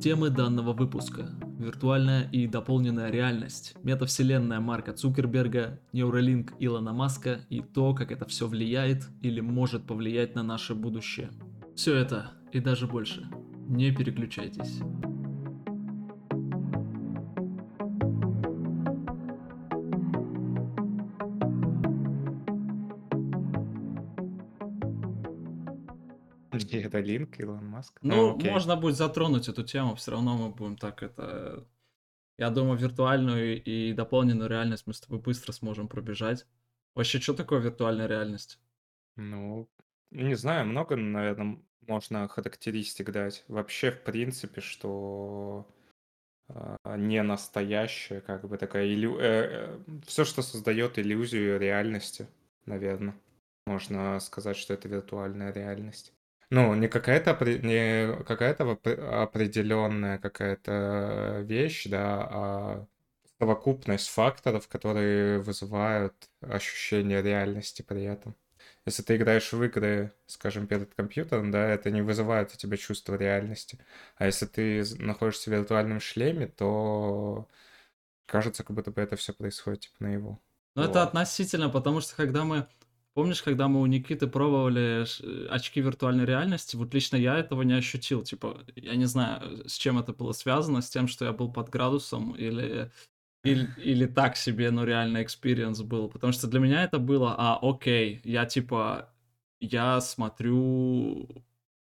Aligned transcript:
Темы 0.00 0.30
данного 0.30 0.72
выпуска. 0.72 1.28
Виртуальная 1.58 2.22
и 2.32 2.46
дополненная 2.46 3.10
реальность, 3.10 3.74
метавселенная 3.82 4.58
Марка 4.58 4.94
Цукерберга, 4.94 5.78
Neuralink 5.92 6.52
Илона 6.58 6.94
Маска 6.94 7.40
и 7.50 7.60
то, 7.60 7.92
как 7.92 8.10
это 8.10 8.24
все 8.24 8.48
влияет 8.48 9.06
или 9.20 9.40
может 9.40 9.86
повлиять 9.86 10.34
на 10.34 10.42
наше 10.42 10.74
будущее. 10.74 11.28
Все 11.76 11.94
это 11.94 12.32
и 12.50 12.60
даже 12.60 12.86
больше. 12.86 13.28
Не 13.68 13.92
переключайтесь. 13.92 14.80
Линк, 27.00 27.38
Илон 27.40 27.66
Маск. 27.66 27.98
Ну, 28.02 28.36
окей. 28.36 28.50
можно 28.50 28.76
будет 28.76 28.96
затронуть 28.96 29.48
эту 29.48 29.64
тему, 29.64 29.94
все 29.94 30.12
равно 30.12 30.36
мы 30.36 30.50
будем 30.50 30.76
так 30.76 31.02
это... 31.02 31.66
Я 32.38 32.48
думаю, 32.50 32.78
виртуальную 32.78 33.62
и 33.62 33.92
дополненную 33.92 34.48
реальность 34.48 34.86
мы 34.86 34.94
с 34.94 35.00
тобой 35.00 35.18
быстро 35.20 35.52
сможем 35.52 35.88
пробежать. 35.88 36.46
Вообще, 36.94 37.20
что 37.20 37.34
такое 37.34 37.60
виртуальная 37.60 38.06
реальность? 38.06 38.58
Ну, 39.16 39.68
не 40.10 40.34
знаю, 40.34 40.66
много, 40.66 40.96
наверное, 40.96 41.62
можно 41.86 42.28
характеристик 42.28 43.10
дать. 43.10 43.44
Вообще, 43.48 43.90
в 43.90 44.02
принципе, 44.02 44.60
что 44.60 45.68
э, 46.48 46.76
не 46.96 47.22
настоящее, 47.22 48.20
как 48.20 48.48
бы 48.48 48.56
такая 48.58 48.86
иллю... 48.86 49.18
э, 49.18 49.22
э, 49.22 49.78
все, 50.06 50.24
что 50.24 50.42
создает 50.42 50.98
иллюзию 50.98 51.58
реальности, 51.58 52.26
наверное. 52.66 53.14
Можно 53.66 54.18
сказать, 54.20 54.56
что 54.56 54.74
это 54.74 54.88
виртуальная 54.88 55.52
реальность. 55.52 56.12
Ну, 56.50 56.74
не 56.74 56.88
какая-то 56.88 57.32
не 57.62 58.24
какая-то 58.24 58.72
определенная 59.22 60.18
какая-то 60.18 61.42
вещь, 61.44 61.86
да, 61.86 62.28
а 62.30 62.86
совокупность 63.38 64.08
факторов, 64.08 64.68
которые 64.68 65.38
вызывают 65.40 66.14
ощущение 66.40 67.22
реальности 67.22 67.82
при 67.82 68.02
этом. 68.04 68.34
Если 68.84 69.02
ты 69.02 69.16
играешь 69.16 69.52
в 69.52 69.62
игры, 69.62 70.12
скажем, 70.26 70.66
перед 70.66 70.94
компьютером, 70.94 71.50
да, 71.50 71.68
это 71.68 71.90
не 71.90 72.02
вызывает 72.02 72.52
у 72.52 72.56
тебя 72.56 72.76
чувство 72.76 73.14
реальности. 73.14 73.78
А 74.16 74.26
если 74.26 74.46
ты 74.46 74.84
находишься 74.98 75.50
в 75.50 75.52
виртуальном 75.52 76.00
шлеме, 76.00 76.48
то 76.48 77.48
кажется, 78.26 78.64
как 78.64 78.74
будто 78.74 78.90
бы 78.90 79.00
это 79.02 79.16
все 79.16 79.32
происходит 79.32 79.80
типа 79.80 79.96
на 80.00 80.08
его. 80.08 80.40
Ну, 80.74 80.82
вот. 80.82 80.90
это 80.90 81.02
относительно, 81.02 81.68
потому 81.68 82.00
что 82.00 82.16
когда 82.16 82.44
мы 82.44 82.66
Помнишь, 83.14 83.42
когда 83.42 83.66
мы 83.66 83.80
у 83.80 83.86
Никиты 83.86 84.28
пробовали 84.28 85.04
э, 85.04 85.46
очки 85.48 85.80
виртуальной 85.80 86.24
реальности, 86.24 86.76
вот 86.76 86.94
лично 86.94 87.16
я 87.16 87.36
этого 87.38 87.62
не 87.62 87.74
ощутил. 87.74 88.22
Типа, 88.22 88.64
я 88.76 88.94
не 88.94 89.06
знаю, 89.06 89.68
с 89.68 89.76
чем 89.76 89.98
это 89.98 90.12
было 90.12 90.32
связано, 90.32 90.80
с 90.80 90.90
тем, 90.90 91.08
что 91.08 91.24
я 91.24 91.32
был 91.32 91.52
под 91.52 91.70
градусом 91.70 92.32
или, 92.36 92.92
или, 93.42 93.68
или 93.78 94.06
так 94.06 94.36
себе, 94.36 94.70
но 94.70 94.84
реально 94.84 95.24
experience 95.24 95.82
был. 95.82 96.08
Потому 96.08 96.32
что 96.32 96.46
для 96.46 96.60
меня 96.60 96.84
это 96.84 97.00
было, 97.00 97.34
а, 97.36 97.58
окей, 97.60 98.20
я 98.22 98.46
типа, 98.46 99.12
я 99.60 100.00
смотрю 100.00 101.28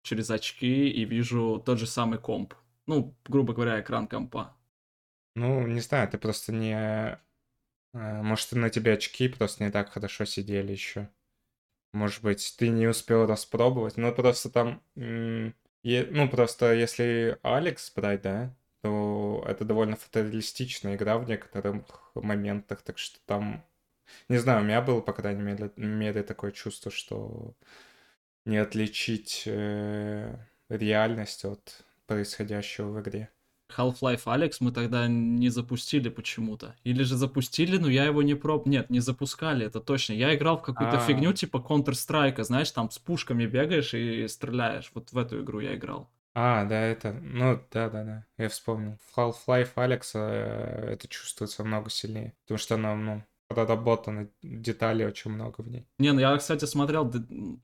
через 0.02 0.30
очки 0.30 0.88
и 0.88 1.04
вижу 1.04 1.62
тот 1.64 1.78
же 1.78 1.86
самый 1.86 2.18
комп. 2.18 2.54
Ну, 2.86 3.14
грубо 3.28 3.52
говоря, 3.52 3.80
экран 3.80 4.08
компа. 4.08 4.56
Ну, 5.36 5.66
не 5.66 5.80
знаю, 5.80 6.08
ты 6.08 6.16
просто 6.16 6.52
не 6.52 7.20
а, 7.92 8.22
может, 8.22 8.52
на 8.52 8.70
тебе 8.70 8.94
очки 8.94 9.28
просто 9.28 9.64
не 9.64 9.70
так 9.70 9.90
хорошо 9.90 10.24
сидели 10.24 10.72
еще. 10.72 11.08
Может 11.92 12.22
быть, 12.22 12.54
ты 12.58 12.68
не 12.68 12.86
успел 12.86 13.26
распробовать. 13.26 13.96
Ну, 13.96 14.12
просто 14.14 14.50
там... 14.50 14.82
Ну, 14.94 16.28
просто 16.30 16.74
если 16.74 17.38
Алекс 17.42 17.90
брать, 17.92 18.22
да, 18.22 18.54
то 18.82 19.44
это 19.46 19.64
довольно 19.64 19.96
фотореалистичная 19.96 20.96
игра 20.96 21.18
в 21.18 21.28
некоторых 21.28 21.84
моментах, 22.14 22.82
так 22.82 22.98
что 22.98 23.18
там... 23.26 23.64
Не 24.28 24.38
знаю, 24.38 24.62
у 24.62 24.64
меня 24.64 24.80
было, 24.82 25.00
по 25.00 25.12
крайней 25.12 25.42
мере, 25.42 25.72
мере 25.76 26.22
такое 26.22 26.50
чувство, 26.52 26.90
что 26.90 27.54
не 28.44 28.56
отличить 28.56 29.44
э, 29.46 30.36
реальность 30.68 31.44
от 31.44 31.84
происходящего 32.06 32.90
в 32.90 33.00
игре. 33.00 33.30
Half-Life 33.76 34.24
Alex 34.24 34.56
мы 34.60 34.72
тогда 34.72 35.06
не 35.08 35.48
запустили 35.48 36.08
почему-то. 36.08 36.74
Или 36.84 37.02
же 37.02 37.16
запустили, 37.16 37.76
но 37.78 37.88
я 37.88 38.04
его 38.04 38.22
не 38.22 38.34
проб... 38.34 38.66
Нет, 38.66 38.90
не 38.90 39.00
запускали, 39.00 39.66
это 39.66 39.80
точно. 39.80 40.14
Я 40.14 40.34
играл 40.34 40.58
в 40.58 40.62
какую-то 40.62 40.96
А-а-а. 40.96 41.06
фигню 41.06 41.32
типа 41.32 41.58
Counter-Strike, 41.58 42.42
знаешь, 42.42 42.70
там 42.70 42.90
с 42.90 42.98
пушками 42.98 43.46
бегаешь 43.46 43.94
и 43.94 44.26
стреляешь. 44.28 44.90
Вот 44.94 45.12
в 45.12 45.18
эту 45.18 45.42
игру 45.42 45.60
я 45.60 45.74
играл. 45.74 46.10
А, 46.32 46.64
да, 46.64 46.80
это, 46.80 47.12
ну, 47.12 47.60
да-да-да, 47.72 48.24
я 48.38 48.48
вспомнил. 48.48 48.98
В 49.10 49.18
Half-Life 49.18 49.74
Alex 49.74 50.10
э, 50.14 50.92
это 50.92 51.08
чувствуется 51.08 51.64
много 51.64 51.90
сильнее, 51.90 52.34
потому 52.44 52.58
что 52.58 52.76
она, 52.76 52.94
ну, 52.94 53.24
проработано, 53.50 54.28
деталей 54.42 55.04
очень 55.04 55.32
много 55.32 55.62
в 55.62 55.68
ней. 55.68 55.84
Не, 55.98 56.12
ну 56.12 56.20
я, 56.20 56.36
кстати, 56.36 56.66
смотрел, 56.66 57.12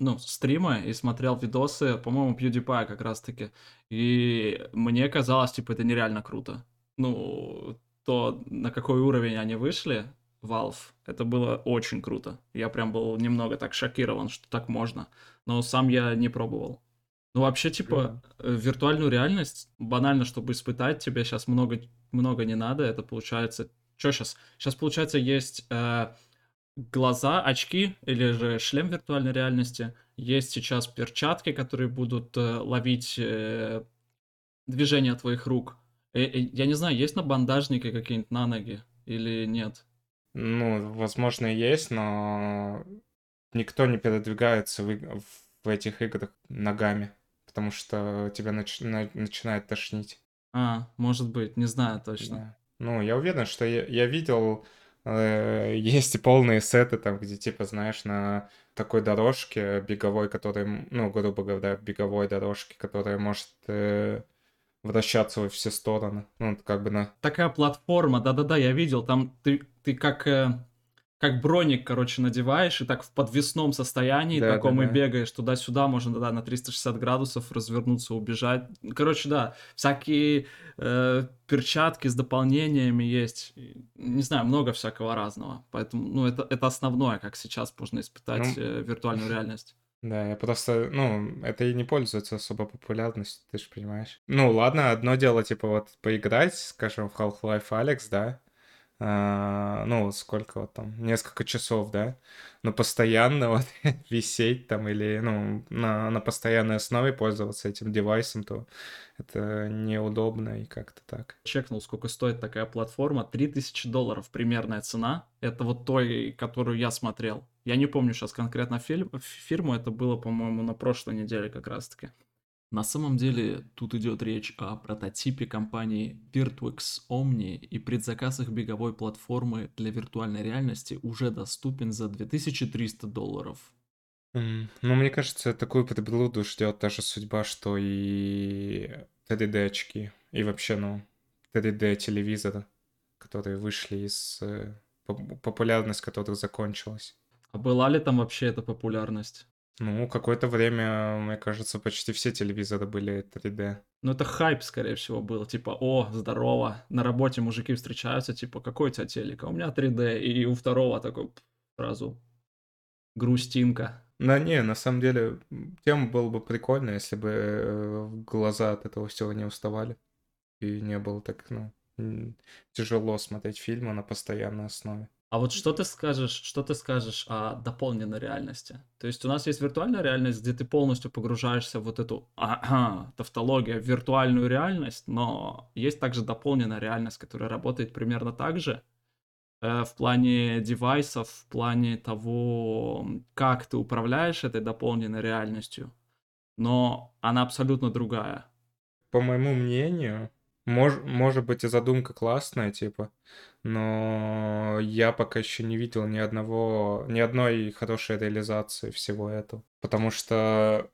ну, 0.01 0.19
стримы 0.19 0.83
и 0.85 0.93
смотрел 0.93 1.37
видосы, 1.37 1.97
по-моему, 1.97 2.37
PewDiePie 2.37 2.87
как 2.87 3.01
раз-таки, 3.01 3.51
и 3.89 4.69
мне 4.73 5.09
казалось, 5.09 5.53
типа, 5.53 5.73
это 5.73 5.85
нереально 5.85 6.23
круто. 6.23 6.65
Ну, 6.97 7.79
то, 8.05 8.43
на 8.47 8.73
какой 8.73 9.01
уровень 9.01 9.37
они 9.37 9.55
вышли, 9.55 10.07
Valve, 10.43 10.93
это 11.07 11.25
было 11.25 11.63
очень 11.65 12.03
круто. 12.03 12.41
Я 12.53 12.69
прям 12.69 12.91
был 12.91 13.17
немного 13.17 13.57
так 13.57 13.73
шокирован, 13.73 14.29
что 14.29 14.49
так 14.49 14.69
можно, 14.69 15.07
но 15.47 15.63
сам 15.63 15.89
я 15.89 16.17
не 16.17 16.29
пробовал. 16.29 16.83
Ну, 17.35 17.43
вообще, 17.43 17.71
типа, 17.71 18.21
mm-hmm. 18.39 18.57
виртуальную 18.57 19.11
реальность, 19.11 19.69
банально, 19.79 20.25
чтобы 20.25 20.53
испытать, 20.53 20.99
тебе 21.05 21.23
сейчас 21.23 21.47
много, 21.47 21.81
много 22.11 22.45
не 22.45 22.57
надо, 22.57 22.83
это 22.83 23.03
получается 23.05 23.71
что 23.97 24.13
сейчас? 24.13 24.37
Сейчас, 24.59 24.75
получается, 24.75 25.19
есть 25.19 25.67
э, 25.71 26.15
глаза, 26.77 27.43
очки 27.43 27.97
или 28.03 28.33
же 28.33 28.59
шлем 28.59 28.89
виртуальной 28.89 29.33
реальности. 29.33 29.95
Есть 30.17 30.51
сейчас 30.51 30.87
перчатки, 30.87 31.53
которые 31.53 31.89
будут 31.89 32.37
э, 32.37 32.41
ловить 32.41 33.17
э, 33.19 33.83
движение 34.67 35.15
твоих 35.15 35.47
рук. 35.47 35.77
И, 36.13 36.23
и, 36.23 36.57
я 36.57 36.67
не 36.67 36.75
знаю, 36.75 36.97
есть 36.97 37.17
на 37.17 37.23
бандажнике 37.23 37.93
какие-нибудь 37.93 38.31
на 38.31 38.47
ноги 38.47 38.83
или 39.07 39.47
нет? 39.47 39.85
Ну, 40.35 40.93
возможно, 40.93 41.47
есть, 41.47 41.91
но 41.91 42.85
никто 43.53 43.87
не 43.87 43.97
передвигается 43.97 44.83
в, 44.83 45.23
в 45.65 45.69
этих 45.69 46.03
играх 46.03 46.31
ногами, 46.49 47.13
потому 47.47 47.71
что 47.71 48.31
тебя 48.35 48.53
нач, 48.53 48.81
на, 48.81 49.11
начинает 49.15 49.67
тошнить. 49.67 50.21
А, 50.53 50.91
может 50.97 51.31
быть, 51.31 51.57
не 51.57 51.67
знаю 51.67 52.01
точно. 52.05 52.56
Ну, 52.79 53.01
я 53.01 53.17
уверен, 53.17 53.47
что 53.47 53.65
я, 53.65 53.85
я 53.87 54.07
видел, 54.07 54.65
э, 55.05 55.75
есть 55.77 56.15
и 56.15 56.19
полные 56.19 56.61
сеты 56.61 56.99
там, 56.99 57.19
где, 57.19 57.37
типа, 57.37 57.65
знаешь, 57.65 58.05
на 58.05 58.49
такой 58.75 59.03
дорожке 59.03 59.81
беговой, 59.81 60.29
которая, 60.29 60.87
ну, 60.91 61.11
грубо 61.11 61.43
говоря, 61.43 61.77
беговой 61.77 62.29
дорожке, 62.29 62.77
которая 62.79 63.19
может 63.19 63.49
э, 63.69 64.23
вращаться 64.83 65.41
во 65.41 65.49
все 65.49 65.71
стороны. 65.71 66.27
Ну, 66.39 66.57
как 66.57 66.83
бы 66.83 66.91
на... 66.91 67.13
Такая 67.21 67.49
платформа, 67.49 68.21
да-да-да, 68.21 68.57
я 68.57 68.73
видел, 68.73 69.05
там 69.05 69.37
ты, 69.43 69.63
ты 69.83 69.95
как... 69.95 70.27
Э 70.27 70.65
как 71.19 71.41
броник, 71.41 71.87
короче, 71.87 72.21
надеваешь, 72.21 72.81
и 72.81 72.85
так 72.85 73.03
в 73.03 73.11
подвесном 73.11 73.73
состоянии 73.73 74.39
да, 74.39 74.53
таком 74.53 74.77
да, 74.77 74.85
и 74.85 74.87
да. 74.87 74.93
бегаешь 74.93 75.31
туда-сюда, 75.31 75.89
можно 75.89 76.19
да, 76.21 76.31
на 76.31 76.43
360 76.43 76.99
градусов 76.99 77.51
развернуться, 77.53 78.15
убежать. 78.15 78.69
Короче, 78.95 79.29
да, 79.29 79.57
всякие 79.77 80.47
э, 80.77 81.27
перчатки 81.47 82.09
с 82.09 82.15
дополнениями 82.15 83.05
есть. 83.05 83.55
Не 83.97 84.23
знаю, 84.23 84.45
много 84.45 84.73
всякого 84.73 85.15
разного. 85.15 85.65
Поэтому, 85.71 86.07
ну, 86.07 86.27
это, 86.27 86.47
это 86.51 86.67
основное, 86.67 87.19
как 87.19 87.37
сейчас 87.37 87.75
можно 87.79 88.01
испытать 88.01 88.57
ну, 88.57 88.63
э, 88.63 88.83
виртуальную 88.83 89.31
реальность. 89.31 89.75
Да, 90.03 90.29
я 90.29 90.37
просто, 90.37 90.91
ну, 90.93 91.43
это 91.43 91.65
и 91.65 91.73
не 91.73 91.85
пользуется 91.85 92.37
особо 92.37 92.67
популярностью, 92.67 93.43
ты 93.51 93.59
же 93.59 93.65
понимаешь. 93.75 94.21
Ну, 94.27 94.53
ладно, 94.53 94.91
одно 94.91 95.15
дело, 95.15 95.43
типа, 95.43 95.67
вот 95.67 95.89
поиграть, 96.03 96.55
скажем, 96.55 97.09
в 97.09 97.19
Half-Life 97.19 97.71
Alex, 97.71 98.09
да, 98.11 98.41
а, 98.99 99.85
ну, 99.85 100.11
сколько 100.11 100.61
вот 100.63 100.73
там, 100.73 100.95
несколько 101.05 101.45
часов, 101.45 101.91
да, 101.91 102.17
но 102.63 102.73
постоянно 102.73 103.51
вот 103.51 103.67
висеть 104.09 104.69
там 104.69 104.89
или, 104.89 105.21
ну, 105.23 105.65
на, 105.69 106.11
на 106.11 106.21
постоянной 106.21 106.77
основе 106.77 107.13
пользоваться 107.13 107.69
этим 107.69 107.93
девайсом, 107.93 108.43
то 108.43 108.67
это 109.19 109.69
неудобно 109.69 110.63
и 110.63 110.65
как-то 110.65 111.03
так. 111.07 111.37
Чекнул, 111.45 111.83
сколько 111.83 112.09
стоит 112.09 112.41
такая 112.41 112.65
платформа, 112.65 113.25
3000 113.25 113.89
долларов 113.89 114.31
примерная 114.31 114.81
цена, 114.81 115.27
это 115.41 115.65
вот 115.65 115.85
той, 115.85 116.33
которую 116.33 116.79
я 116.79 116.91
смотрел. 116.91 117.47
Я 117.67 117.77
не 117.77 117.87
помню 117.87 118.15
сейчас 118.15 118.33
конкретно 118.33 118.79
фильм, 118.79 119.11
фирму, 119.21 119.75
это 119.75 119.91
было, 119.91 120.17
по-моему, 120.17 120.63
на 120.63 120.73
прошлой 120.73 121.15
неделе 121.15 121.51
как 121.51 121.67
раз-таки. 121.67 122.13
На 122.71 122.83
самом 122.83 123.17
деле 123.17 123.65
тут 123.75 123.95
идет 123.95 124.23
речь 124.23 124.55
о 124.59 124.77
прототипе 124.77 125.47
компании 125.47 126.21
Virtuix 126.33 127.01
Omni 127.09 127.57
и 127.57 127.79
предзаказ 127.79 128.41
их 128.41 128.49
беговой 128.49 128.93
платформы 128.93 129.71
для 129.77 129.91
виртуальной 129.91 130.43
реальности 130.43 130.99
уже 131.03 131.31
доступен 131.31 131.93
за 131.93 132.09
2300 132.09 133.07
долларов. 133.07 133.73
Mm. 134.35 134.67
Ну, 134.83 134.95
мне 134.97 135.11
кажется, 135.11 135.55
такую 135.55 135.87
приблуду 135.87 136.45
ждет 136.45 136.79
та 136.81 136.91
же 136.91 137.03
судьба, 137.03 137.45
что 137.45 137.77
и 137.79 138.91
3D 139.31 139.67
очки 139.67 140.11
и 140.33 140.43
вообще, 140.43 140.77
ну, 140.77 141.03
3D 141.55 141.97
телевизоры, 141.97 142.67
которые 143.19 143.57
вышли 143.59 143.99
из 143.99 144.39
э, 144.43 144.75
популярность 145.43 146.01
которых 146.01 146.37
закончилась. 146.37 147.17
А 147.53 147.59
была 147.59 147.89
ли 147.89 148.01
там 148.01 148.19
вообще 148.19 148.47
эта 148.47 148.61
популярность? 148.61 149.47
Ну, 149.79 150.09
какое-то 150.09 150.49
время, 150.49 151.19
мне 151.19 151.37
кажется, 151.37 151.79
почти 151.79 152.13
все 152.13 152.33
телевизоры 152.33 152.87
были 152.87 153.23
3D. 153.31 153.77
Ну, 154.03 154.13
это 154.13 154.25
хайп, 154.25 154.63
скорее 154.63 154.95
всего, 154.95 155.21
был. 155.21 155.45
Типа, 155.45 155.77
о, 155.79 156.09
здорово, 156.13 156.85
на 156.89 157.03
работе 157.03 157.43
мужики 157.43 157.75
встречаются, 157.75 158.33
типа, 158.33 158.61
какой 158.61 158.89
у 158.89 158.93
тебя 158.93 159.07
телек? 159.07 159.45
А 159.45 159.49
у 159.49 159.53
меня 159.53 159.69
3D. 159.69 160.19
И 160.21 160.47
у 160.47 160.55
второго 160.55 160.99
такой 161.01 161.31
сразу 161.79 162.19
грустинка. 163.17 164.03
Да 164.19 164.39
не, 164.39 164.63
на 164.63 164.75
самом 164.75 165.01
деле, 165.01 165.41
тема 165.85 166.11
было 166.11 166.31
бы 166.31 166.41
прикольно, 166.41 166.91
если 166.91 167.17
бы 167.17 167.29
э, 167.29 168.09
глаза 168.27 168.73
от 168.73 168.87
этого 168.87 169.09
всего 169.09 169.35
не 169.35 169.45
уставали. 169.45 169.99
И 170.61 170.81
не 170.81 170.99
было 170.99 171.21
так, 171.21 171.45
ну, 171.51 171.71
тяжело 172.73 173.19
смотреть 173.19 173.59
фильмы 173.59 173.93
на 173.93 174.03
постоянной 174.03 174.67
основе. 174.67 175.11
А 175.29 175.39
вот 175.39 175.53
что 175.53 175.73
ты 175.73 175.85
скажешь, 175.85 176.31
что 176.31 176.63
ты 176.63 176.75
скажешь 176.75 177.27
о 177.29 177.57
дополненной 177.57 178.21
реальности? 178.21 178.81
То 178.99 179.09
есть 179.09 179.25
у 179.25 179.29
нас 179.29 179.47
есть 179.47 179.61
виртуальная 179.61 180.01
реальность, 180.03 180.41
где 180.41 180.53
ты 180.53 180.65
полностью 180.65 181.11
погружаешься 181.11 181.81
в 181.81 181.85
вот 181.85 181.99
эту 181.99 182.29
ага, 182.37 183.13
тавтологию, 183.17 183.83
виртуальную 183.83 184.49
реальность, 184.49 185.09
но 185.09 185.71
есть 185.75 185.99
также 185.99 186.23
дополненная 186.23 186.79
реальность, 186.79 187.19
которая 187.19 187.49
работает 187.49 187.93
примерно 187.93 188.33
так 188.33 188.61
же, 188.61 188.83
э, 189.61 189.85
в 189.85 189.97
плане 189.97 190.61
девайсов, 190.61 191.29
в 191.29 191.47
плане 191.49 191.97
того, 191.97 193.07
как 193.35 193.67
ты 193.67 193.77
управляешь 193.77 194.45
этой 194.45 194.61
дополненной 194.61 195.23
реальностью, 195.23 195.93
но 196.57 197.17
она 197.21 197.43
абсолютно 197.43 197.91
другая. 197.91 198.47
По 199.11 199.21
моему 199.21 199.55
мнению, 199.55 200.31
мож, 200.67 200.95
может 201.05 201.47
быть 201.47 201.65
и 201.65 201.69
задумка 201.69 202.13
классная, 202.13 202.71
типа, 202.71 203.11
но 203.63 204.79
я 204.81 205.13
пока 205.13 205.39
еще 205.39 205.63
не 205.63 205.77
видел 205.77 206.07
ни 206.07 206.19
одного, 206.19 207.07
ни 207.09 207.21
одной 207.21 207.71
хорошей 207.71 208.19
реализации 208.19 208.91
всего 208.91 209.31
этого. 209.31 209.63
Потому 209.81 210.11
что 210.11 210.91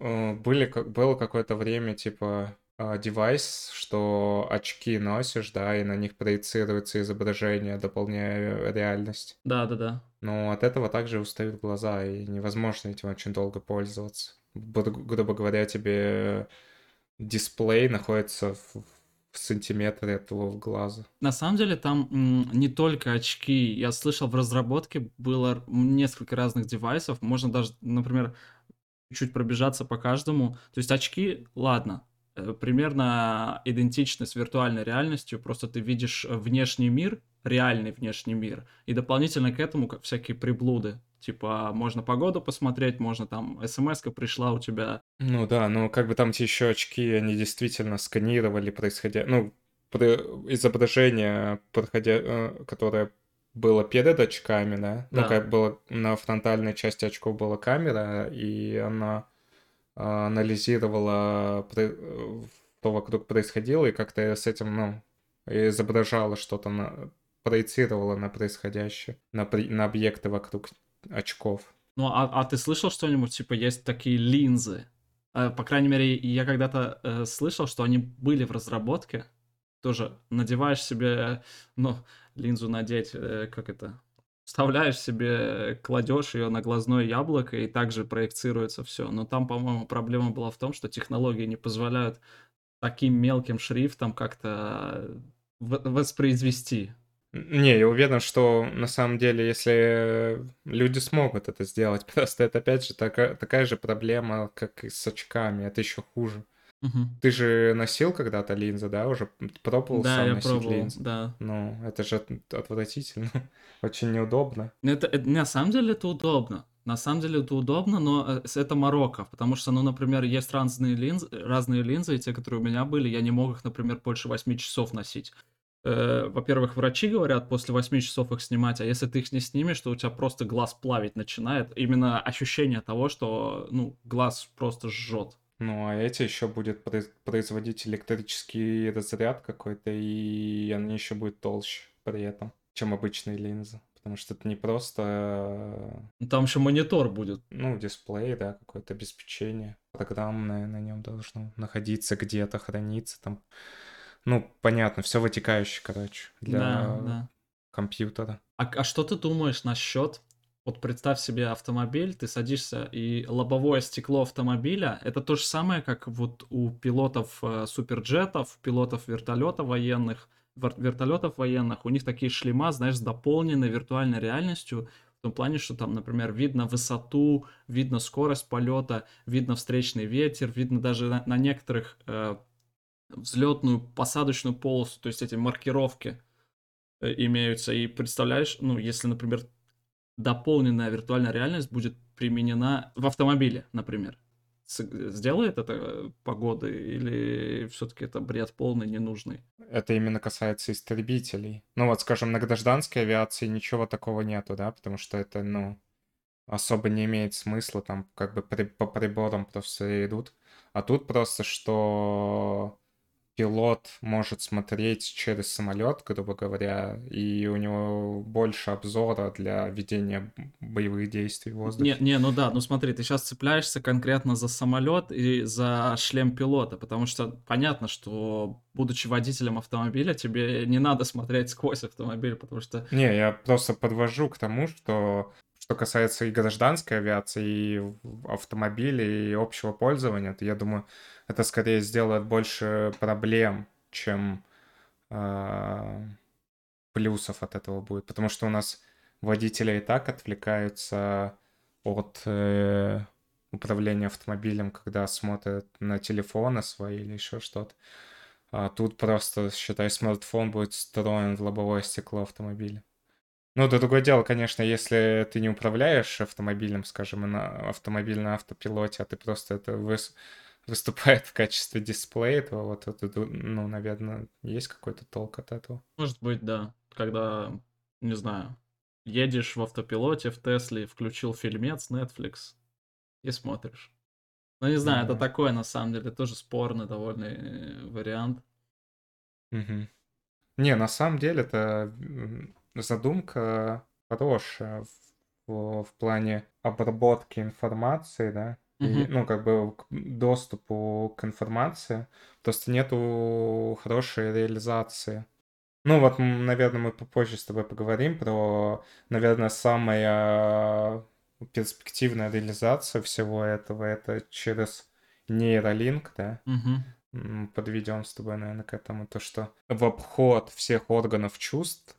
э, 0.00 0.34
были, 0.34 0.66
было 0.66 1.14
какое-то 1.14 1.56
время, 1.56 1.94
типа, 1.94 2.56
э, 2.78 2.98
девайс, 2.98 3.70
что 3.72 4.46
очки 4.50 4.98
носишь, 4.98 5.50
да, 5.52 5.76
и 5.76 5.84
на 5.84 5.96
них 5.96 6.16
проецируется 6.16 7.00
изображение, 7.00 7.78
дополняя 7.78 8.72
реальность. 8.72 9.38
Да, 9.44 9.66
да, 9.66 9.76
да. 9.76 10.02
Но 10.20 10.50
от 10.50 10.62
этого 10.62 10.88
также 10.88 11.20
устают 11.20 11.60
глаза, 11.60 12.04
и 12.04 12.26
невозможно 12.26 12.88
этим 12.88 13.10
очень 13.10 13.32
долго 13.32 13.60
пользоваться. 13.60 14.34
Грубо 14.54 15.34
говоря, 15.34 15.66
тебе 15.66 16.48
дисплей 17.18 17.88
находится 17.88 18.54
в 18.54 18.84
в 19.36 19.42
сантиметре 19.42 20.16
от 20.16 20.26
твоего 20.26 20.52
глаза. 20.52 21.04
На 21.20 21.32
самом 21.32 21.56
деле 21.56 21.76
там 21.76 22.08
не 22.52 22.68
только 22.68 23.12
очки. 23.12 23.72
Я 23.72 23.92
слышал, 23.92 24.28
в 24.28 24.34
разработке 24.34 25.10
было 25.18 25.62
несколько 25.66 26.36
разных 26.36 26.66
девайсов. 26.66 27.22
Можно 27.22 27.52
даже, 27.52 27.72
например, 27.80 28.34
чуть 29.14 29.32
пробежаться 29.32 29.84
по 29.84 29.96
каждому. 29.96 30.56
То 30.72 30.78
есть 30.78 30.90
очки, 30.90 31.46
ладно, 31.54 32.02
э, 32.34 32.54
примерно 32.58 33.62
идентичны 33.64 34.26
с 34.26 34.34
виртуальной 34.34 34.84
реальностью, 34.84 35.40
просто 35.40 35.68
ты 35.68 35.80
видишь 35.80 36.26
внешний 36.28 36.88
мир, 36.88 37.22
реальный 37.44 37.92
внешний 37.92 38.34
мир, 38.34 38.66
и 38.86 38.92
дополнительно 38.92 39.52
к 39.52 39.60
этому 39.60 39.88
как 39.88 40.02
всякие 40.02 40.36
приблуды. 40.36 41.00
Типа, 41.20 41.72
можно 41.72 42.02
погоду 42.02 42.40
посмотреть, 42.40 43.00
можно 43.00 43.26
там 43.26 43.60
смс 43.66 44.02
пришла 44.14 44.52
у 44.52 44.58
тебя. 44.58 45.02
Ну 45.18 45.46
да, 45.46 45.68
ну 45.68 45.88
как 45.88 46.08
бы 46.08 46.14
там 46.14 46.32
те 46.32 46.44
еще 46.44 46.68
очки, 46.68 47.12
они 47.12 47.36
действительно 47.36 47.98
сканировали 47.98 48.70
происходя... 48.70 49.24
Ну, 49.26 49.52
изображение, 49.92 51.60
проходя... 51.72 52.12
Э, 52.12 52.64
которое 52.66 53.10
было 53.56 53.84
перед 53.84 54.20
очками, 54.20 54.76
да? 54.76 55.08
Ну, 55.10 55.16
да. 55.16 55.22
Ну, 55.22 55.28
как 55.28 55.48
было 55.48 55.80
на 55.88 56.14
фронтальной 56.16 56.74
части 56.74 57.06
очков 57.06 57.36
была 57.36 57.56
камера, 57.56 58.28
и 58.28 58.76
она 58.76 59.26
а, 59.94 60.26
анализировала 60.26 61.66
что 62.86 62.92
вокруг 62.92 63.26
происходило, 63.26 63.86
и 63.86 63.92
как-то 63.92 64.36
с 64.36 64.46
этим, 64.46 64.76
ну, 64.76 65.02
изображала 65.46 66.36
что-то, 66.36 66.68
на... 66.68 67.10
проецировала 67.42 68.14
на 68.14 68.28
происходящее, 68.28 69.16
на, 69.32 69.46
при... 69.46 69.68
на 69.68 69.86
объекты 69.86 70.28
вокруг 70.28 70.68
очков. 71.10 71.62
Ну, 71.96 72.08
а, 72.08 72.30
а 72.30 72.44
ты 72.44 72.58
слышал 72.58 72.90
что-нибудь, 72.90 73.34
типа, 73.34 73.54
есть 73.54 73.84
такие 73.84 74.18
линзы? 74.18 74.86
Э, 75.36 75.50
по 75.50 75.64
крайней 75.64 75.88
мере, 75.88 76.14
я 76.16 76.46
когда-то 76.46 76.98
э, 77.02 77.24
слышал, 77.26 77.66
что 77.66 77.82
они 77.82 77.98
были 77.98 78.44
в 78.44 78.52
разработке. 78.52 79.26
Тоже 79.82 80.18
надеваешь 80.30 80.82
себе, 80.82 81.44
ну, 81.76 81.96
линзу 82.34 82.70
надеть, 82.70 83.10
э, 83.12 83.46
как 83.52 83.68
это, 83.68 84.00
вставляешь 84.44 84.98
себе, 84.98 85.78
кладешь 85.82 86.34
ее 86.34 86.48
на 86.48 86.62
глазное 86.62 87.04
яблоко 87.04 87.56
и 87.58 87.66
также 87.66 88.04
проецируется 88.04 88.82
все. 88.82 89.10
Но 89.10 89.26
там, 89.26 89.46
по-моему, 89.46 89.86
проблема 89.86 90.30
была 90.30 90.50
в 90.50 90.56
том, 90.56 90.72
что 90.72 90.88
технологии 90.88 91.44
не 91.44 91.56
позволяют 91.56 92.18
таким 92.80 93.14
мелким 93.14 93.58
шрифтом 93.58 94.14
как-то 94.14 95.20
воспроизвести 95.60 96.92
не, 97.32 97.78
я 97.78 97.88
уверен, 97.88 98.20
что 98.20 98.64
на 98.64 98.86
самом 98.86 99.18
деле, 99.18 99.46
если 99.46 100.44
люди 100.64 100.98
смогут 100.98 101.48
это 101.48 101.64
сделать, 101.64 102.06
просто 102.14 102.44
это 102.44 102.58
опять 102.58 102.86
же 102.86 102.94
такая, 102.94 103.34
такая 103.34 103.66
же 103.66 103.76
проблема, 103.76 104.50
как 104.54 104.84
и 104.84 104.90
с 104.90 105.06
очками, 105.06 105.64
это 105.64 105.80
еще 105.80 106.02
хуже. 106.02 106.44
Угу. 106.82 106.98
Ты 107.22 107.30
же 107.30 107.74
носил 107.74 108.12
когда-то 108.12 108.54
линзы, 108.54 108.88
да, 108.88 109.08
уже 109.08 109.30
пробовал 109.62 110.02
да, 110.02 110.16
сам 110.16 110.26
я 110.26 110.34
носить 110.34 110.50
пробовал, 110.50 110.72
линзы? 110.72 111.00
Да, 111.00 111.34
Ну, 111.38 111.78
это 111.84 112.04
же 112.04 112.22
отвратительно, 112.52 113.30
очень 113.82 114.12
неудобно. 114.12 114.72
ну, 114.82 114.92
Это, 114.92 115.06
это, 115.06 115.28
на 115.28 115.46
самом 115.46 115.70
деле 115.70 115.92
это 115.92 116.08
удобно. 116.08 116.64
На 116.84 116.96
самом 116.96 117.20
деле 117.20 117.40
это 117.40 117.54
удобно, 117.56 117.98
но 117.98 118.40
э, 118.44 118.60
это 118.60 118.76
Марокко, 118.76 119.24
потому 119.24 119.56
что, 119.56 119.72
ну, 119.72 119.82
например, 119.82 120.22
есть 120.22 120.52
разные 120.52 120.94
линзы, 120.94 121.26
разные 121.32 121.82
линзы, 121.82 122.14
и 122.14 122.18
те, 122.18 122.32
которые 122.32 122.60
у 122.60 122.62
меня 122.62 122.84
были, 122.84 123.08
я 123.08 123.20
не 123.22 123.32
мог 123.32 123.56
их, 123.56 123.64
например, 123.64 124.00
больше 124.04 124.28
8 124.28 124.56
часов 124.56 124.92
носить 124.92 125.32
э, 125.86 126.28
во-первых, 126.28 126.76
врачи 126.76 127.08
говорят 127.08 127.48
после 127.48 127.72
8 127.72 128.00
часов 128.00 128.32
их 128.32 128.40
снимать, 128.40 128.80
а 128.80 128.84
если 128.84 129.06
ты 129.06 129.20
их 129.20 129.32
не 129.32 129.40
снимешь, 129.40 129.80
то 129.80 129.90
у 129.90 129.96
тебя 129.96 130.10
просто 130.10 130.44
глаз 130.44 130.74
плавить 130.74 131.16
начинает. 131.16 131.76
Именно 131.76 132.20
ощущение 132.20 132.80
того, 132.80 133.08
что 133.08 133.68
ну, 133.70 133.96
глаз 134.04 134.50
просто 134.56 134.88
жжет. 134.88 135.36
Ну, 135.58 135.88
а 135.88 135.94
эти 135.94 136.22
еще 136.22 136.48
будет 136.48 136.84
производить 137.24 137.86
электрический 137.86 138.90
разряд 138.90 139.40
какой-то, 139.40 139.90
и 139.90 140.70
они 140.72 140.94
еще 140.94 141.14
будут 141.14 141.40
толще 141.40 141.82
при 142.04 142.22
этом, 142.22 142.52
чем 142.74 142.92
обычные 142.92 143.38
линзы. 143.38 143.80
Потому 143.94 144.16
что 144.16 144.34
это 144.34 144.46
не 144.46 144.54
просто... 144.54 145.02
Э, 145.02 146.00
ну, 146.20 146.28
там 146.28 146.44
еще 146.44 146.60
монитор 146.60 147.08
будет. 147.10 147.40
Ну, 147.50 147.76
дисплей, 147.76 148.36
да, 148.36 148.52
какое-то 148.52 148.94
обеспечение 148.94 149.76
программное 149.90 150.66
на 150.66 150.78
нем 150.78 151.02
должно 151.02 151.52
находиться 151.56 152.14
где-то, 152.16 152.58
храниться 152.58 153.20
там 153.20 153.42
ну, 154.26 154.52
понятно, 154.60 155.02
все 155.02 155.20
вытекающее, 155.20 155.80
короче, 155.82 156.28
для 156.40 156.58
да, 156.58 157.00
да. 157.00 157.28
компьютера. 157.70 158.40
А, 158.58 158.64
а 158.64 158.84
что 158.84 159.04
ты 159.04 159.16
думаешь 159.16 159.64
насчет 159.64 160.20
вот 160.66 160.80
представь 160.80 161.20
себе 161.20 161.46
автомобиль, 161.46 162.12
ты 162.14 162.26
садишься, 162.26 162.88
и 162.90 163.24
лобовое 163.28 163.80
стекло 163.80 164.22
автомобиля 164.22 164.98
это 165.04 165.20
то 165.20 165.36
же 165.36 165.44
самое, 165.44 165.80
как 165.80 166.08
вот 166.08 166.44
у 166.50 166.70
пилотов 166.70 167.38
э, 167.42 167.66
суперджетов, 167.68 168.58
пилотов 168.62 169.06
вертолетов 169.06 169.68
военных, 169.68 170.28
вертолетов 170.56 171.38
военных, 171.38 171.84
у 171.84 171.88
них 171.90 172.04
такие 172.04 172.30
шлема, 172.30 172.72
знаешь, 172.72 172.96
с 172.96 173.00
дополненной 173.00 173.68
виртуальной 173.68 174.18
реальностью, 174.18 174.88
в 175.20 175.22
том 175.22 175.30
плане, 175.30 175.58
что 175.58 175.76
там, 175.76 175.92
например, 175.92 176.32
видно 176.32 176.66
высоту, 176.66 177.46
видно 177.68 178.00
скорость 178.00 178.48
полета, 178.48 179.06
видно 179.24 179.54
встречный 179.54 180.04
ветер, 180.04 180.50
видно 180.50 180.80
даже 180.80 181.08
на, 181.08 181.22
на 181.26 181.36
некоторых 181.36 181.96
э, 182.08 182.36
взлетную, 183.08 183.80
посадочную 183.80 184.54
полосу, 184.54 185.00
то 185.00 185.08
есть 185.08 185.22
эти 185.22 185.34
маркировки 185.34 186.20
э, 187.00 187.14
имеются. 187.16 187.72
И 187.72 187.86
представляешь, 187.86 188.58
ну, 188.60 188.78
если, 188.78 189.08
например, 189.08 189.46
дополненная 190.16 190.90
виртуальная 190.90 191.32
реальность 191.32 191.70
будет 191.70 191.94
применена 192.16 192.92
в 192.96 193.06
автомобиле, 193.06 193.66
например, 193.72 194.18
сделает 194.66 195.58
это 195.58 195.72
э, 195.72 196.10
погоды 196.24 196.70
или 196.70 197.66
все-таки 197.68 198.04
это 198.04 198.20
бред 198.20 198.52
полный, 198.54 198.86
ненужный? 198.86 199.44
Это 199.70 199.94
именно 199.94 200.18
касается 200.18 200.72
истребителей. 200.72 201.64
Ну 201.76 201.86
вот, 201.86 202.00
скажем, 202.00 202.32
на 202.32 202.40
гражданской 202.40 203.02
авиации 203.02 203.46
ничего 203.46 203.86
такого 203.86 204.22
нету, 204.22 204.56
да, 204.56 204.72
потому 204.72 204.96
что 204.96 205.16
это, 205.18 205.42
ну, 205.42 205.78
особо 206.46 206.88
не 206.88 207.04
имеет 207.04 207.34
смысла, 207.34 207.82
там 207.82 208.08
как 208.14 208.34
бы 208.34 208.42
при, 208.42 208.64
по 208.64 208.86
приборам 208.86 209.44
просто 209.46 210.06
идут. 210.06 210.32
А 210.72 210.82
тут 210.82 211.06
просто, 211.06 211.44
что 211.44 212.78
пилот 213.36 213.88
может 214.00 214.40
смотреть 214.40 215.04
через 215.04 215.52
самолет, 215.52 216.02
грубо 216.04 216.34
говоря, 216.34 216.98
и 217.10 217.46
у 217.46 217.56
него 217.56 218.22
больше 218.22 218.70
обзора 218.70 219.30
для 219.30 219.68
ведения 219.68 220.32
боевых 220.60 221.10
действий 221.10 221.52
в 221.52 221.56
воздухе. 221.56 221.96
Не, 222.00 222.12
не, 222.12 222.18
ну 222.18 222.32
да, 222.32 222.50
ну 222.50 222.60
смотри, 222.60 222.92
ты 222.94 223.02
сейчас 223.02 223.22
цепляешься 223.22 223.80
конкретно 223.82 224.36
за 224.36 224.48
самолет 224.48 225.12
и 225.12 225.42
за 225.44 225.94
шлем 225.98 226.34
пилота, 226.34 226.76
потому 226.76 227.06
что 227.06 227.38
понятно, 227.46 227.88
что 227.88 228.62
будучи 228.72 229.06
водителем 229.06 229.58
автомобиля, 229.58 230.14
тебе 230.14 230.64
не 230.66 230.78
надо 230.78 231.04
смотреть 231.04 231.50
сквозь 231.50 231.84
автомобиль, 231.84 232.36
потому 232.36 232.60
что... 232.60 232.86
Не, 232.90 233.14
я 233.14 233.32
просто 233.32 233.74
подвожу 233.74 234.28
к 234.30 234.38
тому, 234.38 234.66
что 234.66 235.32
что 235.66 235.74
касается 235.74 236.26
и 236.26 236.30
гражданской 236.30 236.98
авиации, 236.98 237.44
и 237.44 237.82
автомобилей, 238.28 239.30
и 239.30 239.34
общего 239.34 239.72
пользования, 239.72 240.32
то 240.32 240.44
я 240.44 240.54
думаю, 240.54 240.86
это 241.26 241.42
скорее 241.42 241.80
сделает 241.80 242.24
больше 242.24 242.92
проблем, 243.00 243.66
чем 243.90 244.44
э, 245.10 246.06
плюсов 246.92 247.42
от 247.42 247.54
этого 247.54 247.80
будет. 247.80 248.06
Потому 248.06 248.28
что 248.28 248.46
у 248.46 248.50
нас 248.50 248.80
водители 249.20 249.78
и 249.78 249.80
так 249.80 250.08
отвлекаются 250.08 251.36
от 251.84 252.22
э, 252.26 253.00
управления 253.52 254.06
автомобилем, 254.06 254.70
когда 254.70 255.06
смотрят 255.06 255.66
на 255.80 255.98
телефоны 255.98 256.62
свои 256.62 256.98
или 256.98 257.14
еще 257.14 257.40
что-то. 257.40 257.74
А 258.52 258.68
тут 258.68 258.96
просто, 258.96 259.50
считай, 259.50 259.90
смартфон 259.90 260.50
будет 260.50 260.72
встроен 260.72 261.36
в 261.36 261.42
лобовое 261.42 261.82
стекло 261.82 262.22
автомобиля. 262.22 262.82
Ну, 263.56 263.64
это 263.64 263.78
другое 263.78 264.02
дело, 264.02 264.22
конечно, 264.22 264.62
если 264.62 265.26
ты 265.32 265.40
не 265.40 265.48
управляешь 265.48 266.20
автомобилем, 266.20 266.84
скажем, 266.84 267.30
на 267.30 267.70
автомобиль 267.70 268.20
на 268.20 268.34
автопилоте, 268.34 269.02
а 269.02 269.06
ты 269.06 269.16
просто 269.16 269.54
это 269.54 269.76
выс 269.76 270.14
выступает 270.66 271.26
в 271.26 271.32
качестве 271.32 271.80
дисплея, 271.80 272.42
то 272.42 272.56
вот 272.58 272.88
это, 272.88 273.08
ну, 273.20 273.68
наверное, 273.68 274.28
есть 274.42 274.68
какой-то 274.68 275.04
толк 275.04 275.38
от 275.38 275.52
этого. 275.52 275.82
Может 275.96 276.20
быть, 276.20 276.42
да. 276.42 276.74
Когда, 276.94 277.52
не 278.00 278.14
знаю, 278.14 278.56
едешь 279.04 279.54
в 279.56 279.62
автопилоте 279.62 280.30
в 280.30 280.40
Тесле, 280.40 280.86
включил 280.86 281.34
фильмец 281.34 281.90
Netflix 281.90 282.54
и 283.22 283.30
смотришь. 283.30 283.92
Ну, 284.60 284.68
не 284.68 284.76
знаю, 284.76 285.02
mm-hmm. 285.02 285.10
это 285.10 285.16
такое, 285.16 285.52
на 285.52 285.62
самом 285.62 285.92
деле, 285.92 286.10
тоже 286.10 286.34
спорный 286.34 286.86
довольно 286.86 287.24
э, 287.24 287.86
вариант. 287.88 288.42
Mm-hmm. 289.52 289.86
Не, 290.56 290.74
на 290.74 290.88
самом 290.88 291.18
деле 291.18 291.42
это 291.42 291.94
задумка 292.74 293.86
хорошая 294.08 294.86
в, 295.46 295.84
в 295.84 295.94
плане 295.98 296.48
обработки 296.62 297.40
информации, 297.40 298.30
да, 298.30 298.58
и, 298.80 299.06
ну, 299.06 299.26
как 299.26 299.44
бы 299.44 299.74
к 299.76 299.86
доступу 299.90 301.14
к 301.16 301.24
информации, 301.24 302.06
просто 302.42 302.70
нету 302.70 303.78
хорошей 303.82 304.32
реализации. 304.32 305.26
Ну, 305.84 306.00
вот, 306.00 306.18
наверное, 306.18 306.80
мы 306.80 306.92
попозже 306.92 307.36
с 307.36 307.44
тобой 307.44 307.64
поговорим 307.64 308.18
про, 308.18 308.84
наверное, 309.10 309.48
самая 309.50 311.04
перспективная 311.52 312.30
реализация 312.30 313.02
всего 313.02 313.44
этого, 313.44 313.84
это 313.84 314.20
через 314.30 314.90
нейролинк, 315.28 316.12
да, 316.16 316.42
подведем 317.54 318.04
с 318.04 318.14
тобой, 318.14 318.36
наверное, 318.36 318.64
к 318.64 318.74
этому, 318.74 319.06
то, 319.06 319.18
что 319.20 319.54
в 319.68 319.84
обход 319.84 320.50
всех 320.50 320.90
органов 320.90 321.38
чувств 321.38 321.95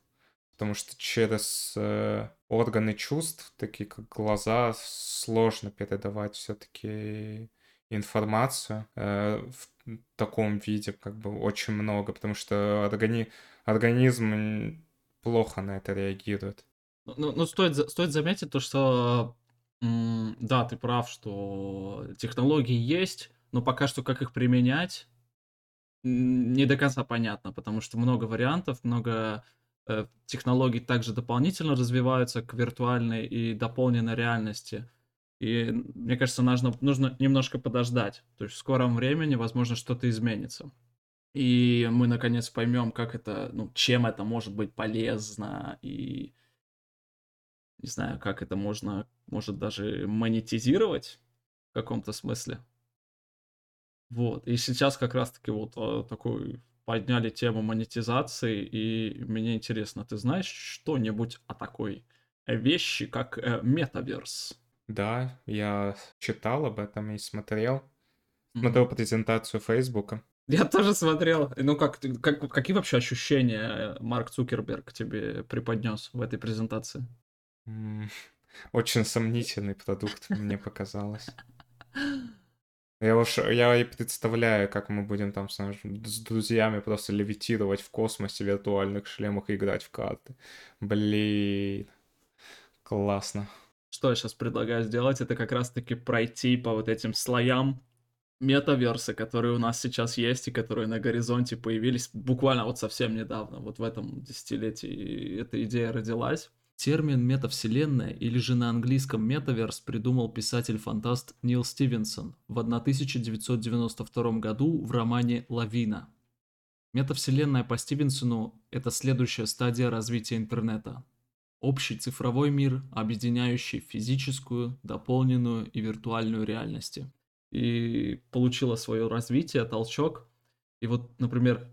потому 0.58 0.74
что 0.74 0.98
через 0.98 1.74
э, 1.76 2.28
органы 2.50 2.96
чувств, 2.96 3.54
такие 3.58 3.86
как 3.86 4.10
глаза, 4.10 4.74
сложно 4.76 5.70
передавать 5.70 6.34
все-таки 6.34 7.52
информацию 7.92 8.88
э, 8.96 9.38
в 9.38 10.00
таком 10.16 10.58
виде, 10.58 10.94
как 10.94 11.16
бы 11.16 11.40
очень 11.40 11.76
много, 11.76 12.12
потому 12.12 12.34
что 12.34 12.90
органи... 12.92 13.28
организм 13.66 14.84
плохо 15.22 15.62
на 15.62 15.78
это 15.78 15.94
реагирует. 15.94 16.66
Ну, 17.06 17.14
ну, 17.18 17.32
ну 17.34 17.46
стоит, 17.46 17.76
стоит 17.76 18.12
заметить 18.12 18.50
то, 18.50 18.60
что 18.60 19.36
да, 19.80 20.66
ты 20.66 20.76
прав, 20.76 21.08
что 21.08 22.08
технологии 22.18 22.76
есть, 22.76 23.30
но 23.52 23.62
пока 23.62 23.86
что 23.86 24.02
как 24.02 24.24
их 24.24 24.34
применять 24.34 25.08
не 26.04 26.66
до 26.66 26.78
конца 26.78 27.04
понятно, 27.04 27.52
потому 27.54 27.82
что 27.82 27.98
много 27.98 28.26
вариантов, 28.26 28.84
много 28.84 29.44
технологии 30.26 30.80
также 30.80 31.14
дополнительно 31.14 31.76
развиваются 31.76 32.42
к 32.42 32.54
виртуальной 32.54 33.26
и 33.26 33.54
дополненной 33.54 34.16
реальности. 34.16 34.90
И 35.40 35.72
мне 35.72 36.18
кажется, 36.18 36.42
нужно, 36.42 36.74
нужно 36.82 37.16
немножко 37.20 37.60
подождать. 37.60 38.24
То 38.38 38.46
есть 38.46 38.56
в 38.56 38.60
скором 38.60 38.96
времени, 38.96 39.36
возможно, 39.36 39.76
что-то 39.76 40.10
изменится. 40.10 40.72
И 41.34 41.88
мы 41.92 42.08
наконец 42.08 42.50
поймем, 42.50 42.92
как 42.92 43.14
это, 43.14 43.50
ну, 43.54 43.72
чем 43.74 44.06
это 44.08 44.24
может 44.24 44.56
быть 44.56 44.74
полезно, 44.74 45.78
и 45.82 46.34
не 47.80 47.90
знаю, 47.90 48.20
как 48.20 48.42
это 48.42 48.56
можно, 48.56 49.08
может 49.28 49.60
даже 49.60 50.08
монетизировать 50.08 51.20
в 51.70 51.74
каком-то 51.74 52.12
смысле. 52.12 52.60
Вот. 54.10 54.48
И 54.48 54.58
сейчас 54.58 54.98
как 54.98 55.14
раз-таки 55.14 55.52
вот 55.52 55.74
э, 55.78 56.08
такой 56.10 56.62
подняли 56.88 57.30
тему 57.30 57.62
монетизации, 57.62 58.64
и 58.64 59.22
мне 59.26 59.56
интересно, 59.56 60.06
ты 60.06 60.16
знаешь 60.16 60.48
что-нибудь 60.48 61.38
о 61.46 61.54
такой 61.54 62.06
вещи, 62.48 63.08
как 63.08 63.38
э, 63.38 63.60
метаверс? 63.62 64.58
Да, 64.88 65.38
я 65.46 65.98
читал 66.18 66.66
об 66.66 66.80
этом 66.80 67.12
и 67.12 67.18
смотрел. 67.18 67.84
Смотрел 68.56 68.86
mm-hmm. 68.86 68.96
презентацию 68.96 69.60
Фейсбука. 69.60 70.24
Я 70.48 70.64
тоже 70.64 70.94
смотрел. 70.94 71.52
Ну, 71.58 71.76
как, 71.76 72.00
как, 72.22 72.50
какие 72.50 72.74
вообще 72.74 72.98
ощущения 72.98 73.98
Марк 74.00 74.30
Цукерберг 74.30 74.94
тебе 74.94 75.44
преподнес 75.44 76.10
в 76.14 76.22
этой 76.22 76.40
презентации? 76.40 77.06
Очень 78.72 79.04
сомнительный 79.04 79.76
продукт, 79.76 80.30
мне 80.30 80.58
показалось. 80.58 81.28
Я 83.00 83.16
уж, 83.16 83.38
я 83.38 83.76
и 83.76 83.84
представляю, 83.84 84.68
как 84.70 84.90
мы 84.90 85.04
будем 85.04 85.32
там 85.32 85.50
с, 85.50 85.58
с 85.58 86.20
друзьями 86.20 86.80
просто 86.80 87.14
левитировать 87.14 87.82
в 87.82 87.92
космосе 87.92 88.44
в 88.44 88.48
виртуальных 88.48 89.06
шлемах 89.06 89.50
и 89.50 89.56
играть 89.56 89.84
в 89.84 89.92
карты. 89.92 90.36
Блин, 90.80 91.88
классно. 92.82 93.48
Что 93.92 94.10
я 94.10 94.16
сейчас 94.16 94.34
предлагаю 94.34 94.84
сделать, 94.84 95.22
это 95.22 95.36
как 95.36 95.52
раз-таки 95.52 95.94
пройти 95.94 96.58
по 96.58 96.74
вот 96.74 96.90
этим 96.90 97.14
слоям 97.14 97.84
метаверсы, 98.40 99.14
которые 99.14 99.54
у 99.54 99.60
нас 99.60 99.80
сейчас 99.80 100.18
есть 100.18 100.48
и 100.48 100.52
которые 100.52 100.88
на 100.88 101.00
горизонте 101.00 101.56
появились 101.56 102.10
буквально 102.14 102.66
вот 102.66 102.80
совсем 102.80 103.16
недавно, 103.16 103.60
вот 103.60 103.80
в 103.80 103.84
этом 103.84 104.22
десятилетии 104.24 105.40
эта 105.40 105.64
идея 105.64 105.92
родилась. 105.92 106.52
Термин 106.78 107.26
метавселенная 107.26 108.12
или 108.12 108.38
же 108.38 108.54
на 108.54 108.70
английском 108.70 109.24
метаверс 109.28 109.80
придумал 109.80 110.30
писатель-фантаст 110.32 111.36
Нил 111.42 111.64
Стивенсон 111.64 112.36
в 112.48 112.60
1992 112.60 114.32
году 114.34 114.86
в 114.86 114.92
романе 114.92 115.48
«Лавина». 115.50 116.08
Метавселенная 116.94 117.64
по 117.64 117.80
Стивенсону– 117.80 118.62
это 118.72 118.92
следующая 118.92 119.48
стадия 119.48 119.90
развития 119.90 120.38
интернета. 120.38 121.04
Общий 121.62 121.98
цифровой 121.98 122.52
мир, 122.52 122.84
объединяющий 122.92 123.80
физическую, 123.80 124.80
дополненную 124.84 125.72
и 125.72 125.82
виртуальную 125.82 126.46
реальности. 126.46 127.12
И 127.52 128.22
получила 128.30 128.76
свое 128.76 129.08
развитие, 129.08 129.66
толчок. 129.66 130.28
И 130.80 130.86
вот, 130.86 131.20
например, 131.20 131.68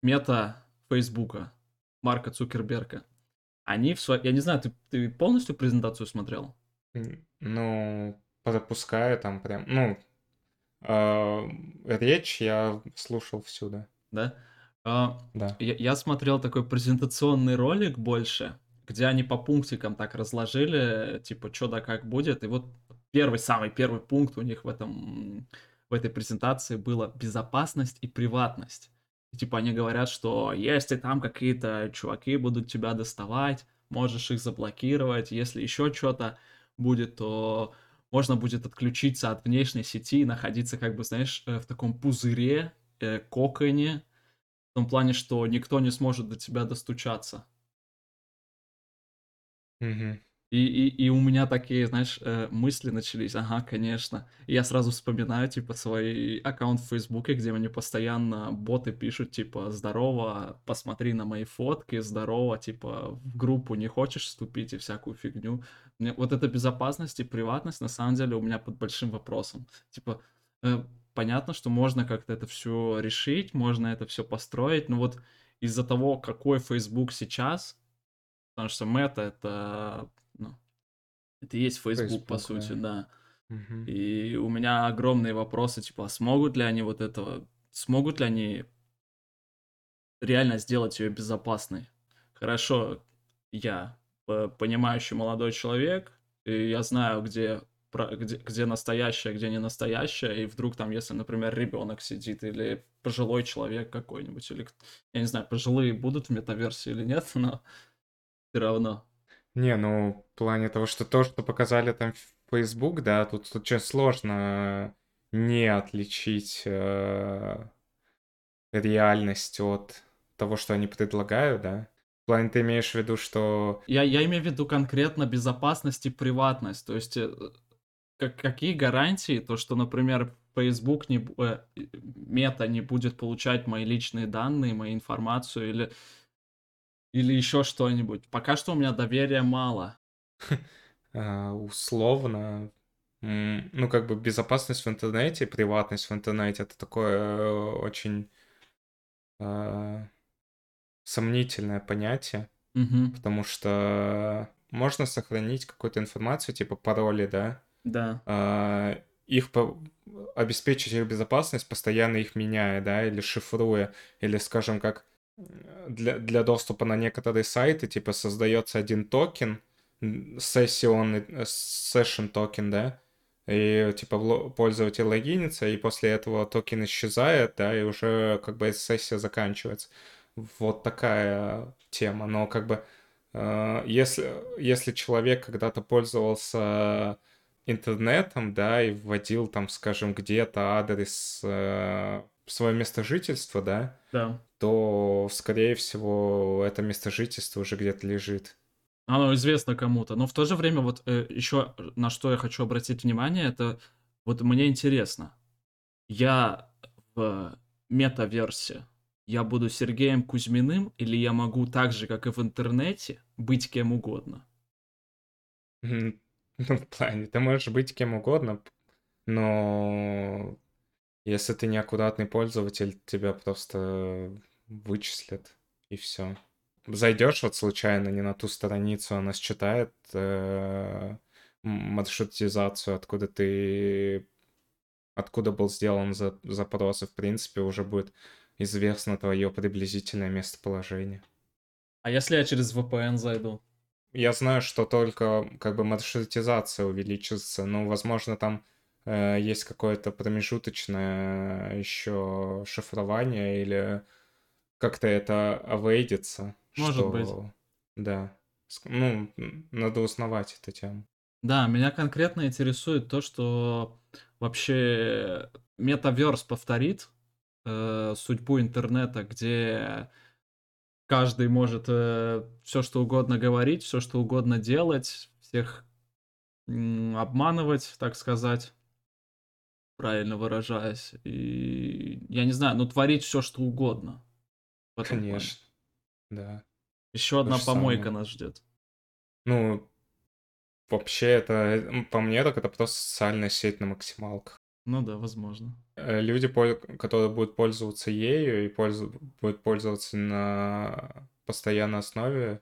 мета 0.00 0.64
Фейсбука, 0.88 1.52
Марка 2.00 2.30
Цукерберга– 2.30 3.04
они 3.64 3.94
в 3.94 4.00
своей... 4.00 4.22
Я 4.24 4.32
не 4.32 4.40
знаю, 4.40 4.60
ты, 4.60 4.72
ты 4.90 5.08
полностью 5.08 5.54
презентацию 5.54 6.06
смотрел? 6.06 6.54
Ну, 7.40 8.20
пропускаю 8.42 9.18
там 9.18 9.40
прям... 9.40 9.64
Ну, 9.66 9.98
э, 10.82 11.48
речь 11.84 12.40
я 12.40 12.80
слушал 12.94 13.42
всюду. 13.42 13.86
Да? 14.10 14.34
А, 14.84 15.18
да. 15.34 15.56
Я, 15.58 15.74
я 15.74 15.96
смотрел 15.96 16.40
такой 16.40 16.68
презентационный 16.68 17.54
ролик 17.54 17.98
больше, 17.98 18.58
где 18.86 19.06
они 19.06 19.22
по 19.22 19.38
пунктикам 19.38 19.94
так 19.94 20.14
разложили, 20.14 21.20
типа, 21.20 21.52
что 21.52 21.68
да 21.68 21.80
как 21.80 22.08
будет. 22.08 22.42
И 22.42 22.46
вот 22.46 22.66
первый, 23.10 23.38
самый 23.38 23.70
первый 23.70 24.00
пункт 24.00 24.36
у 24.38 24.42
них 24.42 24.64
в 24.64 24.68
этом 24.68 25.46
в 25.88 25.94
этой 25.94 26.10
презентации 26.10 26.76
было 26.76 27.12
безопасность 27.14 27.98
и 28.00 28.08
приватность. 28.08 28.90
Типа 29.36 29.58
они 29.58 29.72
говорят, 29.72 30.08
что 30.08 30.52
если 30.52 30.96
там 30.96 31.20
какие-то 31.20 31.90
чуваки 31.94 32.36
будут 32.36 32.70
тебя 32.70 32.92
доставать, 32.94 33.66
можешь 33.88 34.30
их 34.30 34.40
заблокировать, 34.40 35.30
если 35.30 35.62
еще 35.62 35.92
что-то 35.92 36.38
будет, 36.76 37.16
то 37.16 37.74
можно 38.10 38.36
будет 38.36 38.66
отключиться 38.66 39.30
от 39.30 39.44
внешней 39.44 39.84
сети 39.84 40.20
и 40.20 40.24
находиться, 40.26 40.76
как 40.78 40.96
бы, 40.96 41.04
знаешь, 41.04 41.44
э, 41.46 41.58
в 41.60 41.66
таком 41.66 41.98
пузыре, 41.98 42.72
э, 43.00 43.20
коконе, 43.20 44.04
в 44.72 44.74
том 44.76 44.88
плане, 44.88 45.12
что 45.14 45.46
никто 45.46 45.80
не 45.80 45.90
сможет 45.92 46.28
до 46.28 46.36
тебя 46.36 46.64
достучаться. 46.64 47.46
Угу. 49.80 50.18
И 50.52 50.58
и 50.66 50.88
и 51.06 51.08
у 51.08 51.18
меня 51.18 51.46
такие, 51.46 51.86
знаешь, 51.86 52.18
э, 52.20 52.46
мысли 52.50 52.90
начались: 52.90 53.34
"Ага, 53.34 53.62
конечно". 53.62 54.28
И 54.46 54.52
я 54.52 54.64
сразу 54.64 54.90
вспоминаю, 54.90 55.48
типа, 55.48 55.72
свой 55.72 56.36
аккаунт 56.44 56.78
в 56.80 56.88
"Фейсбуке", 56.90 57.32
где 57.34 57.52
мне 57.54 57.70
постоянно 57.70 58.52
боты 58.52 58.92
пишут, 58.92 59.30
типа: 59.30 59.70
"Здорово, 59.70 60.60
посмотри 60.66 61.14
на 61.14 61.24
мои 61.24 61.44
фотки, 61.44 62.00
здорово, 62.00 62.58
типа, 62.58 63.12
в 63.24 63.34
группу 63.34 63.74
не 63.76 63.88
хочешь 63.88 64.26
вступить?" 64.26 64.74
И 64.74 64.76
всякую 64.78 65.16
фигню. 65.16 65.62
Мне 65.98 66.12
вот 66.12 66.32
эта 66.34 66.48
безопасность 66.48 67.18
и 67.20 67.24
приватность, 67.24 67.80
на 67.80 67.88
самом 67.88 68.14
деле, 68.16 68.36
у 68.36 68.42
меня 68.42 68.58
под 68.58 68.76
большим 68.76 69.10
вопросом. 69.10 69.66
Типа, 69.90 70.20
э, 70.62 70.84
понятно, 71.14 71.54
что 71.54 71.70
можно 71.70 72.04
как-то 72.04 72.34
это 72.34 72.46
всё 72.46 73.00
решить, 73.00 73.54
можно 73.54 73.86
это 73.86 74.04
всё 74.06 74.22
построить, 74.22 74.90
но 74.90 74.98
вот 74.98 75.18
из-за 75.62 75.82
того, 75.82 76.18
какой 76.18 76.58
"Фейсбук" 76.58 77.10
сейчас, 77.12 77.78
потому 78.54 78.68
что 78.70 78.86
Meta- 78.86 79.22
это, 79.22 80.10
это 81.42 81.56
и 81.56 81.60
есть 81.60 81.82
по 81.82 81.94
Facebook, 81.94 82.38
сути, 82.38 82.72
да. 82.72 82.74
да. 82.74 83.08
Мгм. 83.48 83.84
И 83.86 84.36
у 84.36 84.48
меня 84.48 84.86
огромные 84.86 85.34
вопросы, 85.34 85.82
типа, 85.82 86.06
а 86.06 86.08
смогут 86.08 86.56
ли 86.56 86.62
они 86.62 86.82
вот 86.82 87.00
этого 87.00 87.46
смогут 87.70 88.20
ли 88.20 88.26
они 88.26 88.64
реально 90.20 90.58
сделать 90.58 90.98
её 91.00 91.10
безопасной? 91.10 91.88
Хорошо, 92.34 93.04
я 93.50 93.98
по 94.24 94.48
понимающий 94.48 95.16
молодой 95.16 95.52
человек, 95.52 96.12
и 96.44 96.68
я 96.70 96.82
знаю, 96.82 97.22
где 97.22 97.60
где 97.92 98.36
где 98.36 98.64
настоящее, 98.64 99.34
где 99.34 99.50
не 99.50 99.58
настоящее. 99.58 100.44
И 100.44 100.46
вдруг 100.46 100.76
там, 100.76 100.90
если, 100.90 101.12
например, 101.14 101.54
ребенок 101.54 102.00
сидит 102.00 102.42
или 102.42 102.84
пожилой 103.02 103.42
человек 103.44 103.90
какой-нибудь, 103.90 104.50
или 104.50 104.66
я 105.12 105.20
не 105.20 105.26
знаю, 105.26 105.46
пожилые 105.46 105.92
будут 105.92 106.28
в 106.28 106.30
метаверсе 106.30 106.92
или 106.92 107.04
нет, 107.04 107.30
но 107.34 107.62
всё 108.52 108.60
равно. 108.60 109.06
Не, 109.54 109.76
ну, 109.76 110.24
в 110.34 110.38
плане 110.38 110.68
того, 110.68 110.86
что 110.86 111.04
то, 111.04 111.24
что 111.24 111.42
показали 111.42 111.92
там 111.92 112.10
ф 112.10 112.34
Facebook, 112.50 113.02
да, 113.02 113.24
тут 113.24 113.48
щас 113.66 113.84
сложно 113.86 114.94
не 115.32 115.66
отличить, 115.66 116.62
э, 116.66 117.64
реальность 118.72 119.60
от 119.60 120.02
того, 120.36 120.56
что 120.56 120.74
они 120.74 120.86
предлагают, 120.86 121.62
да. 121.62 121.88
В 122.22 122.26
плане, 122.26 122.48
ты 122.48 122.60
имеешь 122.60 122.90
в 122.92 122.94
виду, 122.94 123.16
что 123.16 123.82
Я 123.86 124.02
я 124.02 124.24
имею 124.24 124.42
в 124.42 124.46
виду 124.46 124.66
конкретно 124.66 125.26
безопасность 125.26 126.06
и 126.06 126.10
приватность. 126.10 126.86
То 126.86 126.94
есть, 126.94 127.16
э, 127.16 127.30
ка 128.18 128.30
какие 128.30 128.74
гарантии, 128.74 129.40
то, 129.40 129.56
что, 129.56 129.76
например, 129.76 130.36
Facebook 130.54 131.08
не 131.08 131.18
э, 131.38 131.60
Meta 131.76 132.68
не 132.68 132.80
будет 132.80 133.16
получать 133.16 133.66
мои 133.66 133.84
личные 133.84 134.26
данные, 134.26 134.74
мою 134.74 134.94
информацию 134.94 135.70
или 135.70 135.92
или 137.12 137.32
еще 137.32 137.62
что-нибудь? 137.64 138.28
Пока 138.28 138.56
что 138.56 138.72
у 138.72 138.74
меня 138.74 138.92
доверия 138.92 139.42
мало. 139.42 139.98
А, 141.14 141.52
условно, 141.52 142.70
ну, 143.20 143.88
как 143.90 144.06
бы 144.06 144.14
безопасность 144.16 144.86
в 144.86 144.88
интернете, 144.88 145.46
приватность 145.46 146.08
в 146.08 146.12
интернете- 146.14 146.62
это 146.62 146.76
такое 146.78 147.52
очень 147.74 148.30
а, 149.38 150.06
сомнительное 151.04 151.80
понятие. 151.80 152.48
Потому 153.14 153.44
что 153.44 154.50
можно 154.70 155.06
сохранить 155.06 155.66
какую-то 155.66 156.00
информацию, 156.00 156.54
типа 156.54 156.76
пароли, 156.76 157.26
да, 157.26 157.62
Да. 157.84 158.22
а, 158.26 159.02
их 159.26 159.52
по 159.52 159.82
обеспечить 160.36 160.92
их 160.94 161.06
безопасность, 161.06 161.68
постоянно 161.68 162.18
их 162.18 162.36
меняя, 162.36 162.80
да, 162.82 163.06
или 163.06 163.20
шифруя, 163.20 163.94
или, 164.20 164.38
скажем, 164.38 164.80
как, 164.80 165.06
для 165.88 166.18
для 166.18 166.42
доступа 166.42 166.84
на 166.84 166.96
некоторые 166.96 167.44
сайты, 167.44 167.86
типа, 167.86 168.12
создаётся 168.12 168.78
1 168.78 169.06
токен, 169.08 169.60
сессионный, 170.38 171.20
session 171.44 172.28
токен, 172.28 172.70
да, 172.70 173.00
и, 173.46 173.92
типа, 173.96 174.50
пользователь 174.50 175.04
логинится, 175.04 175.68
и 175.68 175.76
после 175.76 176.10
этого 176.10 176.46
токен 176.46 176.84
исчезает, 176.84 177.54
да, 177.56 177.76
и 177.78 177.82
уже, 177.82 178.40
как 178.44 178.56
бы, 178.58 178.72
сессия 178.72 179.18
заканчивается. 179.18 179.88
Вот 180.36 180.82
такая 180.82 181.74
тема. 181.90 182.26
Но, 182.26 182.46
как 182.46 182.66
бы, 182.66 182.84
а, 183.34 183.84
если 183.86 184.32
если 184.58 184.92
человек 184.92 185.46
когда-то 185.46 185.82
пользовался 185.82 187.18
интернетом, 187.66 188.54
да, 188.54 188.82
и 188.82 188.92
вводил 188.92 189.46
там, 189.48 189.68
скажем, 189.68 190.14
где-то 190.14 190.78
адрес, 190.78 191.40
э, 191.44 192.22
своё 192.46 192.74
место 192.76 193.02
жительства, 193.04 193.62
да, 193.62 194.00
Да. 194.12 194.42
то, 194.58 195.28
скорее 195.32 195.74
всего, 195.76 196.64
это 196.66 196.82
место 196.82 197.10
жительства 197.10 197.60
уже 197.60 197.76
где-то 197.76 198.06
лежит. 198.06 198.56
Оно 199.08 199.34
известно 199.34 199.74
кому-то. 199.74 200.14
Но 200.16 200.26
в 200.26 200.32
то 200.32 200.44
же 200.44 200.54
время 200.56 200.80
вот, 200.80 201.02
э, 201.06 201.26
еще 201.28 201.74
на 201.96 202.10
что 202.10 202.30
я 202.30 202.36
хочу 202.36 202.62
обратить 202.62 203.02
внимание- 203.04 203.46
это 203.46 203.80
вот 204.24 204.40
мне 204.42 204.66
интересно: 204.68 205.34
я 206.08 206.70
в 207.16 207.58
метаверсе, 207.90 208.86
я 209.26 209.44
буду 209.44 209.68
Сергеем 209.70 210.22
Кузьминым 210.24 210.92
или 210.98 211.16
я 211.16 211.32
могу 211.32 211.66
так 211.66 211.92
же, 211.92 212.06
как 212.08 212.26
и 212.26 212.32
в 212.32 212.38
интернете, 212.40 213.22
быть 213.38 213.70
кем 213.70 213.92
угодно? 213.92 214.46
Ну, 216.58 216.76
в 216.76 216.86
плане, 216.88 217.26
ты 217.26 217.40
можешь 217.40 217.68
быть 217.68 217.94
кем 217.94 218.14
угодно, 218.14 218.62
но 219.26 220.58
если 221.24 221.54
ты 221.54 221.66
неаккуратный 221.66 222.26
пользователь, 222.26 223.00
тебя 223.06 223.32
просто 223.34 224.32
вычислят, 224.68 225.56
и 225.90 225.96
всё. 225.96 226.36
Зайдёшь 226.86 227.42
вот 227.44 227.54
случайно 227.56 228.08
не 228.08 228.22
на 228.22 228.34
ту 228.34 228.48
страницу, 228.48 229.16
она 229.16 229.32
считает, 229.32 229.94
э, 230.14 231.16
маршрутизацию, 231.62 232.96
откуда 232.96 233.28
ты 233.28 234.28
откуда 235.16 235.52
был 235.52 235.68
сделан 235.70 236.14
за 236.14 236.38
запрос, 236.44 237.02
и, 237.02 237.06
в 237.06 237.14
принципе, 237.14 237.60
уже 237.62 237.84
будет 237.84 238.12
известно 238.58 239.16
твоё 239.18 239.50
приблизительное 239.52 240.30
местоположение. 240.30 241.22
А 242.04 242.10
если 242.10 242.34
я 242.36 242.44
через 242.44 242.74
VPN 242.74 243.16
зайду? 243.16 243.62
Я 244.14 244.32
знаю, 244.34 244.60
что 244.60 244.84
только, 244.84 245.48
как 245.58 245.76
бы, 245.76 245.84
маршрутизация 245.84 246.84
увеличится, 246.84 247.64
но, 247.64 247.86
возможно, 247.86 248.36
там, 248.36 248.66
есть 249.06 249.64
какое-то 249.64 250.12
промежуточное 250.12 251.76
ещё 251.78 252.64
шифрование 252.66 253.62
или 253.62 254.06
как-то 254.78 255.08
это 255.08 255.58
авейдится, 255.58 256.56
Может 256.76 257.08
быть. 257.08 257.34
что 257.34 257.54
да, 257.96 258.38
ск 258.68 258.84
ну, 258.86 259.32
надо 259.72 260.00
узнавать 260.02 260.58
эту 260.60 260.72
тему. 260.72 261.06
Да, 261.42 261.66
меня 261.66 261.90
конкретно 261.90 262.46
интересует 262.46 263.08
то, 263.08 263.20
что 263.20 263.98
вообще 264.38 265.50
метаверс 265.76 266.44
повторит, 266.44 267.08
э, 267.64 268.14
судьбу 268.16 268.60
интернета, 268.60 269.24
где 269.24 270.10
каждый 271.08 271.48
может, 271.48 271.86
э, 271.88 272.44
всё 272.64 272.82
что 272.82 273.02
угодно 273.02 273.38
говорить, 273.38 273.82
всё 273.84 274.00
что 274.00 274.20
угодно 274.20 274.58
делать, 274.58 275.30
всех, 275.40 275.84
м, 276.68 277.16
обманывать, 277.16 277.96
так 277.98 278.16
сказать 278.16 278.74
правильно 280.02 280.36
выражаясь. 280.36 281.14
И 281.24 282.26
я 282.28 282.44
не 282.44 282.52
знаю, 282.52 282.76
ну, 282.76 282.86
творить 282.86 283.22
всё 283.22 283.40
что 283.40 283.62
угодно 283.62 284.22
этом 284.96 285.20
плане. 285.20 285.30
Конечно, 285.30 285.58
да. 286.30 286.64
Еще 287.14 287.40
одна 287.40 287.58
помойка 287.58 288.04
самое. 288.04 288.18
нас 288.20 288.28
ждет. 288.28 288.62
Ну 289.46 289.88
вообще, 290.90 291.26
это, 291.26 291.52
м, 291.52 292.04
по 292.04 292.20
мне, 292.20 292.42
так 292.44 292.56
это 292.58 292.68
просто 292.68 292.96
социальная 293.00 293.48
сеть 293.48 293.80
на 293.80 293.86
максималках. 293.86 294.58
Ну 294.84 295.02
да, 295.02 295.16
возможно. 295.16 295.74
Э, 295.96 296.20
люди, 296.20 296.48
которые 296.48 297.28
будут 297.30 297.56
пользоваться 297.56 298.10
ею 298.10 298.64
и 298.64 298.68
пользу 298.68 299.12
будут 299.40 299.62
пользоваться 299.62 300.16
на 300.16 301.28
постоянной 301.46 301.98
основе 302.00 302.60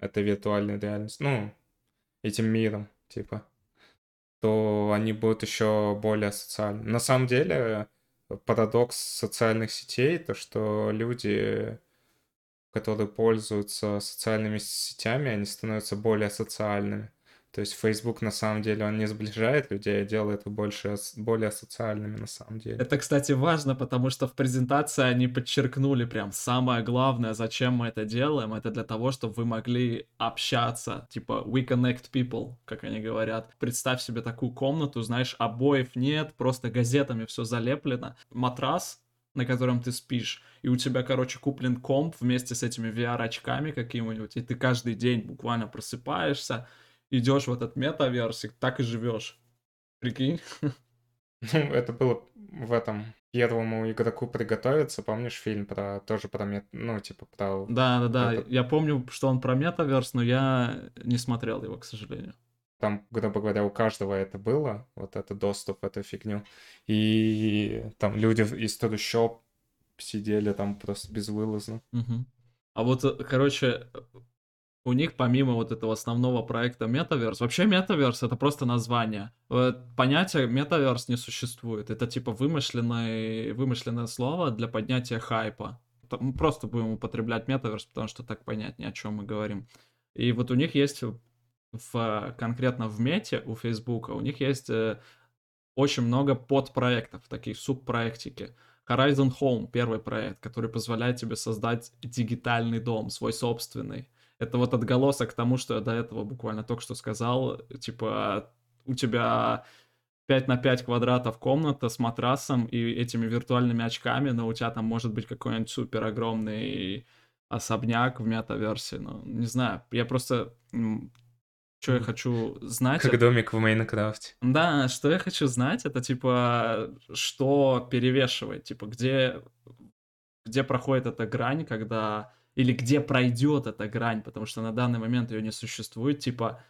этой 0.00 0.22
виртуальной 0.22 0.78
реальностью, 0.78 1.26
ну, 1.26 1.54
этим 2.22 2.46
миром, 2.46 2.88
типа, 3.08 3.47
то 4.40 4.92
они 4.94 5.12
будут 5.12 5.42
еще 5.42 5.98
более 6.00 6.28
асоциальны. 6.30 6.82
На 6.84 7.00
самом 7.00 7.26
деле, 7.26 7.88
парадокс 8.46 8.96
социальных 8.96 9.70
сетей- 9.72 10.18
то, 10.18 10.34
что 10.34 10.90
люди, 10.92 11.78
которые 12.72 13.08
пользуются 13.08 14.00
социальными 14.00 14.58
сетями, 14.58 15.30
они 15.30 15.44
становятся 15.46 15.96
более 15.96 16.30
социальными. 16.30 17.12
То 17.50 17.62
есть 17.62 17.72
Facebook, 17.72 18.20
на 18.20 18.30
самом 18.30 18.62
деле, 18.62 18.84
он 18.84 18.98
не 18.98 19.06
сближает 19.06 19.70
людей, 19.70 20.02
а 20.02 20.04
делает 20.04 20.46
их 20.46 20.52
больше 20.52 20.94
более 21.16 21.48
асоциальными, 21.48 22.16
на 22.16 22.26
самом 22.26 22.58
деле. 22.58 22.76
Это, 22.76 22.98
кстати, 22.98 23.32
важно, 23.32 23.74
потому 23.74 24.10
что 24.10 24.28
в 24.28 24.34
презентации 24.34 25.02
они 25.02 25.28
подчеркнули 25.28 26.04
прям 26.04 26.30
самое 26.30 26.82
главное, 26.82 27.32
зачем 27.32 27.74
мы 27.74 27.88
это 27.88 28.04
делаем. 28.04 28.52
Это 28.52 28.70
для 28.70 28.84
того, 28.84 29.12
чтоб 29.12 29.36
вы 29.36 29.44
могли 29.46 30.06
общаться, 30.18 31.08
типа 31.10 31.42
we 31.46 31.66
connect 31.66 32.10
people, 32.12 32.56
как 32.66 32.84
они 32.84 33.00
говорят. 33.00 33.54
Представь 33.58 34.02
себе 34.02 34.20
такую 34.20 34.52
комнату, 34.52 35.00
знаешь, 35.02 35.34
обоев 35.38 35.96
нет, 35.96 36.34
просто 36.36 36.70
газетами 36.70 37.24
всё 37.24 37.44
залеплено, 37.44 38.14
матрас, 38.30 39.00
на 39.34 39.46
котором 39.46 39.80
ты 39.80 39.92
спишь, 39.92 40.42
и 40.62 40.68
у 40.68 40.76
тебя, 40.76 41.02
короче, 41.02 41.38
куплен 41.38 41.76
комп 41.76 42.16
вместе 42.20 42.54
с 42.54 42.62
этими 42.62 42.88
VR-очками 42.88 43.70
какими-нибудь, 43.70 44.36
и 44.36 44.42
ты 44.42 44.54
каждый 44.54 44.94
день 44.94 45.22
буквально 45.22 45.66
просыпаешься, 45.66 46.66
идешь 47.10 47.46
в 47.46 47.52
этот 47.52 47.76
метаверс 47.76 48.44
и 48.44 48.48
так 48.48 48.80
и 48.80 48.82
живешь. 48.82 49.38
Прикинь? 50.00 50.40
Ну, 50.62 50.68
это 51.72 51.92
было 51.92 52.22
в 52.34 52.72
этом 52.72 53.04
первому 53.30 53.90
игроку 53.90 54.26
приготовиться, 54.26 55.02
помнишь 55.02 55.34
фильм 55.34 55.66
про 55.66 56.00
тоже 56.00 56.28
про 56.28 56.44
мет, 56.44 56.64
ну 56.72 56.98
типа 57.00 57.26
про 57.26 57.66
Да, 57.68 58.00
да, 58.00 58.08
да. 58.08 58.32
этот- 58.34 58.48
Я 58.48 58.64
помню, 58.64 59.06
что 59.10 59.28
он 59.28 59.40
про 59.40 59.54
метаверс, 59.54 60.14
но 60.14 60.22
я 60.22 60.90
не 61.04 61.18
смотрел 61.18 61.62
его, 61.62 61.76
к 61.76 61.84
сожалению. 61.84 62.34
там, 62.80 63.06
грубо 63.10 63.40
говоря, 63.40 63.64
у 63.64 63.70
каждого 63.70 64.14
это 64.14 64.38
было, 64.38 64.86
вот 64.94 65.16
это 65.16 65.34
доступ 65.34 65.84
эту 65.84 66.02
фигню, 66.02 66.44
и 66.86 67.84
там 67.98 68.16
люди 68.16 68.42
из 68.42 68.76
трущоб 68.78 69.42
сидели 69.98 70.52
там 70.52 70.76
просто 70.78 71.12
безвылазно. 71.12 71.82
Мгм. 71.92 72.26
А 72.74 72.82
вот, 72.84 73.04
э, 73.04 73.24
короче, 73.24 73.88
у 74.88 74.92
них 74.92 75.14
помимо 75.14 75.52
вот 75.52 75.70
этого 75.72 75.92
основного 75.92 76.42
проекта 76.42 76.86
Metaverse, 76.86 77.36
вообще 77.40 77.64
Metaverse 77.64 78.26
это 78.26 78.36
просто 78.36 78.66
название. 78.66 79.32
Понятие 79.96 80.48
Metaverse 80.48 81.04
не 81.08 81.16
существует. 81.16 81.90
Это 81.90 82.06
типа 82.06 82.32
вымышленное, 82.32 83.54
вымышленное 83.54 84.06
слово 84.06 84.50
для 84.50 84.66
поднятия 84.66 85.18
хайпа. 85.18 85.80
Мы 86.20 86.32
просто 86.32 86.66
будем 86.66 86.92
употреблять 86.92 87.46
Metaverse, 87.48 87.86
потому 87.88 88.08
что 88.08 88.22
так 88.22 88.44
понятнее, 88.44 88.88
о 88.88 88.92
чем 88.92 89.14
мы 89.14 89.24
говорим. 89.24 89.68
И 90.14 90.32
вот 90.32 90.50
у 90.50 90.54
них 90.54 90.74
есть 90.74 91.02
в, 91.72 92.34
конкретно 92.38 92.88
в 92.88 92.98
мете 92.98 93.42
у 93.44 93.54
Фейсбука, 93.54 94.12
у 94.12 94.20
них 94.20 94.40
есть 94.40 94.70
э, 94.70 94.98
очень 95.74 96.02
много 96.02 96.34
подпроектов, 96.34 97.28
таких 97.28 97.58
субпроектики. 97.58 98.54
Horizon 98.88 99.30
Home, 99.40 99.70
первый 99.70 99.98
проект, 99.98 100.40
который 100.40 100.70
позволяет 100.70 101.16
тебе 101.16 101.36
создать 101.36 101.92
дигитальный 102.00 102.80
дом, 102.80 103.10
свой 103.10 103.34
собственный. 103.34 104.08
Это 104.38 104.58
вот 104.58 104.74
отголосок 104.74 105.32
тому, 105.32 105.56
что 105.56 105.74
я 105.74 105.80
до 105.80 105.92
этого 105.92 106.24
буквально 106.24 106.62
только 106.62 106.82
что 106.82 106.94
сказал. 106.94 107.58
Типа, 107.80 108.52
у 108.84 108.94
тебя 108.94 109.64
5 110.26 110.48
на 110.48 110.56
5 110.56 110.84
квадратов 110.84 111.38
комната 111.38 111.88
с 111.88 111.98
матрасом 111.98 112.66
и 112.66 112.78
этими 112.78 113.26
виртуальными 113.26 113.84
очками, 113.84 114.30
но 114.30 114.46
у 114.46 114.52
тебя 114.52 114.70
там 114.70 114.84
может 114.84 115.12
быть 115.12 115.26
какой-нибудь 115.26 115.70
супер 115.70 116.04
огромный 116.04 117.06
особняк 117.48 118.20
в 118.20 118.26
метаверсии. 118.26 118.96
Ну, 118.96 119.22
не 119.24 119.46
знаю, 119.46 119.82
я 119.90 120.04
просто... 120.04 120.54
Что 121.80 121.94
я 121.94 122.00
хочу 122.00 122.58
знать... 122.60 123.02
Как 123.02 123.18
домик 123.20 123.52
в 123.52 123.58
Майнкрафте. 123.58 124.34
Да, 124.42 124.88
что 124.88 125.10
я 125.10 125.18
хочу 125.18 125.46
знать, 125.46 125.86
это 125.86 126.00
типа, 126.00 126.90
что 127.14 127.88
перевешивает, 127.88 128.64
типа, 128.64 128.86
где, 128.86 129.42
где 130.44 130.64
проходит 130.64 131.06
эта 131.06 131.24
грань, 131.24 131.64
когда, 131.64 132.32
или 132.58 132.72
где 132.72 133.00
пройдет 133.00 133.68
эта 133.68 133.86
грань, 133.88 134.20
потому 134.20 134.44
что 134.44 134.62
на 134.62 134.72
данный 134.72 134.98
момент 134.98 135.30
ее 135.30 135.40
не 135.40 135.52
существует, 135.52 136.18
типа, 136.18 136.60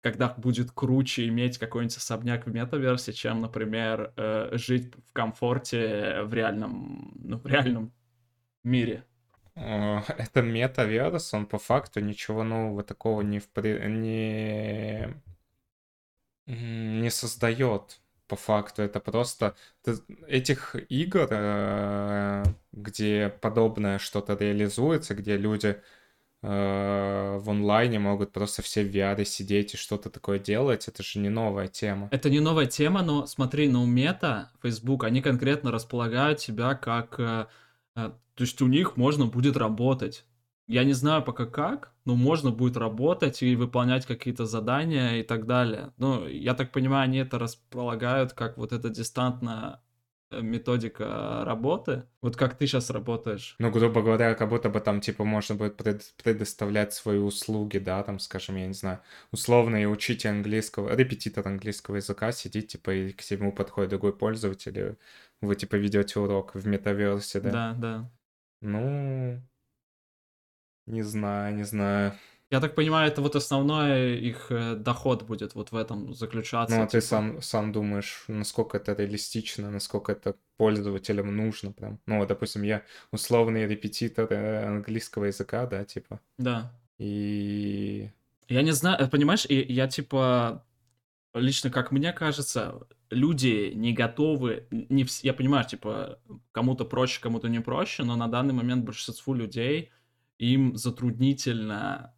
когда 0.00 0.30
будет 0.38 0.72
круче 0.72 1.28
иметь 1.28 1.58
какой-нибудь 1.58 1.98
особняк 1.98 2.46
в 2.46 2.50
метаверсе, 2.50 3.12
чем, 3.12 3.42
например, 3.42 4.14
э, 4.16 4.56
жить 4.56 4.94
в 5.06 5.12
комфорте 5.12 6.22
в 6.22 6.32
реальном, 6.32 7.12
ну, 7.22 7.36
в 7.36 7.46
реальном 7.46 7.92
мире. 8.64 9.04
Э, 9.54 9.98
Это 10.16 10.40
метаверс, 10.40 11.34
он 11.34 11.44
по 11.44 11.58
факту 11.58 12.00
ничего 12.00 12.42
нового 12.42 12.82
такого 12.82 13.20
не, 13.20 13.38
впри- 13.38 13.86
не... 13.86 15.14
не 16.46 17.10
создает. 17.10 18.00
По 18.28 18.36
факту 18.36 18.82
это 18.82 19.00
просто 19.00 19.54
этих 20.26 20.76
игр, 20.88 21.28
э, 21.30 22.44
где 22.72 23.28
подобное 23.40 23.98
что-то 23.98 24.34
реализуется, 24.34 25.14
где 25.14 25.36
люди 25.36 25.80
э, 26.42 27.38
в 27.38 27.50
онлайне 27.50 27.98
могут 27.98 28.32
просто 28.32 28.62
все 28.62 28.84
в 28.84 28.94
VR 28.94 29.24
сидеть 29.24 29.74
и 29.74 29.76
что-то 29.76 30.08
такое 30.08 30.38
делать, 30.38 30.88
это 30.88 31.02
же 31.02 31.18
не 31.18 31.28
новая 31.28 31.68
тема. 31.68 32.08
Это 32.10 32.30
не 32.30 32.40
новая 32.40 32.66
тема, 32.66 33.02
но 33.02 33.26
смотри, 33.26 33.68
но 33.68 33.82
у 33.82 33.86
Мета, 33.86 34.50
Facebook, 34.62 35.04
они 35.04 35.20
конкретно 35.20 35.70
располагают 35.70 36.40
себя 36.40 36.74
как... 36.74 37.18
э, 37.18 37.46
то 37.94 38.44
есть 38.44 38.62
у 38.62 38.66
них 38.66 38.96
можно 38.96 39.26
будет 39.26 39.56
работать. 39.56 40.24
Я 40.68 40.84
не 40.84 40.92
знаю 40.92 41.22
пока 41.22 41.46
как, 41.46 41.92
но 42.04 42.14
можно 42.14 42.50
будет 42.50 42.76
работать 42.76 43.42
и 43.42 43.56
выполнять 43.56 44.06
какие-то 44.06 44.46
задания 44.46 45.16
и 45.16 45.22
так 45.22 45.46
далее. 45.46 45.92
Ну, 45.98 46.26
я 46.26 46.54
так 46.54 46.72
понимаю, 46.72 47.04
они 47.04 47.18
это 47.18 47.38
располагают 47.38 48.32
как 48.32 48.56
вот 48.56 48.72
эта 48.72 48.88
дистантная 48.88 49.80
э, 50.30 50.40
методика 50.40 51.42
работы. 51.44 52.04
Вот 52.22 52.36
как 52.36 52.56
ты 52.56 52.66
сейчас 52.66 52.90
работаешь. 52.90 53.56
Ну, 53.58 53.70
грубо 53.70 54.02
говоря, 54.02 54.34
как 54.34 54.48
будто 54.48 54.70
бы 54.70 54.80
там, 54.80 55.00
типа, 55.00 55.24
можно 55.24 55.56
будет 55.56 55.76
пред- 55.76 56.14
предоставлять 56.22 56.92
свои 56.94 57.18
услуги, 57.18 57.78
да, 57.78 58.02
там, 58.02 58.18
скажем, 58.18 58.56
я 58.56 58.66
не 58.66 58.74
знаю, 58.74 59.00
условно 59.30 59.76
и 59.76 59.86
учить 59.86 60.24
английского, 60.26 60.94
репетитор 60.94 61.46
английского 61.46 61.96
языка 61.96 62.32
сидит, 62.32 62.68
типа, 62.68 62.92
и 62.92 63.12
к 63.12 63.30
нему 63.30 63.52
подходит 63.52 63.90
другой 63.90 64.16
пользователь, 64.16 64.78
и 64.78 64.94
вы, 65.44 65.54
типа, 65.56 65.76
ведете 65.76 66.20
урок 66.20 66.54
в 66.54 66.66
метаверсе, 66.66 67.40
да? 67.40 67.50
Да, 67.50 67.74
да. 67.78 68.10
Ну, 68.60 69.42
не 70.92 71.02
знаю, 71.02 71.54
не 71.54 71.64
знаю. 71.64 72.12
Я 72.50 72.60
так 72.60 72.74
понимаю, 72.74 73.08
это 73.10 73.22
вот 73.22 73.34
основной 73.34 74.18
их 74.18 74.50
э, 74.50 74.74
доход 74.76 75.22
будет 75.22 75.54
вот 75.54 75.72
в 75.72 75.76
этом 75.76 76.12
заключаться. 76.14 76.76
Ну, 76.76 76.82
а 76.82 76.86
ты 76.86 77.00
типа. 77.00 77.06
сам, 77.06 77.42
сам 77.42 77.72
думаешь, 77.72 78.24
насколько 78.28 78.76
это 78.76 78.92
реалистично, 78.92 79.70
насколько 79.70 80.12
это 80.12 80.36
пользователям 80.58 81.34
нужно 81.34 81.72
прям. 81.72 81.98
Ну, 82.06 82.18
вот, 82.18 82.28
допустим, 82.28 82.62
я 82.62 82.82
условный 83.10 83.66
репетитор 83.66 84.30
э, 84.30 84.66
английского 84.66 85.24
языка, 85.26 85.66
да, 85.66 85.84
типа, 85.84 86.20
Да. 86.36 86.70
и 86.98 88.10
Я 88.48 88.62
не 88.62 88.72
знаю, 88.72 89.00
э, 89.00 89.08
понимаешь, 89.08 89.46
и 89.48 89.72
я 89.72 89.88
типа 89.88 90.62
лично, 91.34 91.70
как 91.70 91.90
мне 91.90 92.12
кажется, 92.12 92.86
люди 93.08 93.72
не 93.74 93.94
готовы, 93.94 94.66
не 94.70 95.06
я 95.22 95.32
понимаю, 95.32 95.64
типа 95.66 96.18
кому-то 96.52 96.84
проще, 96.84 97.18
кому-то 97.22 97.48
не 97.48 97.60
проще, 97.60 98.02
но 98.04 98.14
на 98.16 98.28
данный 98.28 98.52
момент 98.52 98.84
большинству 98.84 99.32
людей 99.32 99.90
им 100.50 100.76
затруднительно 100.76 102.14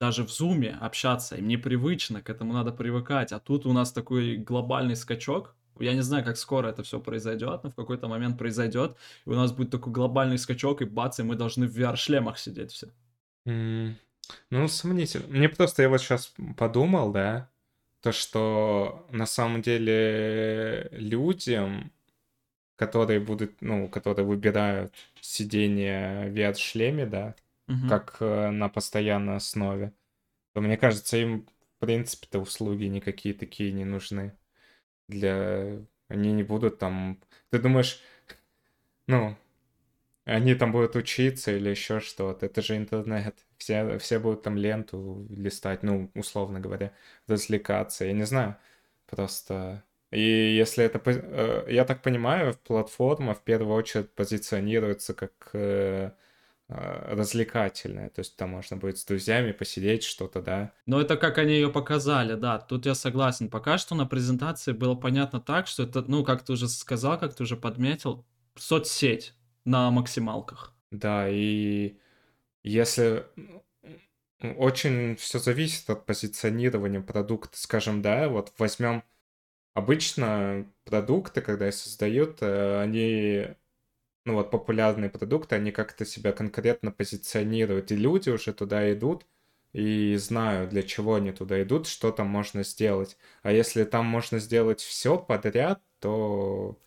даже 0.00 0.24
в 0.24 0.30
зуме 0.30 0.76
общаться, 0.80 1.36
им 1.36 1.48
непривычно, 1.48 2.22
к 2.22 2.30
этому 2.30 2.52
надо 2.52 2.72
привыкать, 2.72 3.32
а 3.32 3.40
тут 3.40 3.66
у 3.66 3.72
нас 3.72 3.92
такой 3.92 4.36
глобальный 4.36 4.96
скачок, 4.96 5.56
я 5.80 5.94
не 5.94 6.02
знаю, 6.02 6.24
как 6.24 6.36
скоро 6.36 6.68
это 6.68 6.82
все 6.82 7.00
произойдет, 7.00 7.64
но 7.64 7.70
в 7.70 7.74
какой-то 7.74 8.08
момент 8.08 8.38
произойдет, 8.38 8.96
и 9.26 9.30
у 9.30 9.34
нас 9.34 9.52
будет 9.52 9.70
такой 9.70 9.92
глобальный 9.92 10.38
скачок, 10.38 10.82
и 10.82 10.84
бац, 10.84 11.18
и 11.20 11.22
мы 11.22 11.36
должны 11.36 11.66
в 11.66 11.76
VR-шлемах 11.76 12.38
сидеть 12.38 12.72
все. 12.72 12.88
М, 13.46 13.96
Ну, 14.50 14.68
сомнительно. 14.68 15.26
Мне 15.28 15.48
просто, 15.48 15.82
я 15.82 15.88
вот 15.88 16.00
сейчас 16.00 16.34
подумал, 16.56 17.12
да, 17.12 17.48
то, 18.02 18.12
что 18.12 19.06
на 19.10 19.26
самом 19.26 19.62
деле 19.62 20.88
людям, 20.92 21.92
которые 22.76 23.20
будут, 23.20 23.62
ну, 23.62 23.88
которые 23.88 24.26
выбирают 24.26 24.94
сидение 25.20 26.30
в 26.30 26.34
VR-шлеме, 26.34 27.06
да, 27.06 27.36
Мгм. 27.66 27.88
как 27.88 28.16
э, 28.20 28.50
на 28.50 28.68
постоянной 28.68 29.36
основе, 29.36 29.92
то 30.54 30.60
мне 30.60 30.76
кажется, 30.78 31.16
им, 31.18 31.48
в 31.76 31.80
принципе-то, 31.80 32.40
услуги 32.40 32.84
никакие 32.86 33.34
такие 33.34 33.72
не 33.72 33.84
нужны. 33.84 34.36
Для... 35.08 35.80
Они 36.08 36.32
не 36.32 36.42
будут 36.44 36.78
там... 36.78 37.20
Ты 37.50 37.60
думаешь, 37.60 38.02
ну, 39.06 39.36
они 40.24 40.54
там 40.54 40.72
будут 40.72 40.96
учиться 40.96 41.52
или 41.56 41.70
еще 41.70 42.00
что-то. 42.00 42.46
Это 42.46 42.62
же 42.62 42.76
интернет. 42.76 43.46
Все, 43.58 43.98
все 43.98 44.18
будут 44.20 44.42
там 44.42 44.56
ленту 44.56 45.26
листать, 45.30 45.82
ну, 45.82 46.10
условно 46.14 46.60
говоря, 46.60 46.92
развлекаться. 47.28 48.06
Я 48.06 48.12
не 48.12 48.24
знаю. 48.26 48.56
Просто... 49.06 49.84
И 50.12 50.20
если 50.20 50.84
это... 50.84 51.00
э, 51.06 51.66
Я 51.72 51.84
так 51.84 52.02
понимаю, 52.02 52.54
платформа 52.64 53.34
в 53.34 53.42
первую 53.42 53.76
очередь 53.76 54.12
позиционируется 54.14 55.14
как 55.14 55.32
э, 55.54 56.12
развлекательная. 56.68 58.10
То 58.10 58.20
есть 58.20 58.36
там 58.36 58.50
можно 58.50 58.76
будет 58.76 58.98
с 58.98 59.04
друзьями 59.04 59.52
посидеть, 59.52 60.02
что-то, 60.02 60.42
да. 60.42 60.72
Но 60.86 61.00
это 61.00 61.16
как 61.16 61.38
они 61.38 61.54
ее 61.54 61.70
показали, 61.70 62.34
да, 62.34 62.58
тут 62.58 62.86
я 62.86 62.94
согласен. 62.94 63.48
Пока 63.48 63.78
что 63.78 63.94
на 63.94 64.06
презентации 64.06 64.72
было 64.72 64.94
понятно 64.94 65.40
так, 65.40 65.66
что 65.68 65.84
это, 65.84 66.02
ну, 66.02 66.24
как 66.24 66.42
ты 66.42 66.52
уже 66.52 66.68
сказал, 66.68 67.18
как 67.18 67.34
ты 67.34 67.44
уже 67.44 67.56
подметил, 67.56 68.26
соцсеть 68.56 69.34
на 69.64 69.90
максималках. 69.90 70.74
Да, 70.90 71.28
и 71.28 71.98
если 72.62 73.26
очень 74.56 75.16
все 75.16 75.38
зависит 75.38 75.88
от 75.88 76.04
позиционирования 76.06 77.00
продукта, 77.00 77.56
скажем, 77.58 78.02
да, 78.02 78.28
вот 78.28 78.52
возьмем 78.58 79.02
обычно 79.74 80.66
продукты, 80.84 81.40
когда 81.40 81.68
их 81.68 81.74
создают, 81.74 82.38
э, 82.40 82.80
они, 82.80 83.48
ну 84.26 84.34
вот 84.34 84.50
популярные 84.50 85.10
продукты, 85.10 85.56
они 85.56 85.72
как-то 85.72 86.04
себя 86.04 86.32
конкретно 86.32 86.92
позиционируют, 86.92 87.92
и 87.92 87.96
люди 87.96 88.30
уже 88.30 88.52
туда 88.52 88.92
идут 88.92 89.26
и 89.72 90.16
знают, 90.16 90.70
для 90.70 90.82
чего 90.82 91.16
они 91.16 91.32
туда 91.32 91.62
идут, 91.62 91.86
что 91.86 92.12
там 92.12 92.28
можно 92.28 92.64
сделать. 92.64 93.16
А 93.42 93.52
если 93.52 93.84
там 93.84 94.06
можно 94.06 94.38
сделать 94.38 94.80
все 94.80 95.18
подряд, 95.18 95.82
то 96.00 96.78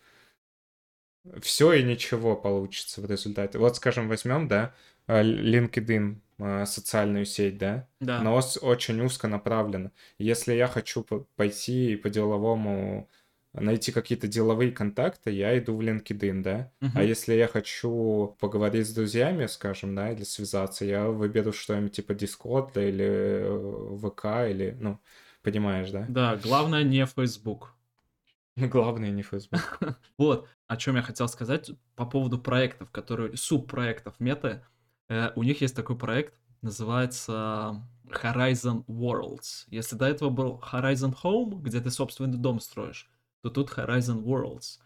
все 1.41 1.73
и 1.73 1.83
ничего 1.83 2.35
получится 2.35 3.01
в 3.01 3.05
результате. 3.09 3.57
Вот, 3.57 3.75
скажем, 3.75 4.07
возьмем, 4.07 4.47
да, 4.47 4.73
э, 5.07 5.21
LinkedIn 5.23 6.17
э, 6.39 6.65
социальную 6.65 7.25
сеть, 7.25 7.57
да? 7.57 7.87
Да. 7.99 8.31
Ос- 8.33 8.57
очень 8.61 8.99
узко 9.01 9.27
направлена. 9.27 9.91
Если 10.17 10.53
я 10.53 10.67
хочу 10.67 11.03
по- 11.03 11.25
пойти 11.35 11.95
по-деловому 11.95 13.09
найти 13.53 13.91
какие-то 13.91 14.27
деловые 14.27 14.71
контакты, 14.71 15.31
я 15.31 15.57
иду 15.57 15.75
в 15.75 15.81
LinkedIn, 15.81 16.41
да? 16.41 16.71
А 16.81 16.85
Мгм. 16.85 17.01
если 17.01 17.33
я 17.33 17.47
хочу 17.47 18.35
поговорить 18.39 18.87
с 18.87 18.93
друзьями, 18.93 19.47
скажем, 19.47 19.95
да, 19.95 20.11
или 20.11 20.23
связаться, 20.23 20.85
я 20.85 21.07
выберу 21.07 21.51
что-нибудь 21.51 21.93
типа 21.93 22.13
Discord 22.13 22.71
да, 22.73 22.83
или 22.83 23.05
э, 23.05 23.97
ВК, 23.97 24.25
или, 24.49 24.77
ну, 24.79 24.99
понимаешь, 25.41 25.89
да? 25.91 26.05
Да, 26.09 26.35
главное 26.35 26.83
не 26.83 27.05
Facebook. 27.05 27.75
Главное 28.55 29.11
не 29.11 29.23
Facebook. 29.23 29.79
Вот, 30.17 30.47
о 30.67 30.77
чем 30.77 30.95
я 30.97 31.01
хотел 31.01 31.27
сказать 31.27 31.71
по 31.95 32.05
поводу 32.05 32.39
проектов, 32.39 32.91
которые, 32.91 33.35
субпроектов 33.37 34.19
меты. 34.19 34.63
Э, 35.07 35.31
у 35.35 35.43
них 35.43 35.61
есть 35.61 35.75
такой 35.75 35.97
проект, 35.97 36.33
называется 36.61 37.81
Horizon 38.05 38.85
Worlds. 38.85 39.65
Если 39.67 39.95
до 39.95 40.05
этого 40.05 40.29
был 40.29 40.61
Horizon 40.71 41.15
Home, 41.23 41.61
где 41.61 41.79
ты 41.79 41.89
собственный 41.89 42.37
дом 42.37 42.59
строишь, 42.59 43.09
то 43.41 43.49
тут 43.49 43.71
Horizon 43.71 44.23
Worlds. 44.23 44.79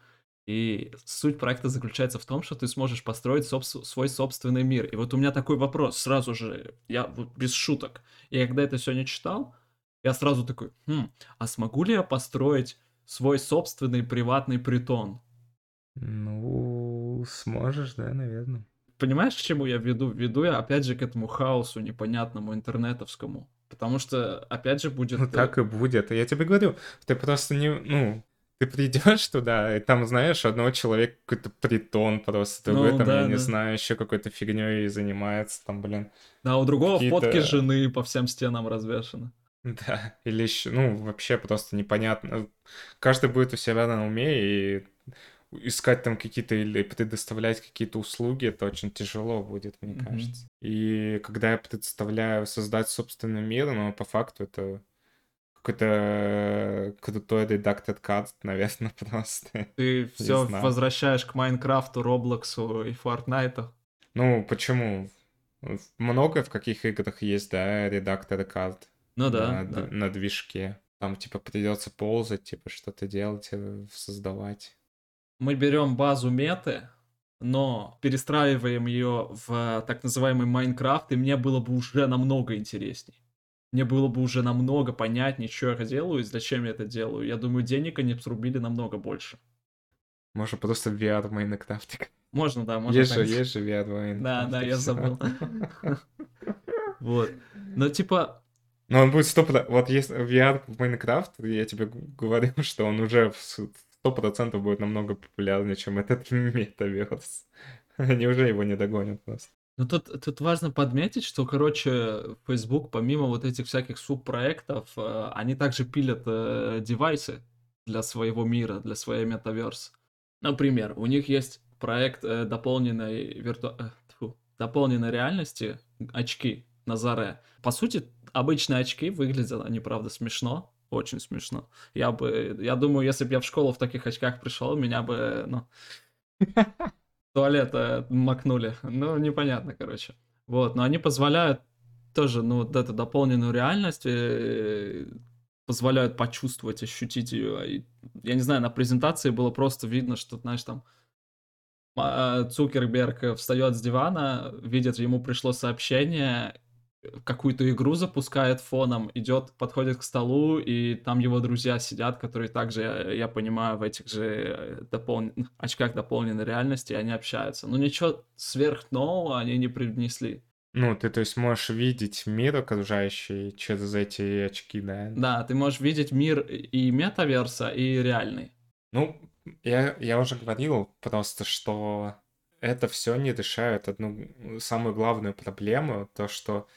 И 0.46 0.92
суть 1.06 1.40
проекта 1.40 1.70
заключается 1.70 2.20
в 2.20 2.26
том, 2.26 2.44
что 2.44 2.56
ты 2.56 2.68
сможешь 2.68 3.04
построить 3.04 3.46
собс- 3.46 3.84
свой 3.86 4.10
собственный 4.10 4.64
мир. 4.64 4.86
И 4.86 4.96
вот 4.96 5.14
у 5.14 5.18
меня 5.18 5.32
такой 5.32 5.58
вопрос 5.58 5.98
сразу 5.98 6.34
же, 6.34 6.76
я 6.90 7.08
вот 7.08 7.36
без 7.38 7.54
шуток. 7.54 8.02
Я 8.30 8.46
когда 8.46 8.64
это 8.64 8.78
сегодня 8.78 9.06
читал, 9.06 9.56
я 10.04 10.14
сразу 10.14 10.46
такой, 10.46 10.72
«Хм, 10.86 11.10
а 11.38 11.48
смогу 11.48 11.86
ли 11.86 11.94
я 11.94 12.04
построить 12.04 12.78
свой 13.06 13.40
собственный 13.40 14.04
приватный 14.04 14.60
притон? 14.60 15.22
Ну, 15.96 17.24
сможешь, 17.28 17.94
да, 17.94 18.14
наверное. 18.14 18.66
Понимаешь, 18.98 19.36
к 19.36 19.40
чему 19.40 19.66
я 19.66 19.78
веду? 19.78 20.10
Веду 20.10 20.44
я, 20.44 20.58
опять 20.58 20.86
же, 20.86 20.96
к 20.96 21.02
этому 21.02 21.28
хаосу 21.28 21.80
непонятному 21.80 22.54
интернетовскому. 22.54 23.50
Потому 23.70 24.00
что, 24.00 24.40
опять 24.50 24.82
же, 24.82 24.90
будет... 24.90 25.20
Ну, 25.20 25.26
э, 25.26 25.30
так 25.30 25.58
и 25.58 25.64
будет. 25.64 26.12
Я 26.12 26.26
тебе 26.26 26.46
говорю, 26.46 26.76
ты 27.06 27.16
просто 27.16 27.56
не, 27.56 27.74
ну, 27.74 28.24
ты 28.66 28.72
придешь 28.72 29.28
туда, 29.30 29.76
и 29.78 29.80
там, 29.80 30.06
знаешь, 30.06 30.46
одного 30.46 30.72
человека 30.72 31.18
какой-то 31.26 31.50
притон 31.50 32.20
просто, 32.22 32.72
другой 32.72 32.92
Ну, 32.92 32.98
там, 32.98 33.08
да, 33.08 33.22
я 33.22 33.24
не 33.24 33.38
да. 33.38 33.38
знаю, 33.38 33.74
еще 33.74 33.96
какой-то 33.96 34.30
фигней 34.30 34.88
занимается, 34.88 35.64
там, 35.66 35.82
блин. 35.82 36.12
Да, 36.44 36.58
у 36.58 36.64
другого 36.66 37.00
фотки 37.02 37.38
жены 37.42 37.90
по 37.90 38.02
всем 38.04 38.28
стенам 38.28 38.68
развешаны. 38.68 39.32
Да, 39.64 40.20
или 40.26 40.44
еще, 40.44 40.72
ну, 40.72 40.98
вообще 40.98 41.38
просто 41.38 41.76
непонятно. 41.78 42.50
Каждый 43.00 43.30
будет 43.30 43.54
у 43.54 43.58
себя 43.58 43.88
на 43.88 44.06
уме, 44.06 44.42
и 44.42 44.88
искать 45.52 46.04
там 46.04 46.18
какие-то 46.18 46.56
или 46.56 46.84
предоставлять 46.84 47.62
какие-то 47.62 48.00
услуги, 48.00 48.48
это 48.48 48.66
очень 48.66 48.92
тяжело 48.92 49.44
будет, 49.44 49.82
мне 49.82 49.96
Мгм. 49.96 49.96
кажется. 49.96 50.48
И 50.62 51.20
когда 51.24 51.52
я 51.54 51.58
представляю 51.58 52.46
создать 52.48 52.90
собственный 52.90 53.42
мир, 53.42 53.72
но 53.74 53.94
по 53.94 54.04
факту 54.06 54.44
это 54.44 54.82
какой-то 55.64 56.94
крутой 57.00 57.48
редактор 57.48 57.96
карт, 57.96 58.36
наверное, 58.44 58.92
просто. 59.00 59.68
Ты 59.76 60.12
все 60.16 60.46
возвращаешь 60.46 61.26
к 61.26 61.36
Майнкрафту, 61.36 62.04
Роблоксу 62.04 62.84
и 62.84 62.92
Фортнайту. 62.92 63.74
Ну, 64.14 64.44
почему? 64.44 65.10
Много 65.98 66.44
в 66.44 66.50
каких 66.50 66.86
играх 66.86 67.22
есть, 67.22 67.50
да, 67.52 67.90
редакторы 67.90 68.44
карт 68.44 68.90
Ну 69.16 69.30
да, 69.30 69.64
на, 69.64 69.66
да. 69.66 69.88
на 69.90 70.10
движке. 70.10 70.80
Там, 71.00 71.16
типа, 71.16 71.40
придется 71.40 71.90
ползать, 71.90 72.44
типа, 72.44 72.70
что-то 72.70 73.08
делать, 73.08 73.50
э, 73.52 73.86
создавать. 73.92 74.78
Мы 75.40 75.56
берем 75.56 75.96
базу 75.96 76.30
меты, 76.30 76.90
но 77.40 77.98
перестраиваем 78.02 78.86
ее 78.86 79.30
в 79.32 79.84
так 79.88 80.04
называемый 80.04 80.46
Майнкрафт, 80.46 81.12
и 81.12 81.16
мне 81.16 81.36
было 81.36 81.60
бы 81.60 81.76
уже 81.76 82.08
намного 82.08 82.56
интересней. 82.56 83.23
Мне 83.74 83.86
было 83.86 84.08
бы 84.08 84.22
уже 84.22 84.44
намного 84.44 84.94
понятнее, 84.94 85.50
что 85.50 85.72
я 85.72 85.84
делаю 85.84 86.20
и 86.20 86.24
зачем 86.24 86.64
я 86.64 86.70
это 86.70 86.86
делаю. 86.86 87.26
Я 87.26 87.38
думаю, 87.38 87.64
денег 87.64 87.98
они 87.98 88.14
срубили 88.14 88.60
намного 88.60 88.98
больше. 88.98 89.40
Можно 90.36 90.60
просто 90.60 90.92
VR 90.92 91.28
в 91.28 91.32
Майнкрафте. 91.32 92.08
Можно, 92.32 92.66
да, 92.66 92.80
можно. 92.80 93.00
Есть 93.00 93.14
же, 93.14 93.20
так 93.22 93.28
есть 93.28 93.52
же 93.54 93.62
VR 93.62 93.84
в 93.86 93.94
Майнкрафте. 93.94 94.24
Да, 94.24 94.46
да, 94.46 94.62
я 94.62 94.78
забыл. 94.78 95.20
Вот. 97.00 97.32
Но 97.76 97.90
типа, 97.90 98.44
Но 98.90 99.02
он 99.02 99.12
будет 99.12 99.26
сто 99.26 99.44
Вот 99.70 99.90
если 99.90 100.18
VR 100.18 100.64
в 100.68 100.80
Майнкрафт, 100.80 101.34
я 101.40 101.66
тебе 101.66 101.88
г- 101.88 102.00
говорю, 102.16 102.54
что 102.62 102.86
он 102.86 103.00
уже 103.00 103.34
сто 103.36 104.12
процентов 104.12 104.62
будет 104.62 104.80
намного 104.80 105.16
популярнее, 105.16 105.76
чем 105.76 105.98
этот 105.98 106.30
метаверс. 106.32 107.48
Они 107.98 108.28
уже 108.28 108.48
его 108.48 108.64
не 108.64 108.76
догонят 108.76 109.24
просто. 109.24 109.50
Ну 109.78 109.88
тут, 109.88 110.22
тут 110.24 110.40
важно 110.42 110.70
подметить, 110.70 111.24
что, 111.24 111.46
короче, 111.46 112.36
Facebook, 112.46 112.92
помимо 112.92 113.26
вот 113.26 113.44
этих 113.44 113.66
всяких 113.66 113.98
субпроектов, 113.98 114.92
э, 114.98 115.32
они 115.34 115.56
также 115.56 115.84
пилят 115.84 116.24
э, 116.28 116.80
девайсы 116.82 117.42
для 117.88 118.04
своего 118.04 118.44
мира, 118.46 118.80
для 118.80 118.96
своей 118.96 119.26
метаверс. 119.26 119.92
Например, 120.42 120.94
у 120.96 121.08
них 121.08 121.28
есть 121.28 121.62
проект 121.80 122.24
э, 122.24 122.46
дополненной, 122.46 123.34
вирту... 123.34 123.76
э, 123.80 123.90
тьфу, 124.10 124.38
дополненной 124.60 125.10
реальности, 125.10 125.80
очки 126.12 126.68
на 126.86 126.96
заре. 126.96 127.42
По 127.64 127.72
сути, 127.72 128.08
обычные 128.32 128.80
очки 128.80 129.10
выглядят, 129.10 129.66
они, 129.66 129.80
правда, 129.80 130.10
смешно, 130.10 130.72
очень 130.92 131.20
смешно. 131.20 131.68
Я 131.96 132.12
бы, 132.12 132.58
я 132.62 132.76
думаю, 132.76 133.06
если 133.06 133.26
бы 133.26 133.32
я 133.32 133.40
в 133.40 133.46
школу 133.46 133.72
в 133.74 133.78
таких 133.80 134.06
очках 134.06 134.40
пришел, 134.40 134.76
меня 134.76 135.02
бы, 135.02 135.46
ну, 135.48 135.68
туалета 137.34 138.06
макнули. 138.10 138.76
Ну, 138.84 139.18
непонятно, 139.18 139.74
короче. 139.74 140.16
Вот, 140.48 140.76
но 140.76 140.84
они 140.84 140.98
позволяют 140.98 141.62
тоже, 142.14 142.44
ну, 142.44 142.58
вот 142.58 142.76
эту 142.76 142.94
дополненную 142.94 143.52
реальность, 143.52 144.06
э, 144.06 145.08
позволяют 145.66 146.16
почувствовать, 146.18 146.84
ощутить 146.84 147.32
ее. 147.32 147.68
И, 147.70 147.86
я 148.24 148.36
не 148.36 148.42
знаю, 148.42 148.62
на 148.62 148.70
презентации 148.70 149.30
было 149.30 149.50
просто 149.50 149.88
видно, 149.88 150.16
что, 150.16 150.38
знаешь, 150.38 150.64
там 150.64 150.84
а, 151.96 152.44
Цукерберг 152.46 153.36
встает 153.38 153.76
с 153.76 153.82
дивана, 153.82 154.54
видит, 154.62 154.98
ему 155.00 155.22
пришло 155.24 155.54
сообщение, 155.54 156.60
какую-то 157.24 157.70
игру 157.70 157.96
запускает 157.96 158.62
фоном, 158.62 159.12
идет, 159.14 159.52
подходит 159.58 159.98
к 159.98 160.04
столу, 160.04 160.60
и 160.60 160.96
там 160.96 161.20
его 161.20 161.40
друзья 161.40 161.80
сидят, 161.80 162.20
которые 162.20 162.50
также, 162.50 162.82
я, 162.82 163.12
я 163.12 163.28
понимаю, 163.28 163.78
в 163.78 163.84
этих 163.84 164.08
же 164.08 164.26
э, 164.26 164.84
допол- 164.92 165.34
очках 165.58 165.94
дополненной 165.94 166.46
реальности, 166.46 166.94
и 166.94 166.96
они 166.96 167.12
общаются. 167.12 167.68
Но 167.68 167.78
ничего 167.78 168.24
сверхнового 168.36 169.40
они 169.40 169.58
не 169.58 169.68
привнесли. 169.68 170.44
Ну, 170.74 170.96
ты, 170.96 171.10
то 171.10 171.20
есть, 171.20 171.38
можешь 171.38 171.70
видеть 171.70 172.26
мир 172.26 172.56
окружающий 172.56 173.56
через 173.56 173.94
эти 173.94 174.42
очки, 174.42 174.82
да? 174.82 175.12
Да, 175.16 175.44
ты 175.44 175.54
можешь 175.54 175.80
видеть 175.80 176.12
мир 176.12 176.40
и 176.40 176.90
метаверса, 176.90 177.70
и 177.70 178.02
реальный. 178.02 178.52
Ну, 178.92 179.16
я, 179.64 179.96
я 180.00 180.20
уже 180.20 180.36
говорил 180.36 180.90
просто, 181.00 181.44
что 181.44 182.16
это 182.60 182.88
все 182.88 183.16
не 183.18 183.34
решает 183.34 183.88
одну 183.88 184.60
самую 184.60 184.96
главную 184.96 185.34
проблему, 185.34 186.10
то, 186.16 186.28
что 186.28 186.68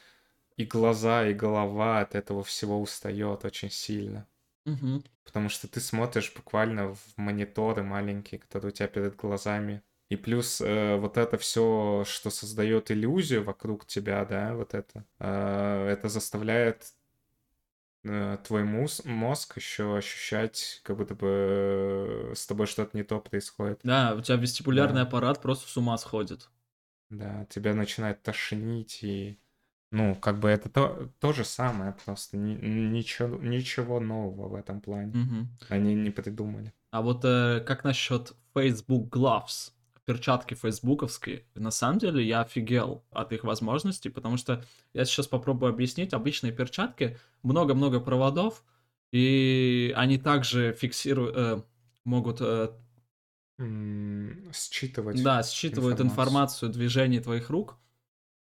и 0.57 0.65
глаза, 0.65 1.27
и 1.27 1.33
голова 1.33 1.99
от 2.01 2.15
этого 2.15 2.43
всего 2.43 2.81
устает 2.81 3.45
очень 3.45 3.69
сильно. 3.71 4.27
Мгм. 4.65 5.03
Потому 5.23 5.49
что 5.49 5.67
ты 5.67 5.79
смотришь 5.81 6.33
буквально 6.35 6.95
в 6.95 6.99
мониторы 7.17 7.83
маленькие, 7.83 8.39
которые 8.39 8.69
у 8.69 8.73
тебя 8.73 8.87
перед 8.87 9.15
глазами. 9.15 9.83
И 10.09 10.15
плюс 10.15 10.61
э, 10.61 10.95
вот 10.97 11.17
это 11.17 11.37
все, 11.37 12.03
что 12.05 12.29
создает 12.29 12.91
иллюзию 12.91 13.43
вокруг 13.43 13.85
тебя, 13.85 14.23
да, 14.25 14.55
вот 14.55 14.73
это, 14.73 15.05
э, 15.19 15.87
это 15.91 16.07
заставляет 16.09 16.93
э, 18.03 18.37
твой 18.45 18.63
мус- 18.63 19.05
мозг 19.05 19.57
еще 19.57 19.97
ощущать, 19.97 20.81
как 20.83 20.97
будто 20.97 21.15
бы 21.15 21.27
э, 22.31 22.33
с 22.35 22.45
тобой 22.47 22.67
что-то 22.67 22.95
не 22.97 23.03
то 23.03 23.19
происходит. 23.19 23.79
Да, 23.83 24.13
у 24.15 24.21
тебя 24.21 24.37
вестибулярный 24.37 25.01
Да. 25.01 25.07
аппарат 25.07 25.41
просто 25.41 25.67
с 25.67 25.77
ума 25.77 25.97
сходит. 25.97 26.49
Да, 27.09 27.45
тебя 27.49 27.73
начинает 27.73 28.23
тошнить 28.23 29.03
и... 29.03 29.39
Ну, 29.91 30.15
как 30.15 30.39
бы 30.39 30.49
это 30.49 30.69
то, 30.69 31.09
то 31.19 31.31
же 31.31 31.45
самое, 31.45 31.95
просто 32.05 32.35
ни- 32.37 32.55
ничего, 32.55 33.37
ничего 33.37 33.99
нового 33.99 34.49
в 34.49 34.55
этом 34.55 34.81
плане. 34.81 35.13
Мгм. 35.13 35.49
Они 35.69 35.95
не 35.95 36.09
придумали. 36.09 36.73
А 36.91 37.01
вот 37.01 37.23
э, 37.23 37.61
как 37.65 37.83
насчет 37.83 38.33
Facebook 38.53 39.15
Gloves? 39.15 39.71
Перчатки 40.05 40.53
фейсбуковские. 40.53 41.43
На 41.55 41.69
самом 41.71 41.99
деле 41.99 42.25
я 42.25 42.41
офигел 42.41 43.03
от 43.11 43.33
их 43.33 43.43
возможностей, 43.43 44.09
потому 44.09 44.37
что 44.37 44.63
я 44.93 45.03
сейчас 45.03 45.27
попробую 45.27 45.69
объяснить. 45.73 46.13
Обычные 46.13 46.53
перчатки, 46.53 47.17
много-много 47.43 47.99
проводов, 47.99 48.63
и 49.11 49.93
они 49.97 50.17
также 50.17 50.73
фиксируют, 50.73 51.35
э, 51.35 51.61
могут, 52.05 52.37
э, 52.41 52.69
Считывать. 54.53 55.21
да, 55.23 55.43
считывают 55.43 55.99
информацию. 55.99 56.05
информацию 56.05 56.71
движений 56.71 57.19
твоих 57.19 57.49
рук. 57.49 57.77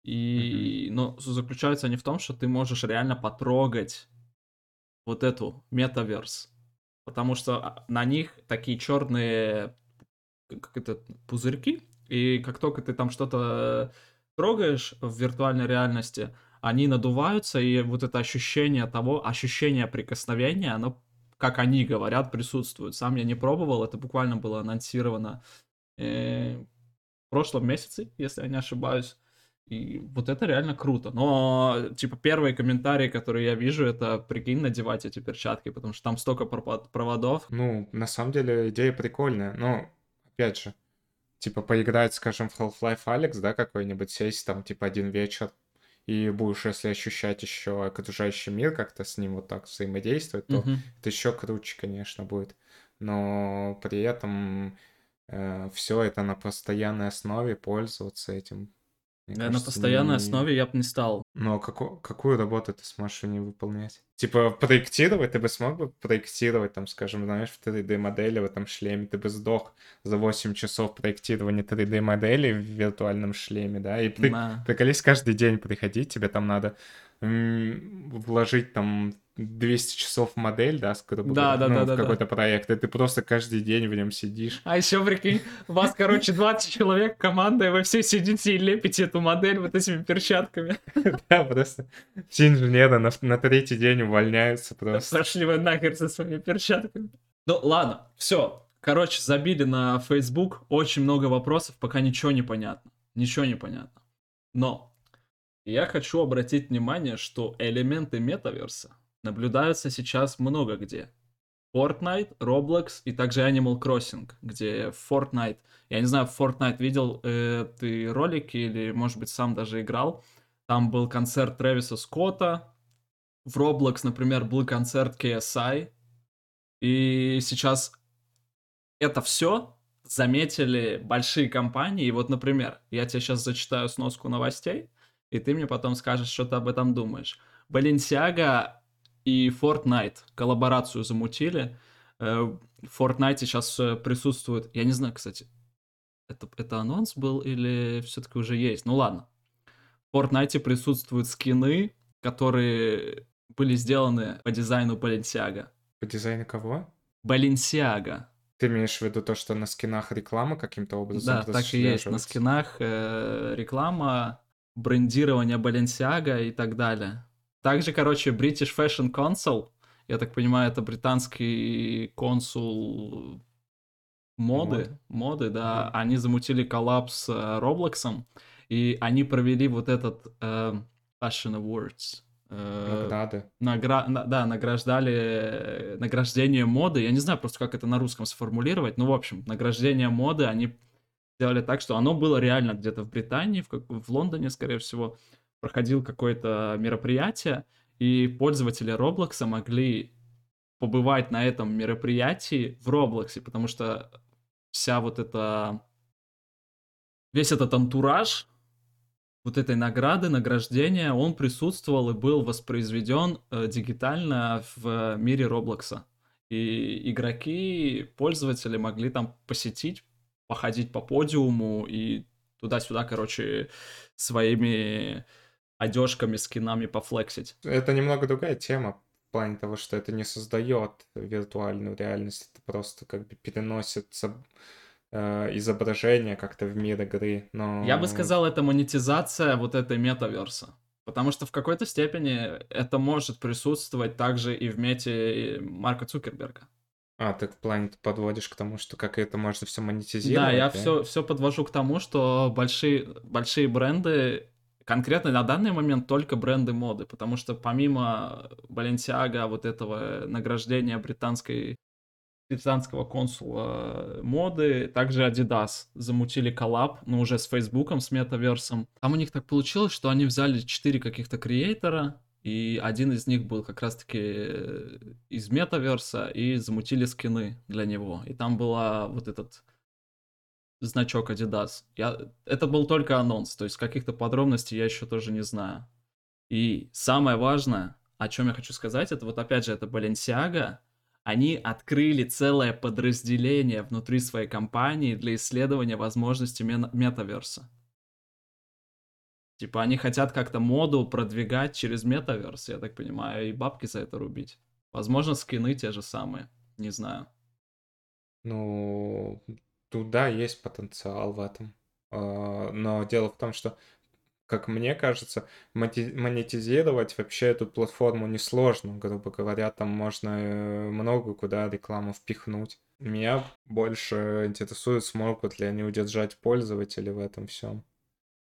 И, 0.04 0.88
но 0.90 1.16
заключаются 1.18 1.86
они 1.86 1.96
в 1.96 2.02
том, 2.02 2.18
что 2.18 2.34
ты 2.34 2.46
можешь 2.46 2.84
реально 2.84 3.16
потрогать 3.16 4.08
вот 5.06 5.22
эту 5.22 5.64
метаверс. 5.70 6.50
Потому 7.04 7.34
что 7.34 7.56
а, 7.56 7.84
на 7.88 8.04
них 8.04 8.38
такие 8.46 8.78
черные 8.78 9.74
как 10.48 10.76
это, 10.76 10.98
пузырьки, 11.26 11.82
и 12.08 12.38
как 12.38 12.58
только 12.58 12.82
ты 12.82 12.92
там 12.92 13.10
что-то 13.10 13.92
трогаешь 14.36 14.94
в 15.00 15.18
виртуальной 15.18 15.66
реальности, 15.66 16.34
они 16.60 16.86
надуваются, 16.86 17.60
и 17.60 17.82
вот 17.82 18.02
это 18.02 18.18
ощущение 18.18 18.86
того, 18.86 19.26
ощущение 19.26 19.86
прикосновения, 19.86 20.72
оно, 20.72 21.02
как 21.36 21.58
они 21.58 21.84
говорят, 21.84 22.30
присутствует. 22.30 22.94
Сам 22.94 23.16
я 23.16 23.24
не 23.24 23.34
пробовал, 23.34 23.84
это 23.84 23.96
буквально 23.96 24.36
было 24.36 24.60
анонсировано 24.60 25.42
э, 25.98 26.56
в 26.56 27.30
прошлом 27.30 27.66
месяце, 27.66 28.10
если 28.18 28.42
я 28.42 28.48
не 28.48 28.56
ошибаюсь. 28.56 29.16
И 29.66 29.98
вот 29.98 30.28
это 30.28 30.44
реально 30.44 30.74
круто. 30.74 31.10
Но, 31.10 31.88
типа, 31.96 32.16
первые 32.16 32.54
комментарии, 32.54 33.08
которые 33.08 33.46
я 33.46 33.54
вижу, 33.54 33.86
это, 33.86 34.18
прикинь, 34.18 34.60
надевать 34.60 35.06
эти 35.06 35.20
перчатки, 35.20 35.70
потому 35.70 35.94
что 35.94 36.04
там 36.04 36.18
столько 36.18 36.44
проводов. 36.44 37.46
Ну, 37.50 37.88
на 37.92 38.06
самом 38.06 38.32
деле, 38.32 38.68
идея 38.68 38.92
прикольная. 38.92 39.54
Но, 39.54 39.90
опять 40.26 40.58
же, 40.58 40.74
типа, 41.38 41.62
поиграть, 41.62 42.14
скажем, 42.14 42.48
в 42.48 42.60
Half-Life 42.60 43.04
Alex, 43.06 43.40
да, 43.40 43.54
какой-нибудь, 43.54 44.10
сесть 44.10 44.46
там, 44.46 44.62
типа, 44.64 44.86
один 44.86 45.10
вечер, 45.10 45.52
и 46.06 46.30
будешь, 46.30 46.66
если 46.66 46.88
ощущать 46.88 47.42
еще 47.42 47.84
окружающий 47.86 48.50
мир, 48.50 48.74
как-то 48.74 49.04
с 49.04 49.18
ним 49.18 49.36
вот 49.36 49.48
так 49.48 49.66
взаимодействовать, 49.66 50.48
то 50.48 50.66
Мгм. 50.66 50.82
это 51.00 51.08
еще 51.10 51.32
круче, 51.32 51.78
конечно, 51.80 52.24
будет. 52.24 52.56
Но 53.00 53.78
при 53.82 54.02
этом 54.02 54.78
все 55.72 56.02
это 56.02 56.22
на 56.22 56.34
постоянной 56.34 57.08
основе 57.08 57.56
пользоваться 57.56 58.32
этим 58.32 58.74
мне 59.26 59.36
Да, 59.36 59.44
на 59.44 59.52
кажется, 59.52 59.66
постоянной 59.66 60.10
не... 60.10 60.16
основе 60.16 60.54
я 60.54 60.66
бы 60.66 60.72
не 60.74 60.82
стал. 60.82 61.22
Но 61.34 61.58
како- 61.58 61.96
какую 61.96 62.36
работу 62.36 62.72
ты 62.74 62.84
сможешь 62.84 63.22
не 63.22 63.40
выполнять? 63.40 64.02
Типа 64.16 64.50
проектировать, 64.50 65.32
ты 65.32 65.38
бы 65.38 65.48
смог 65.48 65.76
бы 65.76 65.88
проектировать, 65.88 66.72
там, 66.74 66.86
скажем, 66.86 67.24
знаешь, 67.24 67.50
в 67.50 67.60
3D-модели 67.60 68.38
в 68.38 68.44
этом 68.44 68.66
шлеме, 68.66 69.06
ты 69.06 69.18
бы 69.18 69.28
сдох 69.28 69.74
за 70.04 70.18
8 70.18 70.54
часов 70.54 70.94
проектирования 70.94 71.62
3D-модели 71.62 72.52
в 72.52 72.58
виртуальном 72.58 73.32
шлеме, 73.32 73.80
да, 73.80 74.00
и 74.00 74.08
при... 74.08 74.28
Да. 74.28 74.62
приколись 74.66 75.02
каждый 75.02 75.34
день 75.34 75.58
приходить, 75.58 76.12
тебе 76.12 76.28
там 76.28 76.46
надо 76.46 76.76
вложить 77.20 78.72
там 78.72 79.14
200 79.36 79.96
часов 79.96 80.36
модель, 80.36 80.78
да, 80.78 80.94
грубо 81.08 81.34
Да, 81.34 81.56
говоря, 81.56 81.58
да, 81.58 81.68
ну, 81.68 81.74
да, 81.74 81.84
да, 81.86 81.96
да. 81.96 82.02
какой-то 82.02 82.26
проект, 82.26 82.70
и 82.70 82.76
ты 82.76 82.86
просто 82.86 83.22
каждый 83.22 83.60
день 83.60 83.88
в 83.88 83.94
нем 83.94 84.12
сидишь. 84.12 84.60
А 84.64 84.76
еще, 84.76 85.04
прикинь, 85.04 85.40
у 85.66 85.72
вас, 85.72 85.92
короче, 85.96 86.32
20 86.32 86.72
человек, 86.72 87.18
команда, 87.18 87.66
и 87.66 87.70
вы 87.70 87.82
все 87.82 88.02
сидите 88.02 88.54
и 88.54 88.58
лепите 88.58 89.04
эту 89.04 89.20
модель 89.20 89.58
вот 89.58 89.74
этими 89.74 90.02
перчатками. 90.02 90.78
Да, 91.28 91.44
просто 91.44 91.86
все 92.28 92.48
инженеры 92.48 92.98
на, 92.98 93.10
на 93.20 93.38
третий 93.38 93.76
день 93.76 94.02
увольняются 94.02 94.74
просто. 94.74 95.18
Пошли 95.18 95.44
вы 95.44 95.58
нахер 95.58 95.96
со 95.96 96.08
своими 96.08 96.38
перчатками. 96.38 97.08
Ну, 97.46 97.58
ладно, 97.62 98.06
все. 98.16 98.66
Короче, 98.80 99.20
забили 99.20 99.64
на 99.64 99.98
Facebook. 99.98 100.62
Очень 100.68 101.02
много 101.02 101.26
вопросов, 101.26 101.76
пока 101.80 102.00
ничего 102.00 102.30
не 102.30 102.42
понятно. 102.42 102.90
Ничего 103.14 103.44
не 103.44 103.54
понятно. 103.54 104.02
Но 104.52 104.94
я 105.64 105.86
хочу 105.86 106.20
обратить 106.20 106.68
внимание, 106.68 107.16
что 107.16 107.54
элементы 107.58 108.20
метаверса 108.20 108.94
наблюдаются 109.24 109.90
сейчас 109.90 110.38
много 110.38 110.76
где. 110.76 111.10
Fortnite, 111.74 112.36
Roblox 112.38 113.02
и 113.04 113.12
также 113.12 113.40
Animal 113.40 113.80
Crossing, 113.80 114.30
где 114.42 114.90
Fortnite, 114.90 115.58
я 115.90 116.00
не 116.00 116.06
знаю, 116.06 116.26
Fortnite 116.26 116.78
видел 116.78 117.20
э, 117.24 117.66
ты 117.78 118.12
ролики 118.12 118.56
или, 118.56 118.92
может 118.92 119.18
быть, 119.18 119.28
сам 119.28 119.54
даже 119.54 119.80
играл, 119.80 120.24
там 120.66 120.90
был 120.90 121.08
концерт 121.08 121.58
Трэвиса 121.58 121.96
Скотта, 121.96 122.72
в 123.44 123.56
Roblox, 123.58 124.00
например, 124.04 124.44
был 124.44 124.64
концерт 124.64 125.20
KSI, 125.20 125.90
и 126.80 127.38
сейчас 127.42 127.92
это 129.00 129.20
все 129.20 129.76
заметили 130.04 131.00
большие 131.02 131.48
компании, 131.48 132.06
и 132.06 132.12
вот, 132.12 132.28
например, 132.28 132.80
я 132.90 133.04
тебе 133.04 133.20
сейчас 133.20 133.42
зачитаю 133.42 133.88
сноску 133.88 134.28
новостей, 134.28 134.88
и 135.30 135.40
ты 135.40 135.54
мне 135.54 135.66
потом 135.66 135.96
скажешь, 135.96 136.28
что 136.28 136.44
ты 136.44 136.54
об 136.54 136.68
этом 136.68 136.94
думаешь. 136.94 137.40
Balenciaga 137.68 138.83
и 139.24 139.48
Fortnite 139.48 140.18
коллаборацию 140.34 141.04
замутили. 141.04 141.76
Э, 142.18 142.42
В 142.82 143.00
Fortnite 143.00 143.38
сейчас 143.38 143.78
э, 143.80 143.96
присутствует... 143.96 144.70
Я 144.74 144.84
не 144.84 144.92
знаю, 144.92 145.14
кстати, 145.14 145.46
это, 146.28 146.48
это 146.56 146.78
анонс 146.78 147.16
был 147.16 147.40
или 147.40 148.00
все-таки 148.02 148.38
уже 148.38 148.56
есть? 148.56 148.86
Ну 148.86 148.94
ладно. 148.94 149.28
В 150.12 150.16
Fortnite 150.16 150.60
присутствуют 150.60 151.26
скины, 151.26 151.94
которые 152.20 153.26
были 153.56 153.74
сделаны 153.74 154.40
по 154.44 154.50
дизайну 154.50 154.96
Balenciaga. 154.96 155.68
По 156.00 156.06
дизайну 156.06 156.44
кого? 156.44 156.92
Balenciaga. 157.26 158.26
Ты 158.58 158.66
имеешь 158.66 158.98
в 158.98 159.02
виду 159.02 159.22
то, 159.22 159.34
что 159.34 159.54
на 159.54 159.66
скинах 159.66 160.12
реклама 160.12 160.56
каким-то 160.56 160.96
образом 160.96 161.36
Да, 161.36 161.52
так 161.52 161.74
и 161.74 161.78
есть. 161.78 162.06
На 162.06 162.18
скинах 162.18 162.76
э, 162.78 163.54
реклама, 163.56 164.40
брендирование 164.76 165.58
Balenciaga 165.58 166.42
и 166.46 166.52
так 166.52 166.76
далее. 166.76 167.26
Также, 167.64 167.92
короче, 167.92 168.30
British 168.30 168.76
Fashion 168.76 169.10
Council, 169.10 169.70
я 170.06 170.18
так 170.18 170.34
понимаю, 170.34 170.70
это 170.70 170.82
британский 170.82 172.08
консул 172.14 173.40
моды, 174.36 174.76
Моды. 174.76 174.98
моды, 175.08 175.48
да, 175.50 175.86
Мгм. 175.86 175.90
они 176.00 176.16
замутили 176.18 176.62
коллапс 176.62 177.14
с 177.14 177.28
э, 177.30 177.58
Роблоксом, 177.60 178.26
и 178.68 178.98
они 179.00 179.24
провели 179.24 179.66
вот 179.68 179.88
этот 179.88 180.26
э, 180.42 180.74
Fashion 181.22 181.54
Awards. 181.56 182.22
э, 182.50 183.00
Награды. 183.02 183.44
награ... 183.60 184.06
на- 184.08 184.24
да, 184.24 184.44
награждали 184.44 185.14
э, 185.14 185.96
награждение 185.98 186.66
моды. 186.66 187.00
Я 187.02 187.12
не 187.12 187.18
знаю 187.18 187.38
просто, 187.38 187.58
как 187.58 187.74
это 187.74 187.86
на 187.86 187.98
русском 187.98 188.26
сформулировать. 188.26 188.98
Ну, 188.98 189.06
в 189.06 189.12
общем, 189.14 189.42
награждение 189.46 190.10
моды 190.10 190.44
они 190.44 190.76
сделали 191.40 191.62
так, 191.62 191.80
что 191.80 191.96
оно 191.96 192.12
было 192.12 192.36
реально 192.36 192.74
где-то 192.74 193.04
в 193.04 193.08
Британии, 193.08 193.62
в, 193.62 193.68
как- 193.68 193.88
в 193.88 194.10
Лондоне, 194.12 194.50
скорее 194.50 194.78
всего, 194.78 195.16
проходил 195.64 196.04
какое-то 196.04 196.76
мероприятие, 196.78 197.64
и 197.98 198.28
пользователи 198.28 198.90
Роблокса 198.90 199.46
могли 199.46 200.12
побывать 200.78 201.30
на 201.30 201.42
этом 201.42 201.72
мероприятии 201.72 202.76
в 202.82 202.90
Роблоксе, 202.90 203.40
потому 203.40 203.66
что 203.66 204.10
вся 204.72 205.00
вот 205.00 205.18
эта... 205.18 205.80
Весь 207.32 207.50
этот 207.50 207.72
антураж 207.72 208.46
вот 209.42 209.56
этой 209.56 209.74
награды, 209.74 210.28
награждения, 210.28 211.14
он 211.14 211.32
присутствовал 211.32 212.10
и 212.10 212.12
был 212.12 212.42
воспроизведен 212.42 213.38
э, 213.50 213.66
дигитально 213.66 214.62
в 214.76 215.16
мире 215.16 215.46
Роблокса. 215.46 216.04
И 216.50 217.10
игроки, 217.10 218.10
пользователи 218.18 218.76
могли 218.76 219.08
там 219.08 219.34
посетить, 219.46 220.04
походить 220.46 220.92
по 220.92 221.00
подиуму 221.00 221.86
и 221.88 222.26
туда-сюда, 222.60 223.04
короче, 223.04 223.70
своими 224.14 225.24
одежками, 225.84 226.36
скинами 226.36 226.86
пофлексить. 226.86 227.56
Это 227.64 227.92
немного 227.92 228.26
другая 228.26 228.54
тема 228.54 229.00
в 229.28 229.32
плане 229.32 229.56
того, 229.56 229.76
что 229.76 229.96
это 229.96 230.12
не 230.12 230.24
создает 230.24 230.90
виртуальную 231.14 231.96
реальность, 231.96 232.50
это 232.52 232.62
просто 232.64 233.04
как 233.06 233.26
бы 233.28 233.34
переносит 233.36 234.06
соб- 234.12 234.44
э, 235.12 235.50
изображение 235.56 236.36
как-то 236.36 236.66
в 236.66 236.76
мир 236.76 237.00
игры. 237.02 237.48
Но 237.52 237.84
Я 237.84 237.98
бы 237.98 238.06
сказал, 238.06 238.44
это 238.46 238.62
монетизация 238.62 239.56
вот 239.56 239.74
этой 239.74 239.98
метаверса. 239.98 240.74
Потому 241.04 241.32
что 241.32 241.44
в 241.46 241.50
какой-то 241.50 241.84
степени 241.84 242.34
это 242.70 242.98
может 242.98 243.38
присутствовать 243.38 244.16
также 244.16 244.56
и 244.56 244.68
в 244.70 244.78
мете 244.78 245.58
Марка 245.60 246.06
Цукерберга. 246.06 246.62
А, 247.18 247.32
ты 247.32 247.46
в 247.46 247.56
плане 247.58 247.90
подводишь 248.02 248.48
к 248.48 248.56
тому, 248.56 248.78
что 248.78 248.96
как 248.96 249.18
это 249.18 249.38
можно 249.38 249.66
все 249.66 249.82
монетизировать, 249.82 250.50
Да, 250.50 250.56
я 250.56 250.64
да? 250.64 250.70
все, 250.70 251.02
все 251.02 251.22
подвожу 251.22 251.64
к 251.64 251.70
тому, 251.70 252.00
что 252.00 252.52
большие, 252.56 253.04
большие 253.22 253.68
бренды, 253.68 254.48
конкретно 254.84 255.30
на 255.30 255.42
данный 255.42 255.72
момент 255.72 256.06
только 256.06 256.36
бренды 256.36 256.72
моды, 256.72 257.06
потому 257.06 257.36
что 257.36 257.54
помимо 257.54 258.50
Balenciaga, 258.68 259.46
вот 259.46 259.64
этого 259.64 260.26
награждения 260.26 260.98
британской 260.98 261.76
британского 262.48 263.04
консула 263.04 264.20
моды, 264.22 264.86
также 264.88 265.26
Adidas 265.26 265.86
замутили 265.94 266.50
коллаб, 266.50 267.00
ну 267.06 267.20
уже 267.20 267.38
с 267.38 267.46
Фейсбуком, 267.46 268.00
с 268.00 268.10
метаверсом. 268.10 268.86
Там 269.00 269.12
у 269.12 269.16
них 269.16 269.30
так 269.30 269.44
получилось, 269.46 269.92
что 269.92 270.10
они 270.10 270.26
взяли 270.26 270.60
четыре 270.60 271.00
каких-то 271.00 271.38
креатора, 271.38 272.20
и 272.42 272.78
один 272.82 273.12
из 273.12 273.26
них 273.26 273.46
был 273.46 273.64
как 273.64 273.80
раз-таки 273.80 274.18
э, 274.20 274.98
из 275.30 275.48
метаверса, 275.50 276.26
и 276.26 276.56
замутили 276.56 277.06
скины 277.06 277.56
для 277.68 277.86
него. 277.86 278.22
И 278.26 278.34
там 278.34 278.58
была 278.58 279.08
вот 279.08 279.28
этот 279.28 279.64
значок 280.86 281.30
Adidas. 281.30 281.84
Я... 281.96 282.32
Это 282.44 282.66
был 282.66 282.86
только 282.86 283.18
анонс, 283.18 283.56
то 283.56 283.64
есть 283.64 283.76
каких-то 283.76 284.12
подробностей 284.12 284.78
я 284.78 284.84
еще 284.84 285.06
тоже 285.06 285.32
не 285.32 285.42
знаю. 285.42 285.86
И 286.50 286.88
самое 286.92 287.36
важное, 287.36 287.96
о 288.18 288.28
чем 288.28 288.48
я 288.48 288.54
хочу 288.54 288.72
сказать, 288.72 289.12
это 289.12 289.26
вот 289.26 289.38
опять 289.38 289.64
же, 289.64 289.72
это 289.72 289.86
Balenciaga. 289.86 290.78
Они 291.22 291.56
открыли 291.56 292.24
целое 292.24 292.72
подразделение 292.72 293.82
внутри 293.82 294.20
своей 294.20 294.46
компании 294.46 295.14
для 295.14 295.34
исследования 295.36 295.96
возможностей 295.96 296.64
метаверса. 296.64 297.68
Типа 299.56 299.82
они 299.82 299.96
хотят 299.96 300.32
как-то 300.32 300.60
моду 300.60 301.06
продвигать 301.06 301.74
через 301.74 302.04
метаверс, 302.04 302.68
я 302.68 302.78
так 302.78 302.94
понимаю, 302.94 303.48
и 303.48 303.52
бабки 303.52 303.86
за 303.86 304.00
это 304.00 304.18
рубить. 304.18 304.58
Возможно, 304.92 305.34
скины 305.34 305.74
те 305.74 305.92
же 305.92 306.02
самые, 306.02 306.50
не 306.76 306.90
знаю. 306.90 307.26
Ну, 308.44 309.42
туда 309.94 310.26
есть 310.26 310.60
потенциал 310.60 311.32
в 311.32 311.38
этом. 311.38 311.72
А, 312.10 312.72
Но 312.72 313.04
дело 313.04 313.30
в 313.30 313.38
том, 313.38 313.52
что 313.52 313.78
как 314.46 314.66
мне 314.68 314.94
кажется, 314.94 315.48
монетизировать 315.72 317.16
вообще 317.16 317.46
эту 317.46 317.66
платформу 317.66 318.26
несложно, 318.26 318.98
грубо 318.98 319.30
говоря, 319.30 319.70
там 319.70 319.88
можно 319.88 320.28
э, 320.28 320.90
много 320.90 321.34
куда 321.34 321.68
рекламу 321.70 322.12
впихнуть. 322.12 322.80
Меня 322.98 323.44
больше 323.64 324.44
интересует, 324.46 325.04
смогут 325.04 325.58
ли 325.60 325.66
они 325.66 325.84
удержать 325.84 326.36
пользователей 326.38 327.12
в 327.12 327.20
этом 327.20 327.46
всем. 327.46 327.84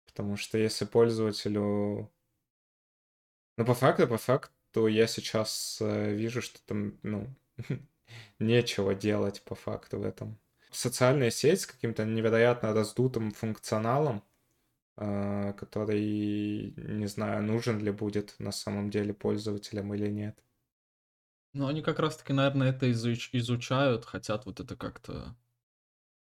Потому 0.07 0.37
что 0.37 0.57
если 0.57 0.85
пользователю... 0.85 2.11
Ну, 3.57 3.65
по 3.67 3.75
факту, 3.75 4.07
по 4.07 4.19
факту, 4.19 4.87
я 4.87 5.07
сейчас 5.09 5.79
э, 5.81 6.15
вижу, 6.15 6.41
что 6.43 6.61
там, 6.67 6.99
ну, 7.03 7.29
нечего 8.39 8.95
делать 8.95 9.43
по 9.43 9.55
факту 9.55 9.99
в 9.99 10.05
этом. 10.05 10.39
Социальная 10.75 11.31
сеть 11.31 11.63
с 11.63 11.67
каким-то 11.67 12.05
невероятно 12.05 12.75
раздутым 12.75 13.31
функционалом, 13.33 14.23
э, 14.99 15.55
который, 15.55 16.73
не 16.77 17.07
знаю, 17.09 17.43
нужен 17.45 17.81
ли 17.81 17.91
будет 17.93 18.37
на 18.41 18.53
самом 18.53 18.91
деле 18.91 19.15
пользователям 19.15 19.95
или 19.95 20.09
нет. 20.11 20.39
Ну, 21.55 21.67
они 21.69 21.81
как 21.81 22.01
раз-таки, 22.01 22.35
наверное, 22.35 22.69
это 22.71 22.91
изуч- 22.91 23.31
изучают, 23.33 24.05
хотят 24.05 24.45
вот 24.45 24.61
это 24.61 24.77
как-то 24.77 25.35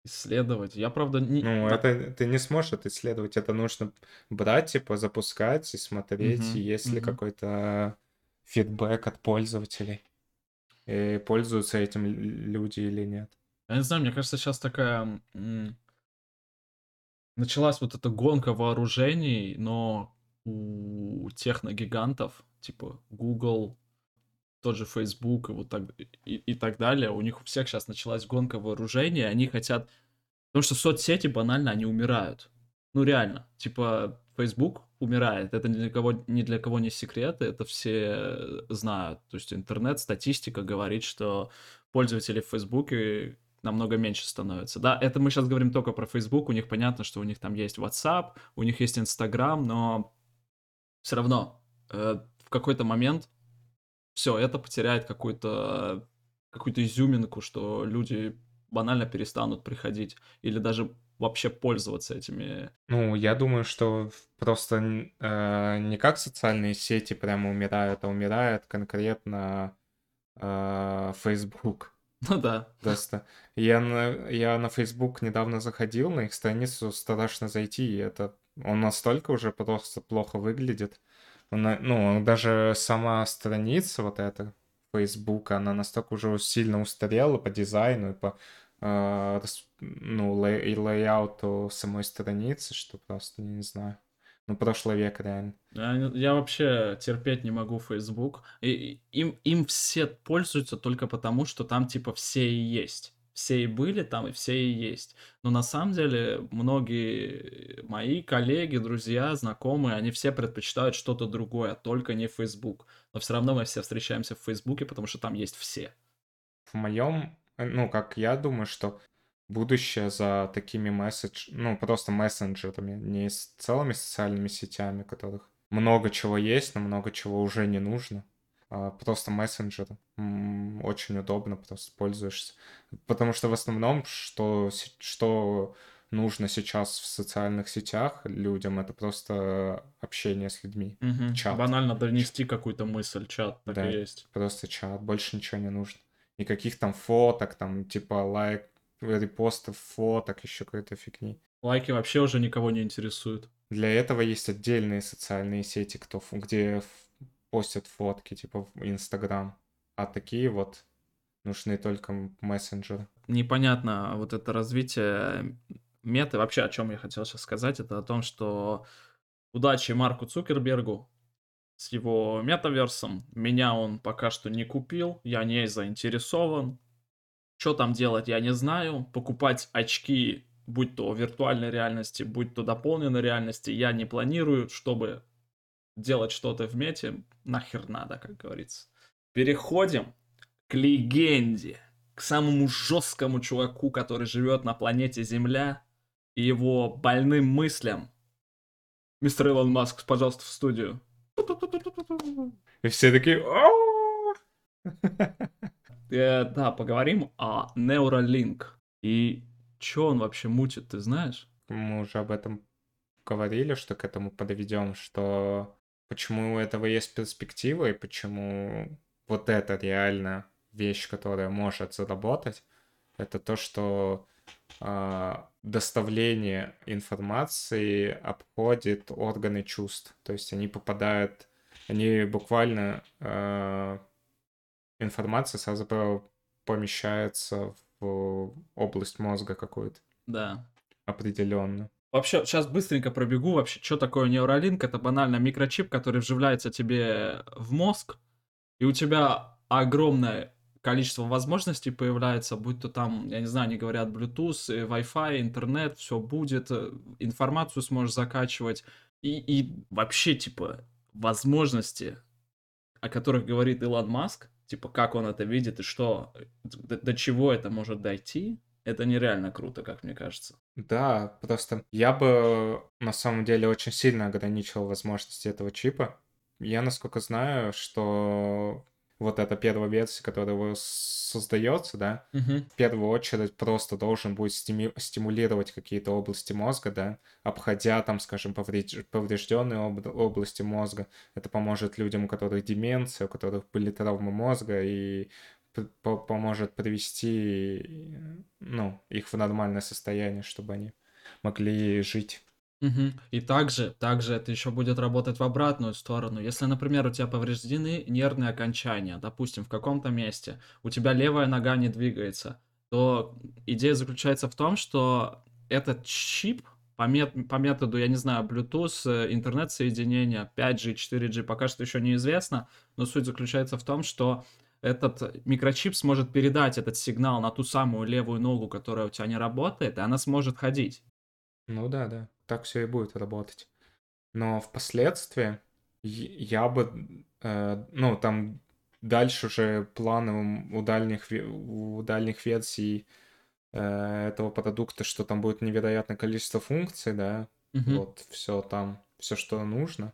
исследовать. 0.05 0.74
Я, 0.76 0.91
правда, 0.91 1.20
не... 1.20 1.43
Ну, 1.43 1.68
это 1.68 2.11
ты 2.12 2.26
не 2.26 2.39
сможешь 2.39 2.72
это 2.72 2.89
исследовать. 2.89 3.36
Это 3.36 3.53
нужно 3.53 3.93
брать, 4.30 4.72
типа, 4.72 4.97
запускать 4.97 5.72
и 5.74 5.78
смотреть, 5.78 6.55
Мгм, 6.55 6.55
есть 6.55 6.93
ли 6.93 7.01
мгм. 7.01 7.01
какой-то 7.01 7.97
фидбэк 8.45 9.07
от 9.07 9.20
пользователей. 9.20 10.05
И 10.86 11.22
пользуются 11.26 11.78
этим 11.78 12.07
люди 12.07 12.80
или 12.80 13.05
нет. 13.07 13.38
Я 13.68 13.76
не 13.76 13.82
знаю, 13.82 14.02
мне 14.02 14.12
кажется, 14.12 14.36
сейчас 14.36 14.58
такая... 14.58 15.20
Началась 17.36 17.80
вот 17.80 17.94
эта 17.94 18.08
гонка 18.08 18.52
вооружений, 18.52 19.54
но 19.58 20.12
у 20.44 21.30
техногигантов, 21.30 22.44
типа 22.60 23.00
Google, 23.10 23.78
тот 24.60 24.76
же 24.76 24.84
Facebook 24.84 25.50
и 25.50 25.52
вот 25.52 25.68
так 25.68 25.82
и, 25.98 26.34
и 26.34 26.54
так 26.54 26.78
далее, 26.78 27.10
у 27.10 27.20
них 27.20 27.40
у 27.40 27.44
всех 27.44 27.68
сейчас 27.68 27.86
началась 27.86 28.26
гонка 28.26 28.58
вооружений, 28.58 29.22
они 29.22 29.46
хотят... 29.46 29.88
Потому 30.50 30.62
что 30.62 30.74
соцсети 30.74 31.28
банально, 31.28 31.70
они 31.70 31.84
умирают. 31.84 32.50
Ну 32.94 33.04
реально, 33.04 33.46
типа 33.58 34.20
Facebook 34.36 34.82
умирает, 34.98 35.54
это 35.54 35.68
ни 35.68 35.74
для 35.74 35.90
кого, 35.90 36.24
ни 36.26 36.42
для 36.42 36.58
кого 36.58 36.80
не 36.80 36.90
секрет, 36.90 37.42
это 37.42 37.64
все 37.64 38.64
знают. 38.68 39.20
То 39.28 39.36
есть 39.36 39.52
интернет, 39.52 40.00
статистика 40.00 40.62
говорит, 40.62 41.04
что 41.04 41.50
пользователи 41.92 42.40
в 42.40 42.46
Facebook 42.46 42.90
намного 43.62 43.96
меньше 43.96 44.26
становится. 44.26 44.80
Да, 44.80 44.98
это 45.00 45.20
мы 45.20 45.30
сейчас 45.30 45.48
говорим 45.48 45.72
только 45.72 45.92
про 45.92 46.06
Facebook, 46.06 46.48
у 46.48 46.52
них 46.52 46.68
понятно, 46.68 47.04
что 47.04 47.20
у 47.20 47.24
них 47.24 47.38
там 47.38 47.54
есть 47.54 47.78
WhatsApp, 47.78 48.32
у 48.56 48.62
них 48.62 48.80
есть 48.80 48.98
Instagram, 48.98 49.66
но 49.66 50.14
все 51.02 51.16
равно 51.16 51.61
э, 51.90 52.18
в 52.44 52.50
какой-то 52.50 52.84
момент 52.84 53.28
все, 54.14 54.38
это 54.38 54.59
потеряет 54.59 55.04
какую-то 55.04 56.09
какую-то 56.50 56.82
изюминку, 56.82 57.40
что 57.40 57.84
люди 57.84 58.36
банально 58.70 59.06
перестанут 59.06 59.64
приходить 59.64 60.16
или 60.42 60.59
даже 60.59 60.94
вообще 61.18 61.50
пользоваться 61.50 62.14
этими. 62.14 62.70
Ну, 62.88 63.14
я 63.14 63.34
думаю, 63.34 63.64
что 63.64 64.11
просто 64.38 64.76
э, 65.20 65.78
не 65.80 65.96
как 65.96 66.18
социальные 66.18 66.74
сети 66.74 67.14
прямо 67.14 67.50
умирают, 67.50 68.04
а 68.04 68.09
умирает 68.09 68.66
конкретно 68.66 69.76
э, 70.36 71.12
Facebook. 71.16 71.92
Ну 72.28 72.38
да. 72.40 72.68
Просто 72.80 73.26
я 73.56 73.80
на, 73.80 74.28
я 74.28 74.58
на 74.58 74.68
Facebook 74.68 75.22
недавно 75.22 75.60
заходил, 75.60 76.10
на 76.10 76.22
их 76.22 76.34
страницу 76.34 76.90
страшно 76.92 77.48
зайти, 77.48 77.84
и 77.88 77.96
это 77.96 78.36
он 78.64 78.80
настолько 78.80 79.30
уже 79.30 79.52
просто 79.52 80.00
плохо 80.00 80.38
выглядит. 80.38 81.00
Она, 81.50 81.78
ну, 81.80 82.22
даже 82.24 82.74
сама 82.76 83.24
страница 83.26 84.02
вот 84.02 84.18
эта 84.18 84.52
Facebook, 84.92 85.52
она 85.52 85.74
настолько 85.74 86.14
уже 86.14 86.38
сильно 86.38 86.80
устарела 86.80 87.38
по 87.38 87.50
дизайну 87.50 88.10
и 88.10 88.14
по 88.14 88.38
э, 88.80 89.40
ну, 89.80 90.44
лей, 90.44 90.74
лейауту 90.76 91.68
самой 91.72 92.04
страницы, 92.04 92.74
что 92.74 92.98
просто 92.98 93.42
не 93.42 93.62
знаю. 93.62 93.98
Ну, 94.49 94.57
прошлый 94.57 94.96
век, 94.96 95.20
реально. 95.20 95.55
Я, 95.72 96.34
вообще 96.34 96.99
терпеть 97.01 97.44
не 97.44 97.51
могу 97.51 97.78
Facebook. 97.78 98.42
И, 98.62 99.01
им, 99.12 99.38
им 99.44 99.66
все 99.66 100.07
пользуются 100.07 100.76
только 100.76 101.07
потому, 101.07 101.44
что 101.44 101.64
там 101.64 101.86
типа 101.86 102.14
все 102.14 102.49
и 102.49 102.55
есть 102.55 103.14
все 103.38 103.62
и 103.62 103.66
были 103.68 104.03
там, 104.03 104.26
и 104.26 104.32
все 104.32 104.61
и 104.61 104.72
есть. 104.72 105.14
Но 105.44 105.51
на 105.51 105.62
самом 105.62 105.92
деле 105.92 106.49
многие 106.51 107.84
мои 107.84 108.20
коллеги, 108.20 108.78
друзья, 108.78 109.32
знакомые, 109.36 109.94
они 109.94 110.11
все 110.11 110.32
предпочитают 110.32 110.96
что-то 110.96 111.26
другое, 111.26 111.76
только 111.76 112.14
не 112.14 112.26
Facebook. 112.26 112.86
Но 113.14 113.20
все 113.20 113.34
равно 113.34 113.55
мы 113.55 113.64
все 113.64 113.80
встречаемся 113.80 114.34
в 114.34 114.40
Фейсбуке, 114.40 114.86
потому 114.86 115.07
что 115.07 115.18
там 115.18 115.34
есть 115.34 115.55
все. 115.55 115.94
В 116.64 116.74
моем, 116.74 117.36
ну, 117.59 117.88
как 117.88 118.16
я 118.16 118.36
думаю, 118.36 118.66
что 118.66 119.01
будущее 119.49 120.11
за 120.11 120.51
такими 120.55 120.90
месседж, 120.90 121.49
ну, 121.51 121.76
просто 121.76 122.12
мессенджерами, 122.12 122.92
не 122.96 123.28
с 123.30 123.55
целыми 123.59 123.92
социальными 123.92 124.49
сетями, 124.49 125.03
которых 125.03 125.51
много 125.70 126.11
чего 126.11 126.38
есть, 126.38 126.74
но 126.74 126.80
много 126.80 127.11
чего 127.11 127.42
уже 127.42 127.66
не 127.66 127.78
нужно. 127.78 128.24
А, 128.70 128.90
просто 128.90 129.30
мессенджер. 129.30 129.86
Очень 130.82 131.18
удобно, 131.18 131.57
просто 131.57 131.92
пользуешься. 131.96 132.55
Потому 133.07 133.32
что 133.32 133.49
в 133.49 133.53
основном, 133.53 134.05
что, 134.05 134.70
что 134.99 135.74
нужно 136.11 136.49
сейчас 136.49 136.99
в 136.99 137.07
социальных 137.07 137.68
сетях 137.68 138.20
людям, 138.24 138.78
это 138.78 138.92
просто 138.92 139.84
общение 140.01 140.51
с 140.51 140.62
людьми. 140.62 140.99
Угу. 141.01 141.34
Чат. 141.34 141.57
Банально 141.57 141.94
донести 141.94 142.44
какую-то 142.44 142.84
мысль, 142.84 143.26
чат, 143.26 143.62
так 143.64 143.74
да, 143.74 143.90
и 143.90 144.01
есть. 144.01 144.26
Просто 144.32 144.68
чат, 144.68 145.01
больше 145.03 145.36
ничего 145.36 145.61
не 145.61 145.70
нужно. 145.70 146.01
Никаких 146.38 146.78
там 146.78 146.92
фоток, 146.92 147.55
там 147.55 147.84
типа 147.84 148.14
лайк, 148.14 148.68
репостов 149.01 149.76
фоток, 149.76 150.42
еще 150.44 150.64
какой-то 150.64 150.96
фигни. 150.96 151.40
Лайки 151.62 151.90
вообще 151.90 152.20
уже 152.20 152.40
никого 152.40 152.70
не 152.70 152.82
интересуют. 152.82 153.49
Для 153.70 153.92
этого 153.92 154.20
есть 154.20 154.49
отдельные 154.49 155.03
социальные 155.03 155.62
сети, 155.62 155.99
кто, 155.99 156.22
где 156.32 156.82
постят 157.51 157.86
фотки, 157.86 158.34
типа 158.34 158.66
в 158.74 158.82
Инстаграм. 158.82 159.57
А 159.96 160.07
такие 160.07 160.49
вот 160.49 160.84
нужны 161.44 161.76
только 161.76 162.30
мессенджеры. 162.40 163.09
Непонятно 163.26 164.14
вот 164.16 164.32
это 164.32 164.53
развитие 164.53 165.59
меты. 166.03 166.38
Вообще, 166.38 166.62
о 166.62 166.68
чем 166.68 166.90
я 166.90 166.96
хотел 166.96 167.24
сейчас 167.24 167.42
сказать, 167.42 167.80
это 167.80 167.99
о 167.99 168.03
том, 168.03 168.22
что 168.22 168.86
удачи 169.53 169.92
Марку 169.92 170.26
Цукербергу 170.26 171.09
с 171.76 171.92
его 171.92 172.40
метаверсом. 172.42 173.24
Меня 173.34 173.74
он 173.74 173.99
пока 173.99 174.30
что 174.30 174.51
не 174.51 174.64
купил, 174.64 175.20
я 175.24 175.44
не 175.44 175.66
заинтересован. 175.66 176.78
Что 177.59 177.74
там 177.74 177.92
делать, 177.92 178.28
я 178.28 178.38
не 178.40 178.54
знаю. 178.54 179.04
Покупать 179.12 179.68
очки, 179.72 180.44
будь 180.66 180.94
то 180.94 181.12
виртуальной 181.12 181.70
реальности, 181.70 182.22
будь 182.22 182.54
то 182.54 182.62
дополненной 182.62 183.20
реальности, 183.20 183.72
я 183.72 183.90
не 183.90 184.04
планирую, 184.04 184.68
чтобы 184.68 185.24
делать 185.96 186.30
что-то 186.30 186.68
в 186.68 186.76
мете, 186.76 187.24
нахер 187.44 187.88
надо, 187.88 188.16
как 188.16 188.36
говорится. 188.36 188.86
Переходим 189.32 190.14
к 190.68 190.74
легенде, 190.74 191.80
к 192.14 192.20
самому 192.20 192.68
жесткому 192.68 193.40
чуваку, 193.40 193.90
который 193.90 194.26
живет 194.26 194.62
на 194.62 194.72
планете 194.72 195.24
Земля, 195.24 195.82
и 196.36 196.42
его 196.42 196.88
больным 196.88 197.46
мыслям. 197.46 198.09
Мистер 199.20 199.48
Илон 199.48 199.72
Маск, 199.72 200.06
пожалуйста, 200.06 200.44
в 200.44 200.48
студию. 200.48 201.00
И 202.82 202.88
все 202.88 203.11
такие... 203.11 203.44
Э, 206.11 206.44
да, 206.44 206.70
поговорим 206.70 207.30
о 207.36 207.68
Neuralink. 207.76 208.64
И 209.02 209.44
что 209.78 210.09
он 210.09 210.18
вообще 210.18 210.48
мутит, 210.48 210.88
ты 210.88 211.00
знаешь? 211.00 211.48
Мы 211.68 212.00
уже 212.00 212.18
об 212.18 212.30
этом 212.30 212.62
говорили, 213.26 213.74
что 213.74 213.94
к 213.94 214.04
этому 214.04 214.30
подведем, 214.30 214.94
что 214.94 215.78
почему 216.09 216.54
у 216.54 216.59
этого 216.59 216.86
есть 216.86 217.14
перспектива 217.14 217.90
и 217.90 217.92
почему 217.92 218.98
вот 219.26 219.50
это 219.50 219.76
реально 219.76 220.46
вещь, 220.72 221.09
которая 221.09 221.50
может 221.50 221.94
заработать, 221.94 222.64
это 223.18 223.38
то, 223.38 223.56
что 223.56 224.26
э, 224.80 225.34
доставление 225.62 226.74
информации 226.86 228.11
обходит 228.22 229.11
органы 229.11 229.62
чувств. 229.62 230.16
То 230.22 230.32
есть 230.32 230.52
они 230.54 230.68
попадают, 230.68 231.48
они 231.88 232.24
буквально 232.24 233.02
э, 233.20 233.98
информация 234.99 235.59
сразу 235.59 235.86
помещается 236.64 237.74
в 238.01 238.53
область 238.74 239.18
мозга 239.18 239.55
какую-то. 239.55 240.01
Да. 240.26 240.66
Определенно. 241.07 241.90
Вообще, 242.12 242.44
сейчас 242.44 242.66
быстренько 242.66 243.11
пробегу. 243.11 243.53
Вообще, 243.53 243.80
что 243.82 243.96
такое 243.96 244.28
нейролинк? 244.28 244.82
Это 244.82 244.99
банально 244.99 245.36
микрочип, 245.36 245.88
который 245.90 246.20
вживляется 246.20 246.70
тебе 246.70 247.42
в 247.57 247.72
мозг, 247.72 248.16
и 248.78 248.84
у 248.84 248.92
тебя 248.92 249.57
огромное 249.68 250.55
количество 250.80 251.24
возможностей 251.24 251.90
появляется, 251.90 252.57
будь 252.57 252.80
то 252.80 252.88
там, 252.88 253.28
я 253.28 253.40
не 253.40 253.46
знаю, 253.46 253.66
они 253.66 253.76
говорят 253.76 254.09
Bluetooth, 254.09 254.88
Wi-Fi, 254.88 255.40
интернет, 255.40 255.99
все 255.99 256.18
будет, 256.18 256.70
э, 256.70 256.92
информацию 257.18 257.82
сможешь 257.82 258.14
закачивать, 258.14 258.84
И, 259.20 259.38
и 259.38 259.74
вообще, 259.90 260.34
типа, 260.36 260.84
возможности, 261.12 262.18
о 263.01 263.09
которых 263.09 263.44
говорит 263.44 263.82
Илон 263.82 264.09
Маск, 264.09 264.49
типа, 264.68 264.88
как 264.88 265.14
он 265.14 265.26
это 265.26 265.44
видит 265.44 265.80
и 265.80 265.82
что, 265.82 266.32
до, 266.62 266.96
до 266.98 267.14
чего 267.14 267.52
это 267.52 267.70
может 267.70 268.00
дойти, 268.00 268.60
это 268.84 269.04
нереально 269.04 269.50
круто, 269.50 269.82
как 269.82 270.02
мне 270.02 270.14
кажется. 270.14 270.54
Да, 270.76 271.38
просто 271.42 271.84
я 271.90 272.12
бы 272.12 272.82
на 273.00 273.12
самом 273.12 273.44
деле 273.44 273.68
очень 273.68 273.92
сильно 273.92 274.26
ограничил 274.26 274.84
возможности 274.84 275.48
этого 275.48 275.70
чипа. 275.70 276.20
Я, 276.60 276.82
насколько 276.82 277.20
знаю, 277.20 277.72
что 277.72 278.86
вот 279.18 279.38
эта 279.38 279.56
первая 279.56 279.88
версия, 279.88 280.22
которая 280.22 280.74
создается, 280.76 281.96
да, 281.96 282.26
угу. 282.32 282.64
в 282.70 282.76
первую 282.76 283.08
очередь 283.08 283.56
просто 283.56 283.96
должен 283.96 284.34
будет 284.34 284.52
стиму- 284.52 284.92
стимулировать 284.96 285.72
какие-то 285.72 286.12
области 286.12 286.52
мозга, 286.52 286.90
да, 286.90 287.18
обходя 287.42 288.00
там, 288.02 288.20
скажем, 288.20 288.52
повреж- 288.52 289.04
поврежденные 289.10 289.80
об- 289.80 290.06
области 290.06 290.62
мозга. 290.62 291.06
Это 291.34 291.48
поможет 291.48 291.98
людям, 291.98 292.24
у 292.24 292.28
которых 292.28 292.64
деменция, 292.64 293.26
у 293.26 293.28
которых 293.28 293.68
были 293.72 293.90
травмы 293.90 294.30
мозга, 294.30 294.82
и 294.82 295.28
поможет 296.02 296.74
привести 296.74 298.16
ну, 298.60 299.00
их 299.08 299.28
в 299.28 299.36
нормальное 299.36 299.80
состояние, 299.80 300.42
чтобы 300.42 300.74
они 300.74 300.92
могли 301.42 302.02
жить. 302.02 302.42
Угу. 302.80 303.12
И 303.32 303.40
также, 303.40 303.90
также 303.98 304.34
это 304.34 304.52
еще 304.52 304.70
будет 304.70 304.98
работать 304.98 305.38
в 305.38 305.42
обратную 305.42 305.94
сторону. 305.94 306.40
Если, 306.40 306.64
например, 306.66 307.06
у 307.06 307.10
тебя 307.10 307.26
повреждены 307.26 308.04
нервные 308.06 308.50
окончания, 308.50 309.18
допустим, 309.18 309.64
в 309.64 309.68
каком-то 309.68 310.10
месте, 310.10 310.60
у 310.84 310.90
тебя 310.90 311.12
левая 311.12 311.48
нога 311.48 311.76
не 311.76 311.88
двигается, 311.88 312.60
то 312.90 313.36
идея 313.66 313.94
заключается 313.94 314.48
в 314.48 314.54
том, 314.54 314.76
что 314.76 315.42
этот 315.68 316.04
чип 316.04 316.62
по, 316.94 317.04
мет 317.04 317.32
по 317.48 317.56
методу, 317.56 317.98
я 317.98 318.06
не 318.06 318.14
знаю, 318.14 318.46
Bluetooth, 318.46 319.32
интернет-соединения, 319.32 320.50
5G, 320.56 320.94
4G, 320.94 321.42
пока 321.42 321.68
что 321.68 321.82
еще 321.82 322.00
неизвестно, 322.00 322.68
но 322.96 323.06
суть 323.06 323.24
заключается 323.24 323.76
в 323.76 323.84
том, 323.84 324.02
что 324.04 324.44
этот 324.80 325.44
микрочип 325.44 325.96
сможет 325.96 326.32
передать 326.32 326.78
этот 326.78 326.96
сигнал 326.96 327.40
на 327.40 327.50
ту 327.50 327.64
самую 327.64 328.06
левую 328.06 328.40
ногу, 328.40 328.68
которая 328.68 329.06
у 329.06 329.10
тебя 329.10 329.26
не 329.26 329.36
работает, 329.36 329.98
и 329.98 330.00
она 330.00 330.16
сможет 330.16 330.58
ходить. 330.58 331.02
Ну 331.66 331.88
да, 331.88 332.06
да, 332.06 332.28
так 332.49 332.64
все 332.64 332.82
и 332.82 332.86
будет 332.86 333.16
работать. 333.16 333.68
Но 334.32 334.61
впоследствии 334.61 335.59
я 336.03 336.68
бы, 336.68 337.24
э, 337.42 337.84
ну 337.92 338.16
там 338.16 338.61
дальше 339.03 339.46
уже 339.46 339.84
планы 339.94 340.68
у 340.72 340.82
дальних, 340.82 341.28
у 341.30 342.03
дальних 342.03 342.44
версий 342.44 343.07
э, 343.72 344.28
этого 344.28 344.51
продукта, 344.51 345.05
что 345.05 345.24
там 345.24 345.40
будет 345.40 345.62
невероятное 345.62 346.16
количество 346.16 346.61
функций, 346.61 347.12
да, 347.12 347.49
угу. 347.74 347.90
вот 347.99 348.26
все 348.30 348.62
там, 348.62 349.03
все, 349.18 349.36
что 349.36 349.62
нужно. 349.64 350.12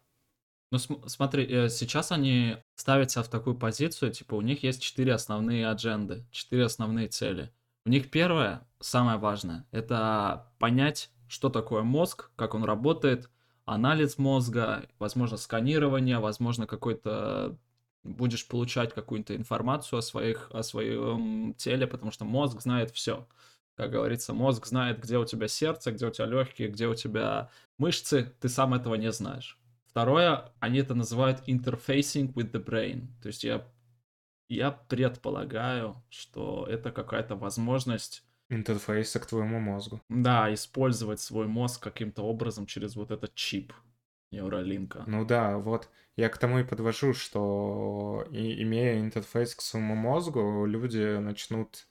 Ну, 0.70 0.78
см- 0.78 1.08
смотри, 1.08 1.46
э, 1.46 1.68
сейчас 1.68 2.10
они 2.12 2.56
ставятся 2.74 3.22
в 3.22 3.28
такую 3.28 3.56
позицию, 3.56 4.10
типа, 4.10 4.34
у 4.34 4.40
них 4.40 4.62
есть 4.64 4.82
четыре 4.82 5.14
основные 5.14 5.68
адженды, 5.68 6.24
четыре 6.30 6.64
основные 6.64 7.08
цели. 7.08 7.52
У 7.86 7.90
них 7.90 8.10
первое, 8.10 8.66
самое 8.80 9.18
важное, 9.18 9.66
это 9.70 10.50
понять, 10.58 11.10
что 11.34 11.50
такое 11.50 11.82
мозг, 11.82 12.30
как 12.36 12.54
он 12.54 12.64
работает, 12.64 13.28
анализ 13.64 14.18
мозга, 14.18 14.86
возможно, 14.98 15.36
сканирование, 15.36 16.20
возможно, 16.20 16.66
какой-то 16.66 17.58
будешь 18.04 18.46
получать 18.46 18.94
какую-то 18.94 19.34
информацию 19.34 19.98
о, 19.98 20.02
своих, 20.02 20.48
о 20.52 20.62
своем 20.62 21.54
теле, 21.54 21.86
потому 21.86 22.12
что 22.12 22.24
мозг 22.24 22.60
знает 22.60 22.90
все. 22.92 23.26
Как 23.74 23.90
говорится, 23.90 24.32
мозг 24.32 24.66
знает, 24.66 25.00
где 25.02 25.18
у 25.18 25.24
тебя 25.24 25.48
сердце, 25.48 25.90
где 25.90 26.06
у 26.06 26.10
тебя 26.10 26.26
легкие, 26.26 26.68
где 26.68 26.86
у 26.86 26.94
тебя 26.94 27.50
мышцы, 27.78 28.32
ты 28.40 28.48
сам 28.48 28.74
этого 28.74 28.94
не 28.94 29.10
знаешь. 29.10 29.58
Второе, 29.86 30.52
они 30.60 30.78
это 30.78 30.94
называют 30.94 31.48
interfacing 31.48 32.32
with 32.34 32.52
the 32.52 32.62
brain. 32.62 33.08
То 33.22 33.28
есть 33.28 33.42
я, 33.42 33.66
я 34.48 34.70
предполагаю, 34.70 35.96
что 36.10 36.66
это 36.68 36.92
какая-то 36.92 37.34
возможность 37.34 38.22
интерфейса 38.54 39.20
к 39.20 39.26
твоему 39.26 39.60
мозгу. 39.60 40.00
Да, 40.08 40.52
использовать 40.52 41.20
свой 41.20 41.46
мозг 41.46 41.82
каким-то 41.82 42.22
образом 42.22 42.66
через 42.66 42.96
вот 42.96 43.10
этот 43.10 43.34
чип 43.34 43.72
нейролинка. 44.30 45.04
Ну 45.06 45.24
да, 45.24 45.58
вот 45.58 45.88
я 46.16 46.28
к 46.28 46.38
тому 46.38 46.58
и 46.58 46.64
подвожу, 46.64 47.14
что 47.14 48.26
и, 48.30 48.62
имея 48.62 49.00
интерфейс 49.00 49.54
к 49.54 49.60
своему 49.60 49.94
мозгу, 49.94 50.64
люди 50.66 51.18
начнут 51.18 51.88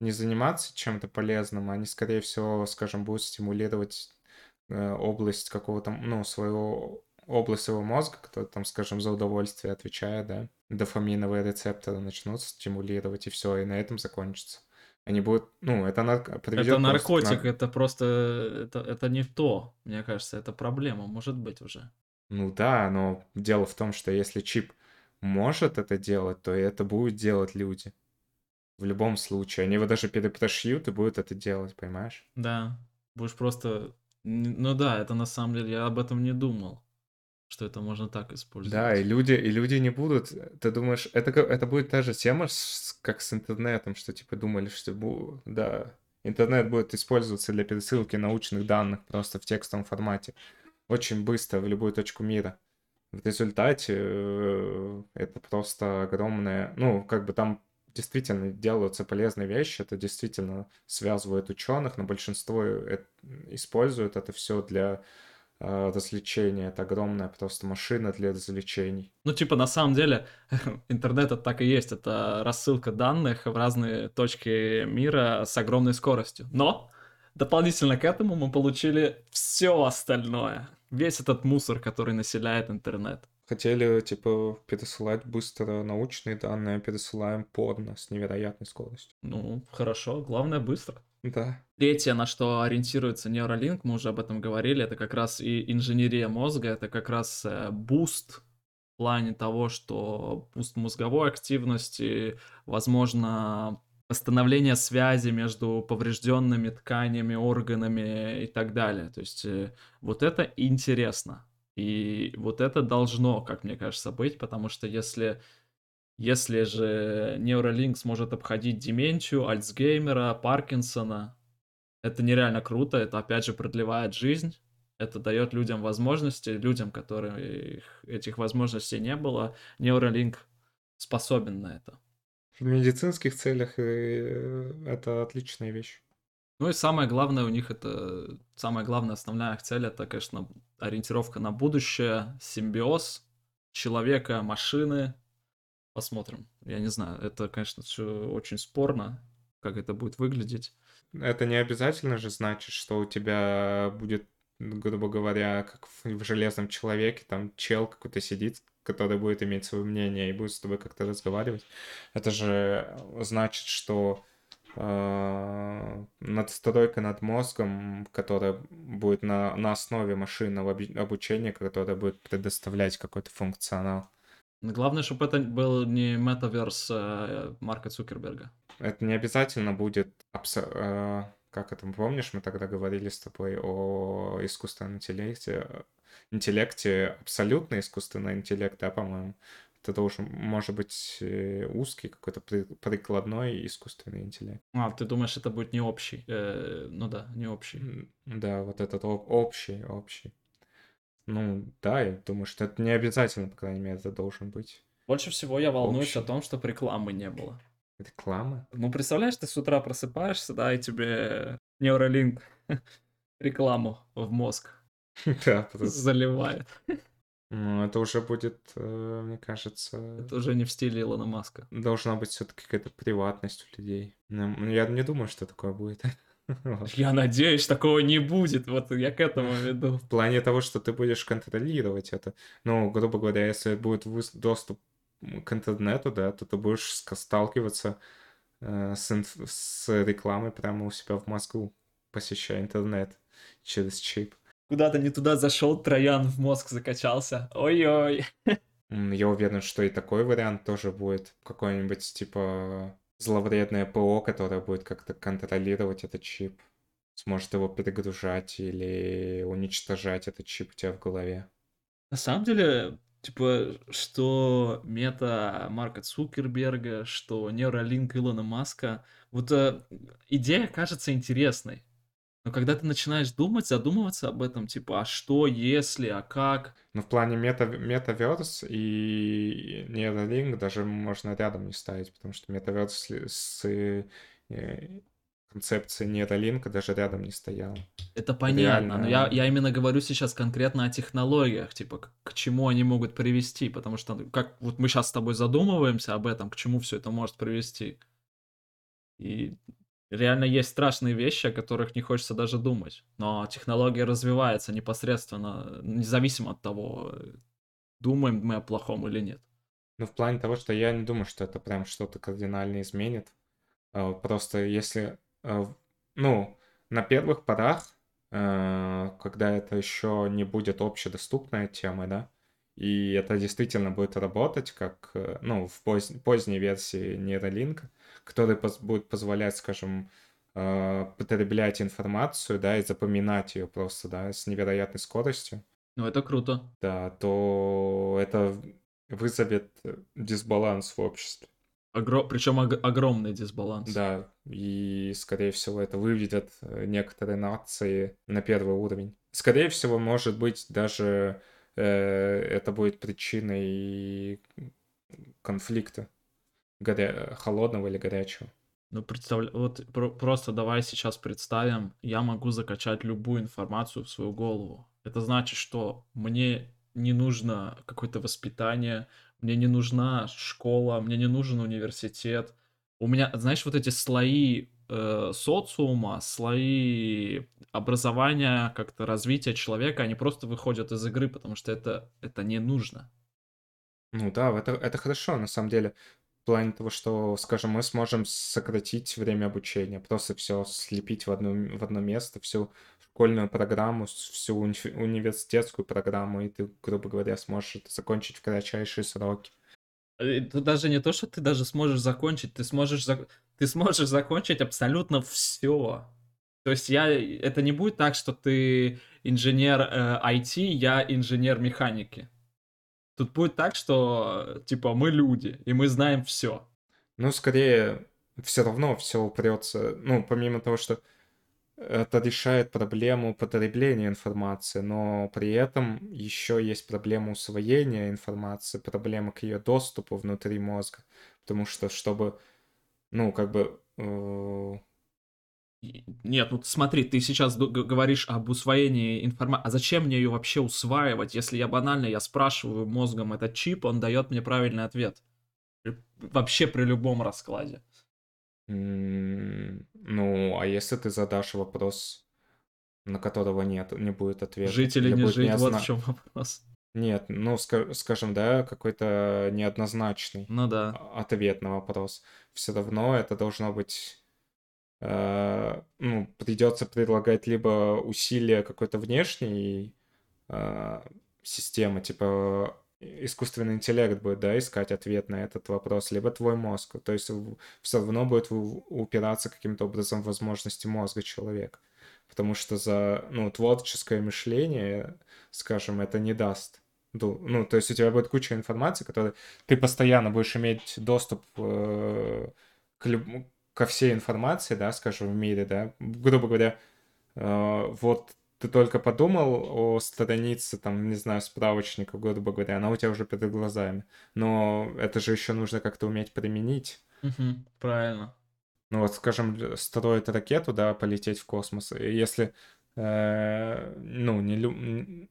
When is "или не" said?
454.96-455.26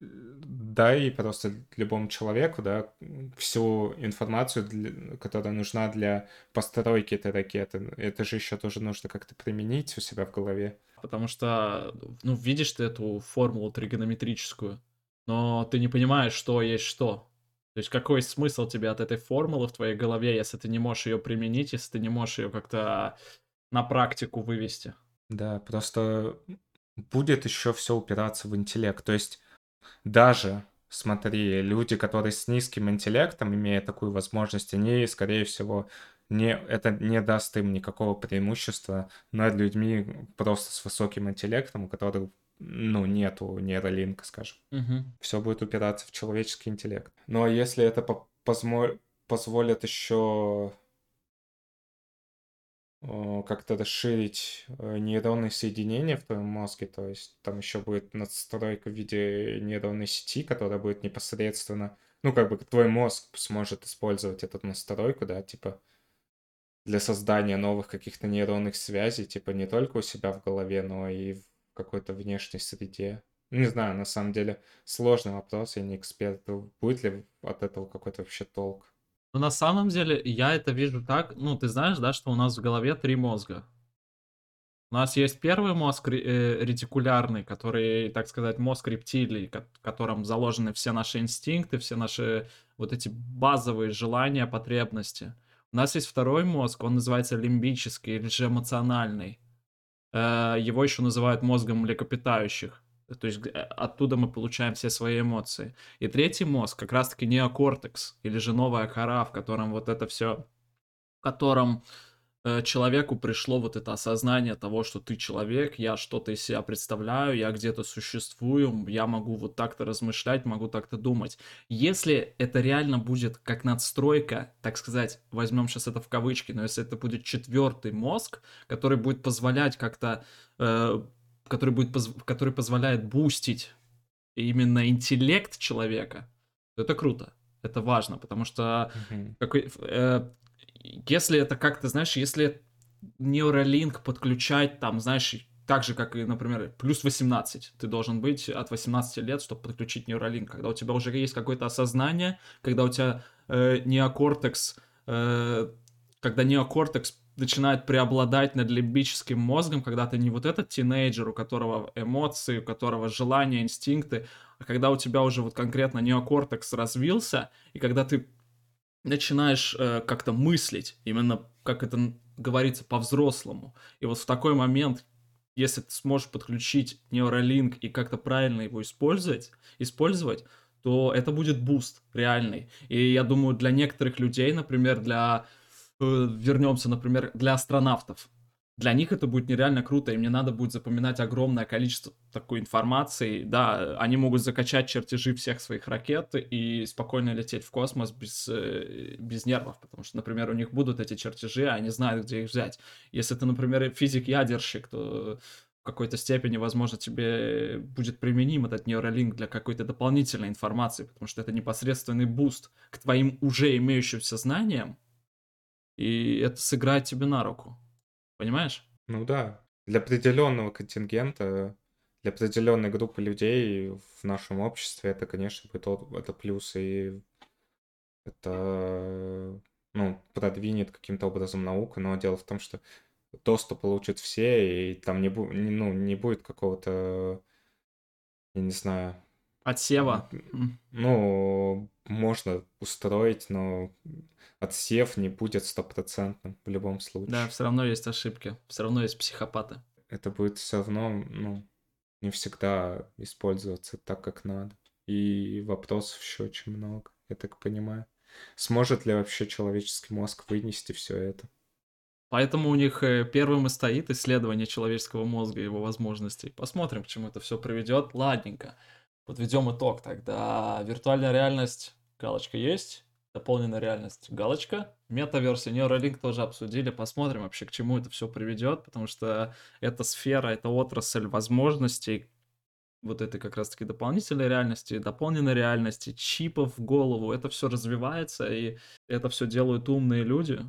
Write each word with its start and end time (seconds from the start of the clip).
дай 0.00 1.10
просто 1.10 1.52
любому 1.76 2.08
человеку, 2.08 2.62
да, 2.62 2.92
всю 3.36 3.94
информацию, 3.98 4.64
для- 4.66 5.16
которая 5.18 5.52
нужна 5.52 5.88
для 5.88 6.28
постройки 6.52 7.14
этой 7.14 7.30
ракеты. 7.32 7.92
Это 7.98 8.24
же 8.24 8.36
еще 8.36 8.56
тоже 8.56 8.80
нужно 8.80 9.08
как-то 9.08 9.34
применить 9.34 9.96
у 9.98 10.00
себя 10.00 10.24
в 10.26 10.32
голове. 10.32 10.78
Потому 11.02 11.28
что, 11.28 11.94
ну, 12.22 12.34
видишь 12.34 12.72
ты 12.72 12.84
эту 12.84 13.18
формулу 13.20 13.70
тригонометрическую, 13.72 14.80
но 15.26 15.64
ты 15.64 15.78
не 15.78 15.88
понимаешь, 15.88 16.32
что 16.32 16.62
есть 16.62 16.84
что. 16.84 17.28
То 17.74 17.78
есть 17.78 17.88
какой 17.88 18.22
смысл 18.22 18.66
тебе 18.68 18.90
от 18.90 19.00
этой 19.00 19.16
формулы 19.16 19.66
в 19.66 19.72
твоей 19.72 19.94
голове, 19.94 20.36
если 20.36 20.58
ты 20.58 20.68
не 20.68 20.78
можешь 20.78 21.06
ее 21.06 21.18
применить, 21.18 21.72
если 21.72 21.92
ты 21.92 21.98
не 21.98 22.08
можешь 22.08 22.38
ее 22.38 22.50
как-то 22.50 23.18
на 23.70 23.82
практику 23.82 24.42
вывести? 24.42 24.94
Да, 25.28 25.60
просто 25.60 26.38
будет 26.96 27.44
еще 27.44 27.72
все 27.72 27.96
упираться 27.96 28.48
в 28.48 28.54
интеллект. 28.54 29.02
То 29.04 29.12
есть 29.12 29.40
даже, 30.04 30.64
смотри, 30.88 31.62
люди, 31.62 31.96
которые 31.96 32.32
с 32.32 32.48
низким 32.48 32.90
интеллектом, 32.90 33.54
имея 33.54 33.80
такую 33.80 34.12
возможность, 34.12 34.74
они, 34.74 35.06
скорее 35.06 35.44
всего, 35.44 35.88
не, 36.32 36.56
это 36.68 36.90
не 36.90 37.20
даст 37.20 37.56
им 37.56 37.72
никакого 37.72 38.14
преимущества 38.14 39.10
над 39.30 39.54
людьми 39.54 40.26
просто 40.36 40.72
с 40.72 40.84
высоким 40.84 41.30
интеллектом, 41.30 41.84
у 41.84 41.88
которых, 41.88 42.30
ну, 42.58 43.06
нету 43.06 43.58
нейролинка, 43.58 44.24
скажем. 44.24 44.56
Мгм. 44.70 45.12
Все 45.20 45.40
будет 45.40 45.62
упираться 45.62 46.06
в 46.06 46.12
человеческий 46.12 46.70
интеллект. 46.70 47.12
Но 47.26 47.46
если 47.46 47.84
это 47.84 48.02
по- 48.02 48.28
позмо- 48.44 48.98
позволит 49.26 49.82
еще 49.84 50.72
э, 53.02 53.42
как-то 53.46 53.76
расширить 53.76 54.66
э, 54.78 54.98
нейронные 54.98 55.50
соединения 55.50 56.16
в 56.16 56.24
твоем 56.24 56.44
мозге, 56.44 56.86
то 56.86 57.08
есть 57.08 57.38
там 57.42 57.58
еще 57.58 57.80
будет 57.80 58.14
надстройка 58.14 58.90
в 58.90 58.92
виде 58.92 59.58
нейронной 59.60 60.06
сети, 60.06 60.42
которая 60.42 60.78
будет 60.78 61.02
непосредственно, 61.02 61.96
ну, 62.22 62.32
как 62.32 62.48
бы 62.48 62.56
твой 62.58 62.88
мозг 62.88 63.36
сможет 63.36 63.84
использовать 63.84 64.44
эту 64.44 64.64
настройку, 64.66 65.26
да, 65.26 65.42
типа 65.42 65.80
для 66.84 67.00
создания 67.00 67.56
новых 67.56 67.88
каких-то 67.88 68.26
нейронных 68.26 68.76
связей, 68.76 69.24
типа 69.26 69.50
не 69.50 69.66
только 69.66 69.98
у 69.98 70.02
себя 70.02 70.32
в 70.32 70.42
голове, 70.42 70.82
но 70.82 71.08
и 71.08 71.34
в 71.34 71.44
какой-то 71.74 72.12
внешней 72.12 72.60
среде. 72.60 73.22
Не 73.50 73.66
знаю, 73.66 73.94
на 73.96 74.04
самом 74.04 74.32
деле 74.32 74.62
сложный 74.84 75.32
вопрос, 75.32 75.76
я 75.76 75.82
не 75.82 75.96
эксперт. 75.96 76.42
Будет 76.80 77.02
ли 77.02 77.26
от 77.42 77.62
этого 77.62 77.86
какой-то 77.86 78.22
вообще 78.22 78.44
толк? 78.44 78.92
Но 79.34 79.40
на 79.40 79.50
самом 79.50 79.88
деле 79.88 80.20
я 80.24 80.54
это 80.54 80.72
вижу 80.72 81.04
так, 81.04 81.36
ну, 81.36 81.56
ты 81.56 81.68
знаешь, 81.68 81.98
да, 81.98 82.12
что 82.12 82.30
у 82.30 82.34
нас 82.34 82.56
в 82.56 82.62
голове 82.62 82.94
три 82.94 83.16
мозга. 83.16 83.64
У 84.90 84.94
нас 84.94 85.16
есть 85.16 85.40
первый 85.40 85.72
мозг 85.72 86.08
э, 86.08 86.64
ретикулярный, 86.64 87.44
который, 87.44 88.10
так 88.10 88.28
сказать, 88.28 88.58
мозг 88.58 88.88
рептилий, 88.88 89.50
в 89.50 89.80
котором 89.80 90.26
заложены 90.26 90.74
все 90.74 90.92
наши 90.92 91.18
инстинкты, 91.18 91.78
все 91.78 91.96
наши 91.96 92.50
вот 92.76 92.92
эти 92.92 93.08
базовые 93.08 93.90
желания, 93.90 94.46
потребности. 94.46 95.34
У 95.72 95.76
нас 95.76 95.94
есть 95.94 96.06
второй 96.06 96.44
мозг, 96.44 96.84
он 96.84 96.96
называется 96.96 97.36
лимбический 97.36 98.16
или 98.16 98.28
же 98.28 98.46
эмоциональный. 98.46 99.38
Э, 100.12 100.56
Его 100.60 100.84
еще 100.84 101.02
называют 101.02 101.42
мозгом 101.42 101.78
млекопитающих. 101.78 102.82
То 103.18 103.26
есть 103.26 103.46
э, 103.46 103.50
оттуда 103.50 104.16
мы 104.16 104.30
получаем 104.30 104.74
все 104.74 104.90
свои 104.90 105.20
эмоции. 105.20 105.74
И 105.98 106.08
третий 106.08 106.44
мозг, 106.44 106.78
как 106.78 106.92
раз-таки 106.92 107.26
неокортекс, 107.26 108.18
или 108.22 108.38
же 108.38 108.52
новая 108.52 108.86
кора, 108.86 109.24
в 109.24 109.32
котором 109.32 109.72
вот 109.72 109.88
это 109.88 110.06
все, 110.06 110.46
в 111.20 111.22
котором 111.22 111.82
человеку 112.64 113.14
пришло 113.16 113.60
вот 113.60 113.76
это 113.76 113.92
осознание 113.92 114.56
того, 114.56 114.82
что 114.82 114.98
ты 114.98 115.16
человек, 115.16 115.78
я 115.78 115.96
что-то 115.96 116.32
из 116.32 116.42
себя 116.42 116.60
представляю, 116.62 117.36
я 117.36 117.52
где-то 117.52 117.84
существую, 117.84 118.84
я 118.88 119.06
могу 119.06 119.36
вот 119.36 119.54
так-то 119.54 119.84
размышлять, 119.84 120.44
могу 120.44 120.66
так-то 120.66 120.96
думать. 120.96 121.38
Если 121.68 122.34
это 122.38 122.60
реально 122.60 122.98
будет 122.98 123.38
как 123.38 123.62
надстройка, 123.62 124.52
так 124.60 124.76
сказать, 124.76 125.20
возьмем 125.30 125.68
сейчас 125.68 125.86
это 125.86 126.00
в 126.00 126.08
кавычки, 126.08 126.50
но 126.50 126.62
если 126.62 126.84
это 126.84 126.96
будет 126.96 127.22
четвертый 127.22 127.92
мозг, 127.92 128.40
который 128.66 128.98
будет 128.98 129.22
позволять 129.22 129.76
как-то, 129.76 130.24
э, 130.58 131.00
который 131.46 131.70
будет, 131.70 131.92
поз- 131.92 132.14
который 132.24 132.52
позволяет 132.52 133.04
бустить 133.04 133.72
именно 134.34 134.88
интеллект 134.88 135.58
человека, 135.58 136.28
то 136.74 136.82
это 136.82 136.94
круто, 136.94 137.32
это 137.62 137.80
важно, 137.82 138.18
потому 138.18 138.44
что 138.44 138.90
Мгм. 139.10 139.36
какой, 139.38 139.70
э, 139.78 140.28
если 140.82 141.38
это 141.38 141.56
как-то, 141.56 141.88
знаешь, 141.88 142.16
если 142.16 142.62
нейролинк 143.18 144.02
подключать 144.02 144.80
там, 144.80 145.00
знаешь, 145.00 145.46
так 145.66 145.84
же, 145.84 145.94
как 145.94 146.16
и, 146.16 146.24
например, 146.24 146.72
плюс 146.78 147.04
18, 147.04 147.74
ты 147.78 147.86
должен 147.86 148.20
быть 148.20 148.48
от 148.48 148.70
18 148.70 149.18
лет, 149.18 149.42
чтобы 149.42 149.62
подключить 149.62 150.08
нейролинк, 150.08 150.50
когда 150.50 150.68
у 150.68 150.74
тебя 150.74 150.92
уже 150.92 151.16
есть 151.16 151.34
какое-то 151.34 151.66
осознание, 151.66 152.38
когда 152.62 152.84
у 152.84 152.88
тебя 152.88 153.22
э, 153.48 153.78
неокортекс, 153.84 154.76
э, 155.06 155.68
когда 156.20 156.44
неокортекс 156.44 157.18
начинает 157.36 157.86
преобладать 157.86 158.54
над 158.54 158.70
лимбическим 158.70 159.38
мозгом, 159.38 159.82
когда 159.82 160.06
ты 160.06 160.18
не 160.18 160.30
вот 160.30 160.44
этот 160.44 160.68
тинейджер, 160.68 161.28
у 161.28 161.32
которого 161.32 161.90
эмоции, 161.94 162.58
у 162.58 162.62
которого 162.62 163.08
желания, 163.08 163.62
инстинкты, 163.62 164.26
а 164.58 164.64
когда 164.64 164.90
у 164.90 164.96
тебя 164.96 165.22
уже 165.22 165.42
вот 165.42 165.54
конкретно 165.54 166.00
неокортекс 166.00 166.72
развился, 166.72 167.50
и 167.72 167.78
когда 167.78 168.04
ты 168.04 168.26
начинаешь 169.04 169.74
э, 169.78 170.00
как-то 170.06 170.32
мыслить, 170.32 170.96
именно 171.04 171.46
как 171.62 171.82
это 171.82 172.14
говорится 172.36 172.84
по-взрослому. 172.84 173.74
И 174.00 174.06
вот 174.06 174.18
в 174.18 174.26
такой 174.26 174.54
момент, 174.54 175.04
если 175.54 175.80
ты 175.80 175.90
сможешь 175.90 176.28
подключить 176.28 177.00
нейролинк 177.10 177.76
и 177.78 177.88
как-то 177.88 178.16
правильно 178.16 178.62
его 178.62 178.80
использовать, 178.82 179.50
использовать, 179.78 180.44
то 180.82 181.12
это 181.14 181.30
будет 181.30 181.60
boost 181.60 182.02
реальный. 182.12 182.68
И 182.88 183.12
я 183.12 183.22
думаю, 183.22 183.56
для 183.56 183.70
некоторых 183.70 184.18
людей, 184.18 184.52
например, 184.52 185.00
для... 185.00 185.46
э, 186.00 186.28
вернемся, 186.36 186.88
например, 186.88 187.30
для 187.34 187.54
астронавтов, 187.54 188.28
для 188.82 188.92
них 188.92 189.12
это 189.12 189.28
будет 189.28 189.48
нереально 189.48 189.82
круто, 189.82 190.12
им 190.12 190.20
не 190.22 190.28
надо 190.28 190.50
будет 190.50 190.72
запоминать 190.72 191.20
огромное 191.20 191.64
количество 191.64 192.12
такой 192.32 192.58
информации. 192.58 193.44
Да, 193.44 193.96
они 193.98 194.16
могут 194.16 194.42
закачать 194.42 194.88
чертежи 194.88 195.34
всех 195.34 195.60
своих 195.60 195.86
ракет 195.86 196.34
и 196.34 196.84
спокойно 196.86 197.32
лететь 197.32 197.64
в 197.64 197.70
космос 197.70 198.10
без, 198.10 198.48
э, 198.48 199.14
без 199.18 199.46
нервов, 199.46 199.80
потому 199.80 200.02
что, 200.02 200.16
например, 200.16 200.50
у 200.50 200.54
них 200.54 200.72
будут 200.72 200.98
эти 200.98 201.14
чертежи, 201.14 201.66
а 201.66 201.74
они 201.74 201.90
знают, 201.90 202.26
где 202.26 202.42
их 202.42 202.50
взять. 202.50 202.80
Если 203.12 203.36
ты, 203.36 203.46
например, 203.46 203.88
физик-ядерщик, 203.90 204.88
то 204.88 205.38
в 205.80 205.84
какой-то 205.84 206.16
степени, 206.16 206.56
возможно, 206.56 206.98
тебе 206.98 207.78
будет 207.78 208.18
применим 208.18 208.66
этот 208.66 208.86
Neuralink 208.88 209.36
для 209.36 209.46
какой-то 209.46 209.84
дополнительной 209.84 210.48
информации, 210.48 211.04
потому 211.04 211.28
что 211.28 211.40
это 211.40 211.52
непосредственный 211.52 212.26
boost 212.26 212.70
к 212.90 212.98
твоим 212.98 213.38
уже 213.40 213.76
имеющимся 213.76 214.36
знаниям, 214.36 214.98
и 215.96 216.38
это 216.38 216.56
сыграет 216.56 217.04
тебе 217.04 217.26
на 217.26 217.44
руку. 217.44 217.78
Понимаешь? 218.42 218.84
Ну 219.06 219.24
да, 219.24 219.64
для 219.86 220.00
определенного 220.00 220.72
контингента, 220.72 221.76
для 222.24 222.32
определенной 222.32 222.90
группы 222.90 223.22
людей 223.22 223.90
в 223.90 224.24
нашем 224.24 224.58
обществе 224.58 225.10
это, 225.10 225.26
конечно, 225.26 225.70
будет 225.70 226.12
это 226.16 226.32
плюс, 226.32 226.74
и 226.74 227.22
это, 228.24 229.60
ну, 229.94 230.20
продвинет 230.34 230.90
каким-то 230.90 231.28
образом 231.28 231.62
науку, 231.62 232.00
но 232.00 232.16
дело 232.16 232.36
в 232.36 232.42
том, 232.42 232.58
что 232.58 232.80
доступ 233.44 233.82
получат 233.82 234.18
все, 234.18 234.90
и 234.90 234.94
там 234.96 235.22
не, 235.22 235.28
бу- 235.28 235.52
ну, 235.52 235.92
не 235.92 236.16
будет 236.16 236.42
какого-то, 236.42 237.40
я 238.54 238.60
не 238.60 238.72
знаю, 238.72 239.14
Отсева. 239.64 240.28
ну, 240.90 241.90
можно 242.06 242.64
устроить, 242.80 243.46
но 243.48 243.94
отсев 244.60 245.16
не 245.16 245.28
будет 245.28 245.64
стопроцентным 245.64 246.58
в 246.64 246.70
любом 246.70 246.94
Да, 246.96 247.02
случае. 247.02 247.48
все 247.48 247.64
равно 247.64 247.84
есть 247.84 248.06
ошибки, 248.06 248.56
все 248.68 248.82
равно 248.82 249.02
есть 249.02 249.18
психопаты. 249.18 249.80
Это 250.08 250.30
будет 250.30 250.58
все 250.58 250.78
равно, 250.78 251.08
ну, 251.10 251.66
не 252.20 252.30
всегда 252.30 253.10
использоваться 253.16 253.98
так, 253.98 254.22
как 254.22 254.44
надо. 254.44 254.76
И 255.06 255.62
вопросов 255.66 256.20
еще 256.22 256.44
очень 256.44 256.76
много, 256.76 257.10
я 257.28 257.36
так 257.36 257.58
понимаю. 257.58 258.06
Сможет 258.56 259.06
ли 259.06 259.14
вообще 259.14 259.46
человеческий 259.46 260.14
мозг 260.14 260.48
вынести 260.50 260.92
все 260.92 261.16
это? 261.18 261.48
Поэтому 262.30 262.70
у 262.70 262.74
них 262.74 263.02
э, 263.02 263.24
первым 263.30 263.66
и 263.66 263.68
стоит 263.68 264.10
исследование 264.10 264.66
человеческого 264.66 265.24
мозга 265.24 265.60
и 265.60 265.64
его 265.64 265.82
возможностей. 265.82 266.48
Посмотрим, 266.50 267.04
к 267.04 267.06
чему 267.06 267.28
это 267.28 267.40
все 267.40 267.58
приведет. 267.58 268.14
Ладненько. 268.14 268.74
Подведем 269.24 269.70
итог 269.70 270.02
тогда. 270.02 270.82
Виртуальная 270.84 271.32
реальность, 271.32 271.94
галочка 272.18 272.56
есть. 272.56 273.04
Дополненная 273.34 273.78
реальность, 273.78 274.30
галочка. 274.30 274.94
Метаверсия, 275.08 275.72
Neuralink 275.72 276.18
тоже 276.18 276.42
обсудили. 276.42 276.90
Посмотрим 276.90 277.42
вообще, 277.42 277.64
к 277.64 277.70
чему 277.70 277.98
это 277.98 278.10
все 278.10 278.28
приведет, 278.28 278.84
потому 278.84 279.06
что 279.06 279.54
эта 279.80 280.04
сфера, 280.04 280.48
эта 280.48 280.68
отрасль 280.68 281.26
возможностей, 281.26 282.26
вот 283.02 283.22
этой 283.22 283.40
как 283.40 283.56
раз-таки 283.56 283.84
дополнительной 283.84 284.48
реальности, 284.48 284.98
дополненной 284.98 285.54
реальности, 285.54 286.12
чипов 286.12 286.78
в 286.78 286.84
голову, 286.84 287.32
это 287.32 287.48
все 287.48 287.68
развивается, 287.68 288.52
и 288.52 288.78
это 289.08 289.28
все 289.28 289.46
делают 289.46 289.88
умные 289.88 290.24
люди. 290.24 290.60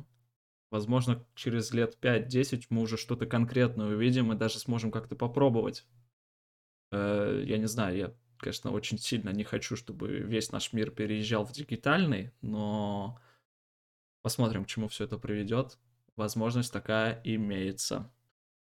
Возможно, 0.70 1.24
через 1.34 1.72
лет 1.72 1.98
5-10 2.00 2.66
мы 2.70 2.82
уже 2.82 2.96
что-то 2.96 3.26
конкретное 3.26 3.88
увидим 3.88 4.32
и 4.32 4.36
даже 4.36 4.58
сможем 4.58 4.90
как-то 4.90 5.16
попробовать. 5.16 5.84
Э, 6.92 7.42
Я 7.46 7.58
не 7.58 7.66
знаю, 7.66 7.96
я, 7.96 8.14
конечно, 8.44 8.70
очень 8.72 8.98
сильно 8.98 9.30
не 9.30 9.42
хочу, 9.42 9.74
чтобы 9.74 10.08
весь 10.18 10.52
наш 10.52 10.72
мир 10.74 10.90
переезжал 10.90 11.44
в 11.46 11.52
дигитальный, 11.52 12.30
но 12.42 13.18
посмотрим, 14.22 14.64
к 14.64 14.68
чему 14.68 14.88
все 14.88 15.04
это 15.04 15.18
приведет. 15.18 15.78
Возможность 16.16 16.72
такая 16.72 17.20
имеется. 17.24 18.10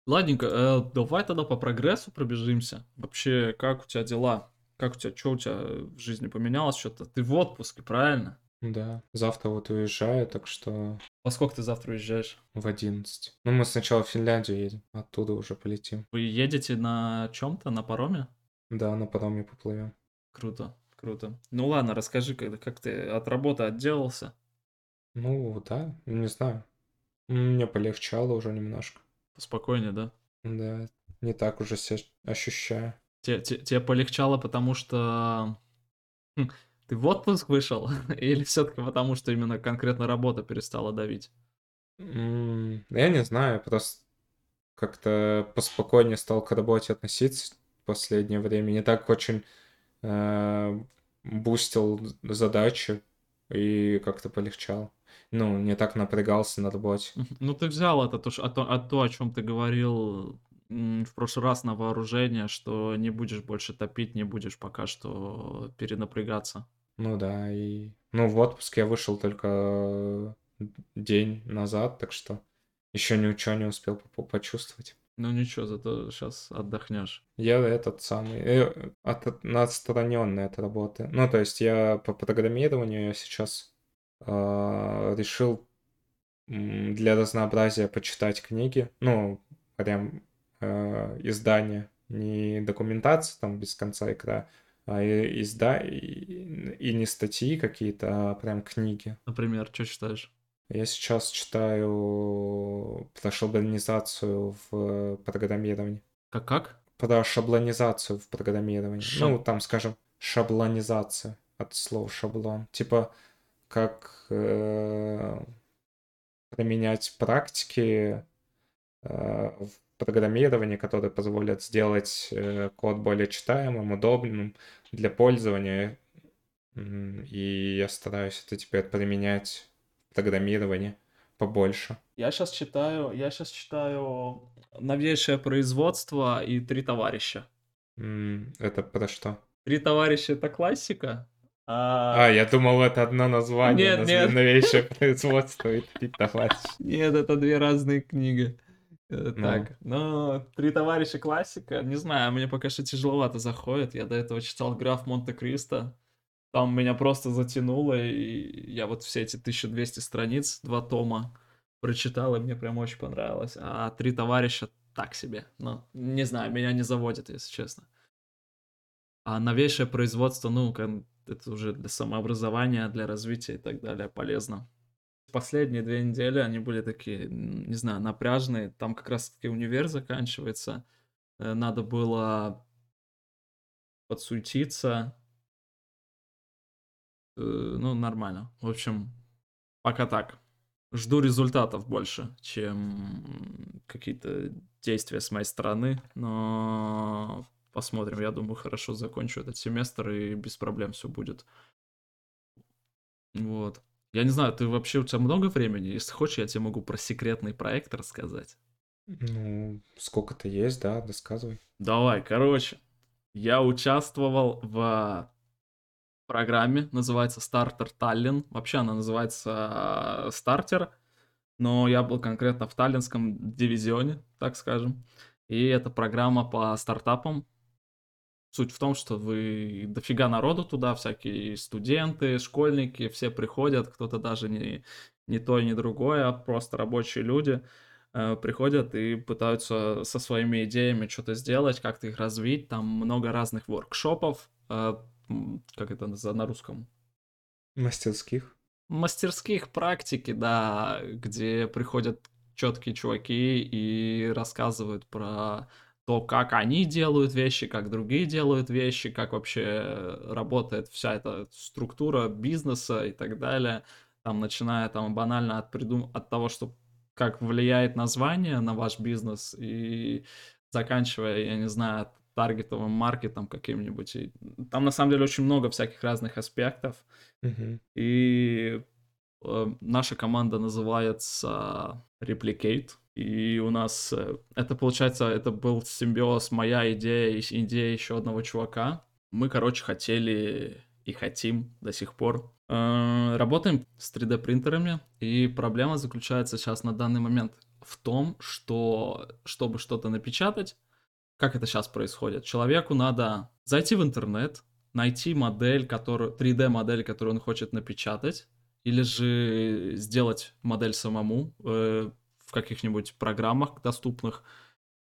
Ладненько, 0.08 0.46
э, 0.48 0.82
давай 0.94 1.24
тогда 1.26 1.44
по 1.44 1.58
прогрессу 1.58 2.12
пробежимся. 2.12 2.86
Вообще, 2.96 3.54
как 3.58 3.84
у 3.84 3.88
тебя 3.88 4.04
дела? 4.04 4.52
Как 4.78 4.96
у 4.96 5.00
тебя, 5.00 5.16
что 5.16 5.32
у 5.32 5.38
тебя 5.38 5.56
в 5.56 6.00
жизни 6.00 6.28
поменялось 6.28 6.78
что-то? 6.78 7.06
Ты 7.06 7.22
в 7.22 7.34
отпуске, 7.36 7.82
правильно? 7.84 8.40
Да, 8.62 9.04
завтра 9.12 9.50
вот 9.50 9.70
уезжаю, 9.70 10.26
так 10.26 10.48
что 10.48 10.98
Во 11.26 11.32
сколько 11.32 11.56
ты 11.56 11.64
завтра 11.64 11.92
уезжаешь? 11.92 12.38
в 12.54 12.66
11. 12.66 13.34
Ну, 13.44 13.52
мы 13.52 13.66
сначала 13.66 14.04
в 14.04 14.10
Финляндию 14.10 14.58
едем, 14.58 14.82
оттуда 14.94 15.34
уже 15.34 15.56
полетим. 15.56 16.06
Вы 16.14 16.22
едете 16.22 16.78
на 16.78 17.30
чем-то, 17.34 17.70
на 17.72 17.84
пароме? 17.84 18.28
Да, 18.70 18.96
на 18.96 19.06
пароме 19.06 19.44
поплывем. 19.44 19.94
Круто, 20.34 20.76
круто. 20.98 21.40
Ну 21.52 21.68
ладно, 21.68 21.94
расскажи, 21.94 22.36
как, 22.36 22.60
как 22.60 22.80
ты 22.82 23.08
от 23.08 23.28
работы 23.30 23.64
отделался? 23.64 24.34
Ну, 25.16 25.62
да, 25.66 25.96
не 26.06 26.28
знаю. 26.28 26.64
Мне 27.28 27.68
полегчало 27.68 28.34
уже 28.34 28.54
немножко. 28.54 29.02
Спокойнее, 29.38 29.92
да? 29.92 30.12
Да, 30.44 30.90
не 31.22 31.34
так 31.34 31.62
уже 31.62 31.78
себя 31.78 32.00
ощущаю. 32.26 32.94
Те- 33.22 33.40
те- 33.42 33.58
Тебе 33.58 33.80
полегчало, 33.80 34.38
потому 34.38 34.74
что 34.74 35.58
хм, 36.38 36.50
ты 36.88 36.98
в 36.98 37.06
отпуск 37.08 37.50
вышел? 37.50 37.90
Или 38.18 38.44
все-таки 38.44 38.82
потому, 38.84 39.16
что 39.16 39.32
именно 39.32 39.60
конкретно 39.60 40.08
работа 40.08 40.44
перестала 40.44 40.94
давить? 40.94 41.32
Я 41.98 43.10
не 43.10 43.24
знаю, 43.24 43.62
просто 43.64 44.04
как-то 44.76 45.52
поспокойнее 45.56 46.18
стал 46.18 46.44
к 46.44 46.52
работе 46.52 46.94
относиться 46.94 47.56
в 47.84 47.86
последнее 47.86 48.40
время. 48.40 48.72
Не 48.72 48.82
так 48.82 49.10
очень 49.10 49.44
э, 50.02 50.80
бустил 51.24 52.00
задачи 52.24 53.02
и 53.50 54.00
как-то 54.04 54.30
полегчал. 54.30 54.92
Ну, 55.32 55.58
не 55.60 55.76
так 55.76 55.96
напрягался 55.96 56.62
на 56.62 56.72
работе. 56.72 57.12
Ну, 57.40 57.54
ты 57.54 57.68
взял 57.68 58.04
это, 58.06 58.18
то, 58.20 58.32
а 58.38 58.50
то, 58.50 58.72
а 58.72 58.80
то, 58.80 59.02
о 59.02 59.10
чем 59.10 59.34
ты 59.34 59.42
говорил 59.42 60.40
в 60.70 61.14
прошлый 61.14 61.44
раз 61.44 61.64
на 61.64 61.76
вооружение, 61.76 62.48
что 62.48 62.96
не 62.96 63.10
будешь 63.10 63.42
больше 63.42 63.74
топить, 63.74 64.16
не 64.16 64.24
будешь 64.24 64.58
пока 64.58 64.88
что 64.88 65.72
перенапрягаться. 65.78 66.68
Ну 66.98 67.18
да, 67.18 67.52
и... 67.52 67.92
Ну, 68.12 68.28
в 68.28 68.38
отпуск 68.40 68.78
я 68.78 68.86
вышел 68.86 69.18
только 69.18 70.36
день 70.96 71.42
назад, 71.46 72.00
так 72.00 72.12
что 72.12 72.40
еще 72.94 73.18
ничего 73.18 73.56
не 73.56 73.66
успел 73.66 74.02
по- 74.16 74.24
почувствовать. 74.24 74.96
Ну 75.18 75.32
ничего, 75.32 75.66
зато 75.68 76.10
сейчас 76.12 76.52
отдохнешь. 76.52 77.24
Я 77.38 77.60
этот 77.60 78.02
самый, 78.02 78.40
э, 78.40 78.92
от, 79.04 79.28
отстраненный 79.46 80.46
от 80.46 80.58
работы. 80.58 81.08
Ну, 81.12 81.30
то 81.30 81.38
есть 81.40 81.62
я 81.62 81.98
по 81.98 82.14
программированию 82.14 83.08
я 83.08 83.14
сейчас 83.14 83.76
э, 84.22 85.16
решил 85.18 85.68
для 86.48 87.16
разнообразия 87.16 87.88
почитать 87.88 88.42
книги. 88.42 88.90
Ну, 89.02 89.42
прям 89.76 90.24
э, 90.60 91.20
издания, 91.24 91.90
не 92.10 92.62
документация 92.62 93.40
там 93.40 93.60
без 93.60 93.76
конца 93.76 94.12
икра, 94.12 94.50
а 94.86 95.02
и- 95.02 95.42
изда... 95.42 95.78
и, 95.78 96.76
и 96.80 96.94
не 96.94 97.06
статьи 97.06 97.58
какие-то, 97.58 98.32
а 98.32 98.36
прям 98.36 98.62
книги. 98.62 99.18
Например, 99.26 99.70
что 99.72 99.86
читаешь? 99.86 100.32
Я 100.70 100.86
сейчас 100.86 101.30
читаю 101.30 103.10
про 103.22 103.32
шаблонизацию 103.32 104.56
в 104.72 105.18
программировании. 105.18 106.02
Как-как? 106.30 106.80
Про 106.98 107.24
шаблонизацию 107.24 108.20
в 108.20 108.28
программировании. 108.30 109.02
Шаб- 109.02 109.30
Ну, 109.30 109.40
там, 109.40 109.60
скажем, 109.60 109.96
шаблонизация 110.20 111.38
от 111.58 111.74
слова 111.74 112.08
шаблон. 112.10 112.68
Типа, 112.72 113.14
как 113.68 114.26
э, 114.30 115.40
применять 116.50 117.16
практики 117.20 118.24
э, 119.04 119.50
в 119.60 119.70
программировании, 119.98 120.78
которые 120.78 121.12
позволят 121.12 121.62
сделать 121.62 122.30
э, 122.32 122.70
код 122.76 122.98
более 122.98 123.28
читаемым, 123.28 123.92
удобным 123.92 124.56
для 124.92 125.10
пользования. 125.10 125.98
И 126.76 127.76
я 127.78 127.88
стараюсь 127.88 128.44
это 128.48 128.56
теперь 128.58 128.84
применять 128.84 129.70
в 130.14 130.16
программировании 130.16 130.96
побольше. 131.38 131.98
Я 132.18 132.32
сейчас 132.32 132.52
читаю, 132.52 133.12
я 133.14 133.32
сейчас 133.32 133.50
читаю 133.50 134.44
новейшее 134.80 135.38
производство 135.40 136.44
и 136.44 136.60
три 136.60 136.84
товарища. 136.84 137.48
М, 137.98 138.54
Это 138.60 138.84
про 138.84 139.08
что? 139.08 139.40
Три 139.66 139.80
товарища 139.80 140.34
это 140.34 140.50
классика. 140.50 141.28
А, 141.66 142.26
А, 142.26 142.30
я 142.30 142.46
думал, 142.46 142.82
это 142.84 143.02
одно 143.04 143.28
название, 143.28 143.92
Нет, 143.98 144.00
назв- 144.02 144.08
нет. 144.08 144.34
новейшее 144.34 144.84
производство 145.00 145.70
и 145.74 145.82
три 145.82 146.10
товарища. 146.10 146.60
нет, 146.80 147.16
это 147.16 147.36
две 147.36 147.58
разные 147.58 148.02
книги. 148.02 148.60
Э, 149.10 149.34
Ну. 149.36 149.42
Так, 149.44 149.78
но 149.82 150.46
три 150.56 150.72
товарища 150.72 151.18
классика, 151.20 151.82
не 151.82 151.96
знаю, 151.96 152.32
мне 152.34 152.48
пока 152.48 152.70
что 152.70 152.84
тяжеловато 152.84 153.40
заходит. 153.40 153.96
Я 153.96 154.06
до 154.06 154.16
этого 154.16 154.42
читал 154.42 154.76
Граф 154.76 155.08
Монте-Кристо. 155.08 155.96
Там 156.54 156.76
меня 156.76 156.94
просто 156.94 157.32
затянуло, 157.32 158.00
и 158.00 158.72
я 158.72 158.86
вот 158.86 159.02
все 159.02 159.24
эти 159.24 159.38
1200 159.38 160.02
страниц, 160.02 160.60
два 160.62 160.84
тома 160.84 161.36
прочитал, 161.80 162.36
и 162.36 162.40
мне 162.40 162.56
прям 162.56 162.78
очень 162.78 163.00
понравилось. 163.00 163.58
А 163.60 163.90
три 163.90 164.12
товарища 164.12 164.70
так 164.94 165.16
себе. 165.16 165.48
Ну, 165.58 165.84
не 165.94 166.26
знаю, 166.26 166.52
меня 166.52 166.72
не 166.72 166.84
заводит, 166.84 167.30
если 167.30 167.52
честно. 167.52 167.86
А 169.26 169.40
новейшее 169.40 169.88
производство, 169.88 170.50
ну, 170.50 170.72
это 171.26 171.52
уже 171.52 171.74
для 171.74 171.90
самообразования, 171.90 172.88
для 172.88 173.08
развития 173.08 173.56
и 173.56 173.58
так 173.58 173.82
далее 173.82 174.08
полезно. 174.08 174.70
Последние 175.32 175.82
две 175.82 176.04
недели 176.04 176.38
они 176.38 176.60
были 176.60 176.82
такие, 176.82 177.28
не 177.30 177.74
знаю, 177.74 178.00
напряжные. 178.00 178.70
Там 178.78 178.94
как 178.94 179.10
раз-таки 179.10 179.48
универ 179.48 179.88
заканчивается. 179.88 180.86
Э, 181.40 181.56
Надо 181.56 181.82
было 181.82 182.64
подсуетиться. 184.08 185.16
Э, 187.38 187.42
Ну, 187.80 187.94
нормально. 187.96 188.52
В 188.62 188.70
общем, 188.70 189.12
пока 189.82 190.06
так. 190.06 190.40
Жду 190.92 191.22
результатов 191.22 191.88
больше, 191.88 192.36
чем 192.42 193.82
какие-то 193.88 194.52
действия 194.82 195.20
с 195.20 195.32
моей 195.32 195.46
стороны. 195.46 196.02
Но 196.16 197.48
посмотрим. 197.72 198.20
Я 198.22 198.32
думаю, 198.32 198.56
хорошо 198.56 198.94
закончу 198.94 199.42
этот 199.42 199.58
семестр 199.58 200.10
и 200.12 200.36
без 200.36 200.58
проблем 200.58 200.92
все 200.92 201.10
будет. 201.10 201.46
Вот. 203.34 203.82
Я 204.14 204.24
не 204.24 204.30
знаю, 204.30 204.54
ты 204.54 204.68
вообще, 204.68 205.00
у 205.00 205.04
тебя 205.04 205.20
много 205.20 205.48
времени? 205.48 205.88
Если 205.88 206.12
хочешь, 206.12 206.38
я 206.38 206.46
тебе 206.46 206.62
могу 206.62 206.82
про 206.84 206.98
секретный 206.98 207.54
проект 207.54 207.94
рассказать. 207.96 208.58
Ну, 209.08 209.82
сколько-то 209.98 210.48
есть, 210.48 210.82
да, 210.82 211.02
рассказывай. 211.02 211.60
Давай, 211.80 212.24
короче. 212.24 212.78
Я 213.34 213.64
участвовал 213.64 214.60
в 214.62 215.33
программе, 216.28 216.90
называется 216.92 217.42
Стартер 217.42 217.90
Таллин. 217.90 218.46
Вообще 218.50 218.80
она 218.80 218.94
называется 218.94 220.26
э, 220.28 220.32
Стартер. 220.32 220.92
но 221.58 221.88
я 221.88 222.04
был 222.04 222.20
конкретно 222.20 222.68
в 222.68 222.76
таллинском 222.76 223.56
дивизионе, 223.56 224.24
так 224.40 224.56
скажем. 224.56 225.04
И 225.50 225.66
это 225.68 225.90
программа 225.90 226.50
по 226.50 226.76
стартапам. 226.78 227.46
Суть 228.52 228.72
в 228.72 228.80
том, 228.80 228.94
что 228.96 229.18
вы 229.18 229.86
дофига 229.88 230.30
народу 230.30 230.64
туда, 230.64 230.94
всякие 230.94 231.58
студенты, 231.58 232.38
школьники, 232.38 233.10
все 233.10 233.32
приходят, 233.32 233.88
кто-то 233.88 234.20
даже 234.20 234.48
не, 234.48 234.84
не 235.28 235.40
то, 235.40 235.60
ни 235.60 235.74
другое, 235.74 236.28
а 236.28 236.34
просто 236.34 236.78
рабочие 236.78 237.24
люди 237.24 237.62
э, 238.14 238.36
приходят 238.36 238.94
и 238.94 239.16
пытаются 239.16 240.04
со 240.04 240.20
своими 240.20 240.66
идеями 240.66 241.08
что-то 241.08 241.34
сделать, 241.34 241.80
как-то 241.82 242.08
их 242.08 242.18
развить. 242.18 242.68
Там 242.70 242.86
много 242.86 243.32
разных 243.32 243.68
воркшопов, 243.68 244.50
э, 244.70 244.96
как 245.76 245.92
это 245.92 246.08
на 246.08 246.46
русском? 246.46 246.88
Мастерских. 247.76 248.56
Мастерских 248.90 249.70
практики, 249.70 250.32
да, 250.32 251.02
где 251.04 251.68
приходят 251.68 252.30
четкие 252.56 252.94
чуваки 252.94 253.62
и 253.62 254.32
рассказывают 254.36 255.06
про 255.08 255.68
то, 256.06 256.22
как 256.22 256.54
они 256.54 256.86
делают 256.86 257.34
вещи, 257.34 257.68
как 257.68 257.90
другие 257.90 258.26
делают 258.26 258.70
вещи, 258.70 259.10
как 259.10 259.32
вообще 259.32 260.20
работает 260.26 260.90
вся 260.90 261.16
эта 261.16 261.48
структура 261.52 262.28
бизнеса 262.28 263.06
и 263.06 263.12
так 263.12 263.40
далее. 263.40 263.84
Там, 264.24 264.40
начиная 264.40 264.90
там 264.90 265.16
банально 265.16 265.60
от, 265.60 265.72
придум... 265.72 266.12
от 266.14 266.30
того, 266.30 266.50
что 266.50 266.76
как 267.14 267.42
влияет 267.42 267.96
название 267.96 268.60
на 268.60 268.74
ваш 268.74 269.00
бизнес 269.00 269.56
и 269.58 270.26
заканчивая, 270.72 271.46
я 271.46 271.56
не 271.56 271.70
знаю, 271.70 272.10
таргетовым 272.36 272.92
маркетом 272.92 273.48
каким-нибудь. 273.48 274.16
И 274.16 274.34
там 274.72 274.86
на 274.86 274.92
самом 274.92 275.12
деле 275.12 275.24
очень 275.24 275.44
много 275.44 275.70
всяких 275.70 276.04
разных 276.04 276.38
аспектов. 276.38 277.04
Мгм. 277.42 277.80
И 277.96 278.82
э, 279.44 279.66
наша 279.82 280.16
команда 280.16 280.60
называется 280.60 282.04
Replicate. 282.22 282.90
И 283.16 283.60
у 283.60 283.70
нас 283.70 284.14
э, 284.14 284.38
это 284.56 284.76
получается, 284.76 285.28
это 285.30 285.52
был 285.52 285.84
симбиоз 285.84 286.52
моя 286.52 286.92
идея 286.94 287.38
и 287.38 287.40
идея 287.40 287.94
еще 287.94 288.18
одного 288.18 288.42
чувака. 288.42 289.06
Мы, 289.32 289.50
короче, 289.50 289.84
хотели 289.84 290.84
и 291.06 291.14
хотим 291.14 291.76
до 291.82 291.92
сих 291.92 292.16
пор. 292.16 292.52
Э, 292.70 293.36
работаем 293.38 293.86
с 293.98 294.14
3D 294.16 294.38
принтерами, 294.40 295.00
и 295.20 295.48
проблема 295.48 295.98
заключается 295.98 296.58
сейчас 296.58 296.84
на 296.84 296.94
данный 296.94 297.20
момент 297.20 297.54
в 297.82 297.98
том, 297.98 298.36
что 298.40 299.28
чтобы 299.44 299.78
что-то 299.78 300.10
напечатать, 300.10 300.76
как 301.38 301.56
это 301.56 301.66
сейчас 301.66 301.88
происходит? 301.88 302.46
Человеку 302.46 302.94
надо 302.94 303.50
зайти 303.66 303.96
в 303.96 304.04
интернет, 304.04 304.64
найти 304.94 305.34
модель, 305.34 305.86
которую, 305.88 306.36
3D 306.36 306.70
модель, 306.70 307.04
которую 307.04 307.36
он 307.36 307.42
хочет 307.42 307.74
напечатать, 307.74 308.48
или 308.84 309.02
же 309.02 309.94
сделать 309.96 310.54
модель 310.62 310.94
самому 310.94 311.54
э, 311.64 312.10
в 312.38 312.52
каких-нибудь 312.52 313.16
программах 313.18 313.82
доступных. 313.82 314.44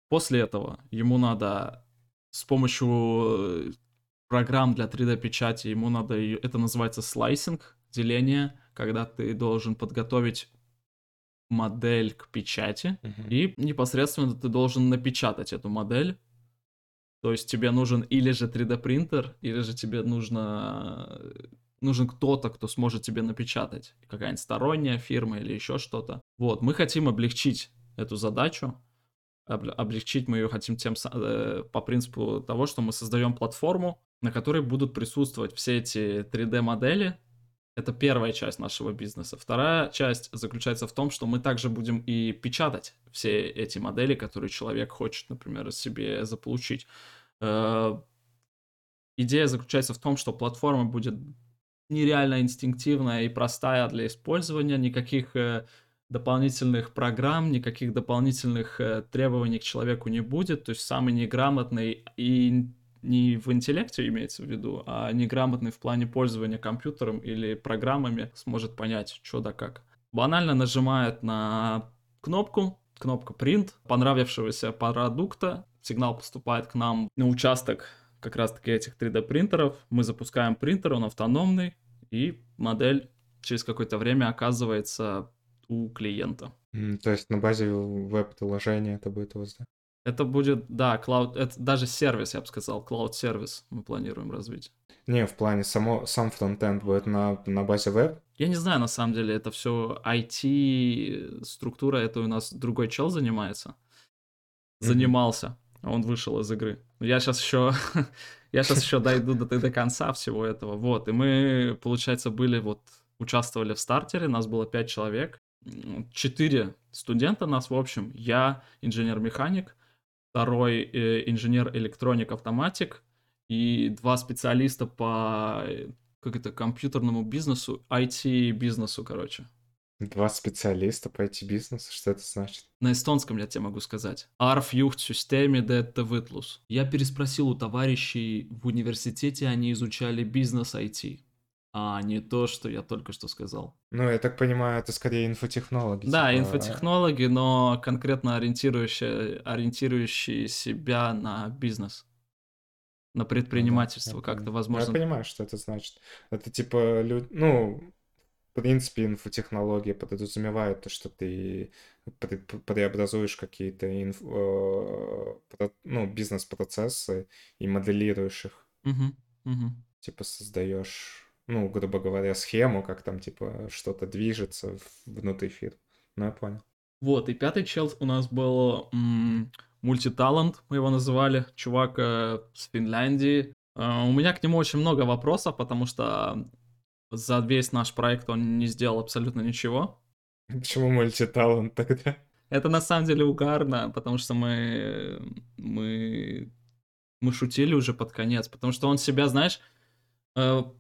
После 0.08 0.40
этого 0.40 0.80
ему 0.90 1.18
надо 1.18 1.84
с 2.30 2.44
помощью 2.44 2.88
э, 2.88 3.72
программ 4.28 4.74
для 4.74 4.84
3D-печати, 4.84 5.68
ему 5.68 5.88
надо, 5.88 6.14
это 6.14 6.58
называется 6.58 7.02
слайсинг, 7.02 7.76
деление, 7.90 8.58
когда 8.74 9.04
ты 9.04 9.34
должен 9.34 9.74
подготовить 9.74 10.48
модель 11.50 12.12
к 12.14 12.28
печати, 12.28 12.98
Мгм. 13.02 13.28
и 13.28 13.54
непосредственно 13.58 14.34
ты 14.34 14.48
должен 14.48 14.88
напечатать 14.88 15.52
эту 15.52 15.68
модель. 15.68 16.16
То 17.22 17.32
есть 17.32 17.50
тебе 17.50 17.70
нужен 17.70 18.00
или 18.02 18.30
же 18.30 18.46
3D 18.48 18.78
принтер, 18.78 19.36
или 19.42 19.60
же 19.60 19.74
тебе 19.74 20.02
нужно 20.02 21.20
нужен 21.82 22.06
кто-то, 22.06 22.50
кто 22.50 22.68
сможет 22.68 23.02
тебе 23.02 23.22
напечатать. 23.22 23.94
Какая-нибудь 24.08 24.40
сторонняя 24.40 24.98
фирма 24.98 25.38
или 25.38 25.54
еще 25.54 25.78
что-то. 25.78 26.20
Вот, 26.38 26.60
мы 26.62 26.74
хотим 26.74 27.08
облегчить 27.08 27.70
эту 27.96 28.16
задачу. 28.16 28.74
Об- 29.46 29.70
облегчить 29.76 30.28
мы 30.28 30.36
ее 30.38 30.48
хотим 30.48 30.76
тем, 30.76 30.94
э, 31.12 31.64
по 31.72 31.80
принципу 31.80 32.40
того, 32.46 32.66
что 32.66 32.82
мы 32.82 32.92
создаем 32.92 33.32
платформу, 33.34 33.98
на 34.20 34.30
которой 34.30 34.60
будут 34.62 34.92
присутствовать 34.92 35.54
все 35.56 35.78
эти 35.78 36.22
3D-модели, 36.30 37.18
это 37.80 37.92
первая 37.92 38.32
часть 38.32 38.58
нашего 38.58 38.92
бизнеса. 38.92 39.36
Вторая 39.36 39.90
часть 39.90 40.30
заключается 40.32 40.86
в 40.86 40.92
том, 40.92 41.10
что 41.10 41.26
мы 41.26 41.40
также 41.40 41.68
будем 41.68 41.98
и 42.06 42.32
печатать 42.32 42.94
все 43.10 43.48
эти 43.48 43.78
модели, 43.78 44.14
которые 44.14 44.50
человек 44.50 44.92
хочет, 44.92 45.28
например, 45.28 45.72
себе 45.72 46.24
заполучить. 46.24 46.86
Э, 47.40 47.98
Идея 49.16 49.48
заключается 49.48 49.92
в 49.92 49.98
том, 49.98 50.16
что 50.16 50.32
платформа 50.32 50.86
будет 50.86 51.14
нереально 51.90 52.40
инстинктивная 52.40 53.24
и 53.24 53.28
простая 53.28 53.86
для 53.88 54.06
использования, 54.06 54.78
никаких 54.78 55.36
э, 55.36 55.66
дополнительных 56.08 56.94
программ, 56.94 57.52
никаких 57.52 57.92
дополнительных 57.92 58.80
э, 58.80 59.02
требований 59.10 59.58
к 59.58 59.62
человеку 59.62 60.08
не 60.08 60.20
будет, 60.20 60.64
то 60.64 60.70
есть 60.70 60.82
самый 60.82 61.12
неграмотный 61.12 62.02
и 62.16 62.66
не 63.02 63.36
в 63.36 63.52
интеллекте 63.52 64.06
имеется 64.08 64.42
в 64.42 64.46
виду, 64.46 64.82
а 64.86 65.10
неграмотный 65.12 65.70
в 65.70 65.78
плане 65.78 66.06
пользования 66.06 66.58
компьютером 66.58 67.18
или 67.18 67.54
программами 67.54 68.30
сможет 68.34 68.76
понять, 68.76 69.20
что 69.22 69.40
да 69.40 69.52
как. 69.52 69.82
Банально 70.12 70.54
нажимает 70.54 71.22
на 71.22 71.90
кнопку, 72.20 72.78
кнопка 72.98 73.32
print 73.32 73.70
понравившегося 73.86 74.72
продукта, 74.72 75.66
сигнал 75.82 76.16
поступает 76.16 76.66
к 76.66 76.74
нам 76.74 77.08
на 77.16 77.26
участок 77.26 77.86
как 78.20 78.36
раз-таки 78.36 78.70
этих 78.70 78.96
3D 78.96 79.22
принтеров, 79.22 79.76
мы 79.88 80.04
запускаем 80.04 80.54
принтер, 80.54 80.92
он 80.92 81.04
автономный, 81.04 81.74
и 82.10 82.42
модель 82.58 83.10
через 83.40 83.64
какое-то 83.64 83.96
время 83.98 84.28
оказывается 84.28 85.30
у 85.68 85.88
клиента. 85.88 86.52
То 87.02 87.10
есть 87.10 87.30
на 87.30 87.38
базе 87.38 87.70
веб-приложения 87.70 88.96
это 88.96 89.10
будет 89.10 89.34
у 89.36 89.40
вас, 89.40 89.56
да? 89.56 89.64
Это 90.10 90.24
будет, 90.24 90.64
да, 90.68 90.98
клауд, 90.98 91.36
это 91.36 91.54
даже 91.56 91.86
сервис, 91.86 92.34
я 92.34 92.40
бы 92.40 92.46
сказал, 92.46 92.82
клауд-сервис 92.82 93.64
мы 93.70 93.82
планируем 93.82 94.32
развить. 94.32 94.72
Не, 95.06 95.24
в 95.26 95.34
плане 95.34 95.62
само, 95.64 96.04
сам 96.06 96.30
фронтенд 96.30 96.82
будет 96.82 97.06
на, 97.06 97.40
на 97.46 97.62
базе 97.62 97.90
веб. 97.90 98.18
Я 98.36 98.48
не 98.48 98.56
знаю, 98.56 98.80
на 98.80 98.88
самом 98.88 99.14
деле, 99.14 99.34
это 99.34 99.50
все 99.50 100.00
IT-структура, 100.04 101.98
это 101.98 102.20
у 102.20 102.26
нас 102.26 102.52
другой 102.52 102.88
чел 102.88 103.08
занимается. 103.10 103.68
Мгм. 104.80 104.88
Занимался, 104.88 105.56
а 105.82 105.90
он 105.90 106.02
вышел 106.02 106.40
из 106.40 106.50
игры. 106.50 106.82
Я 106.98 107.20
сейчас 107.20 107.40
еще, 107.40 107.72
я 108.52 108.62
сейчас 108.64 108.82
еще 108.82 108.98
дойду 109.00 109.34
до, 109.34 109.46
до 109.46 109.70
конца 109.70 110.12
всего 110.12 110.44
этого. 110.44 110.76
Вот, 110.76 111.08
и 111.08 111.12
мы, 111.12 111.78
получается, 111.80 112.30
были 112.30 112.58
вот, 112.58 112.80
участвовали 113.20 113.74
в 113.74 113.80
стартере, 113.80 114.26
нас 114.26 114.48
было 114.48 114.66
пять 114.66 114.88
человек, 114.88 115.40
М, 115.66 116.08
четыре 116.12 116.74
студента 116.90 117.46
нас, 117.46 117.70
в 117.70 117.74
общем, 117.74 118.12
я 118.14 118.62
инженер-механик, 118.80 119.76
второй 120.30 120.82
э, 120.82 121.28
инженер-электроник-автоматик 121.30 123.02
и 123.48 123.88
два 124.00 124.16
специалиста 124.16 124.86
по 124.86 125.62
э, 125.66 125.90
как 126.20 126.36
это, 126.36 126.52
компьютерному 126.52 127.22
бизнесу, 127.24 127.84
IT-бизнесу, 127.90 129.04
короче. 129.04 129.46
Два 129.98 130.28
специалиста 130.28 131.10
по 131.10 131.22
IT-бизнесу. 131.22 131.92
Что 131.92 132.12
это 132.12 132.22
значит? 132.22 132.64
На 132.80 132.92
эстонском 132.92 133.36
я 133.36 133.46
тебе 133.46 133.62
могу 133.62 133.80
сказать. 133.80 134.28
Арф 134.38 134.72
юхт 134.72 135.00
системе 135.00 135.60
вытлус. 136.04 136.62
Я 136.68 136.86
переспросил 136.86 137.48
у 137.48 137.54
товарищей 137.54 138.48
в 138.50 138.66
университете, 138.66 139.46
они 139.48 139.72
изучали 139.72 140.24
бизнес 140.24 140.74
IT, 140.74 141.20
а 141.72 142.00
не 142.02 142.20
то, 142.20 142.46
что 142.46 142.68
я 142.68 142.82
только 142.82 143.12
что 143.12 143.28
сказал. 143.28 143.74
Ну, 143.92 144.08
я 144.08 144.18
так 144.18 144.36
понимаю, 144.38 144.80
это 144.80 144.92
скорее 144.92 145.26
инфотехнологи. 145.26 146.06
Да, 146.06 146.30
типа, 146.32 146.38
инфотехнологи, 146.38 147.24
но 147.26 147.80
конкретно 147.82 148.36
ориентирующие, 148.36 149.40
ориентирующие 149.44 150.48
себя 150.48 151.12
на 151.12 151.48
бизнес, 151.48 152.06
на 153.14 153.22
ну 153.22 153.24
да, 153.24 153.28
предпринимательство, 153.28 154.20
как-то 154.20 154.52
возможно. 154.52 154.86
Я 154.86 154.92
понимаю, 154.92 155.24
что 155.24 155.42
это 155.44 155.56
значит. 155.56 156.00
Это 156.30 156.50
типа, 156.50 157.02
лю- 157.02 157.26
ну, 157.30 157.80
в 158.54 158.54
принципе, 158.54 159.04
инфотехнология 159.06 159.94
подразумевает 159.94 160.82
то, 160.82 160.90
что 160.90 161.08
ты 161.08 161.72
преобразуешь 162.66 163.36
какие-то 163.36 163.86
инф- 163.86 165.38
э, 165.58 165.68
ну, 165.84 166.06
бизнес-процессы 166.06 167.28
и 167.58 167.68
моделируешь 167.68 168.46
их. 168.46 168.66
Мгм, 168.84 169.16
мгм. 169.44 169.84
Типа 170.00 170.24
создаешь, 170.24 171.29
ну, 171.50 171.68
грубо 171.68 171.98
говоря, 171.98 172.34
схему, 172.34 172.82
как 172.82 173.02
там, 173.02 173.18
типа, 173.18 173.68
что-то 173.70 174.06
движется 174.06 174.76
внутри 175.04 175.48
фирмы. 175.48 175.78
Ну, 176.16 176.24
я 176.26 176.30
понял. 176.30 176.62
Вот, 177.00 177.28
и 177.28 177.34
пятый 177.34 177.64
чел 177.64 177.92
у 177.98 178.04
нас 178.04 178.28
был 178.28 178.88
м, 178.92 179.50
мультиталант, 179.82 180.62
мы 180.68 180.76
его 180.76 180.90
называли, 180.90 181.46
чувак 181.54 181.98
э, 181.98 182.40
с 182.54 182.70
Финляндии. 182.70 183.54
Э, 183.74 184.04
у 184.04 184.12
меня 184.12 184.32
к 184.32 184.42
нему 184.42 184.58
очень 184.58 184.78
много 184.78 185.02
вопросов, 185.02 185.56
потому 185.56 185.86
что 185.86 186.48
за 187.10 187.38
весь 187.40 187.72
наш 187.72 187.94
проект 187.94 188.28
он 188.30 188.58
не 188.58 188.66
сделал 188.66 189.00
абсолютно 189.00 189.40
ничего. 189.40 189.98
Почему 190.48 190.90
мультиталант 190.90 191.74
тогда? 191.74 192.16
Это 192.48 192.68
на 192.68 192.80
самом 192.80 193.06
деле 193.06 193.24
угарно, 193.24 193.90
потому 193.90 194.18
что 194.18 194.34
мы, 194.34 195.20
мы, 195.56 196.52
мы 197.20 197.32
шутили 197.32 197.74
уже 197.74 197.94
под 197.94 198.12
конец, 198.12 198.48
потому 198.48 198.72
что 198.72 198.88
он 198.88 198.98
себя, 198.98 199.28
знаешь, 199.28 199.58
э, 199.58 199.79
Э, 199.79 199.79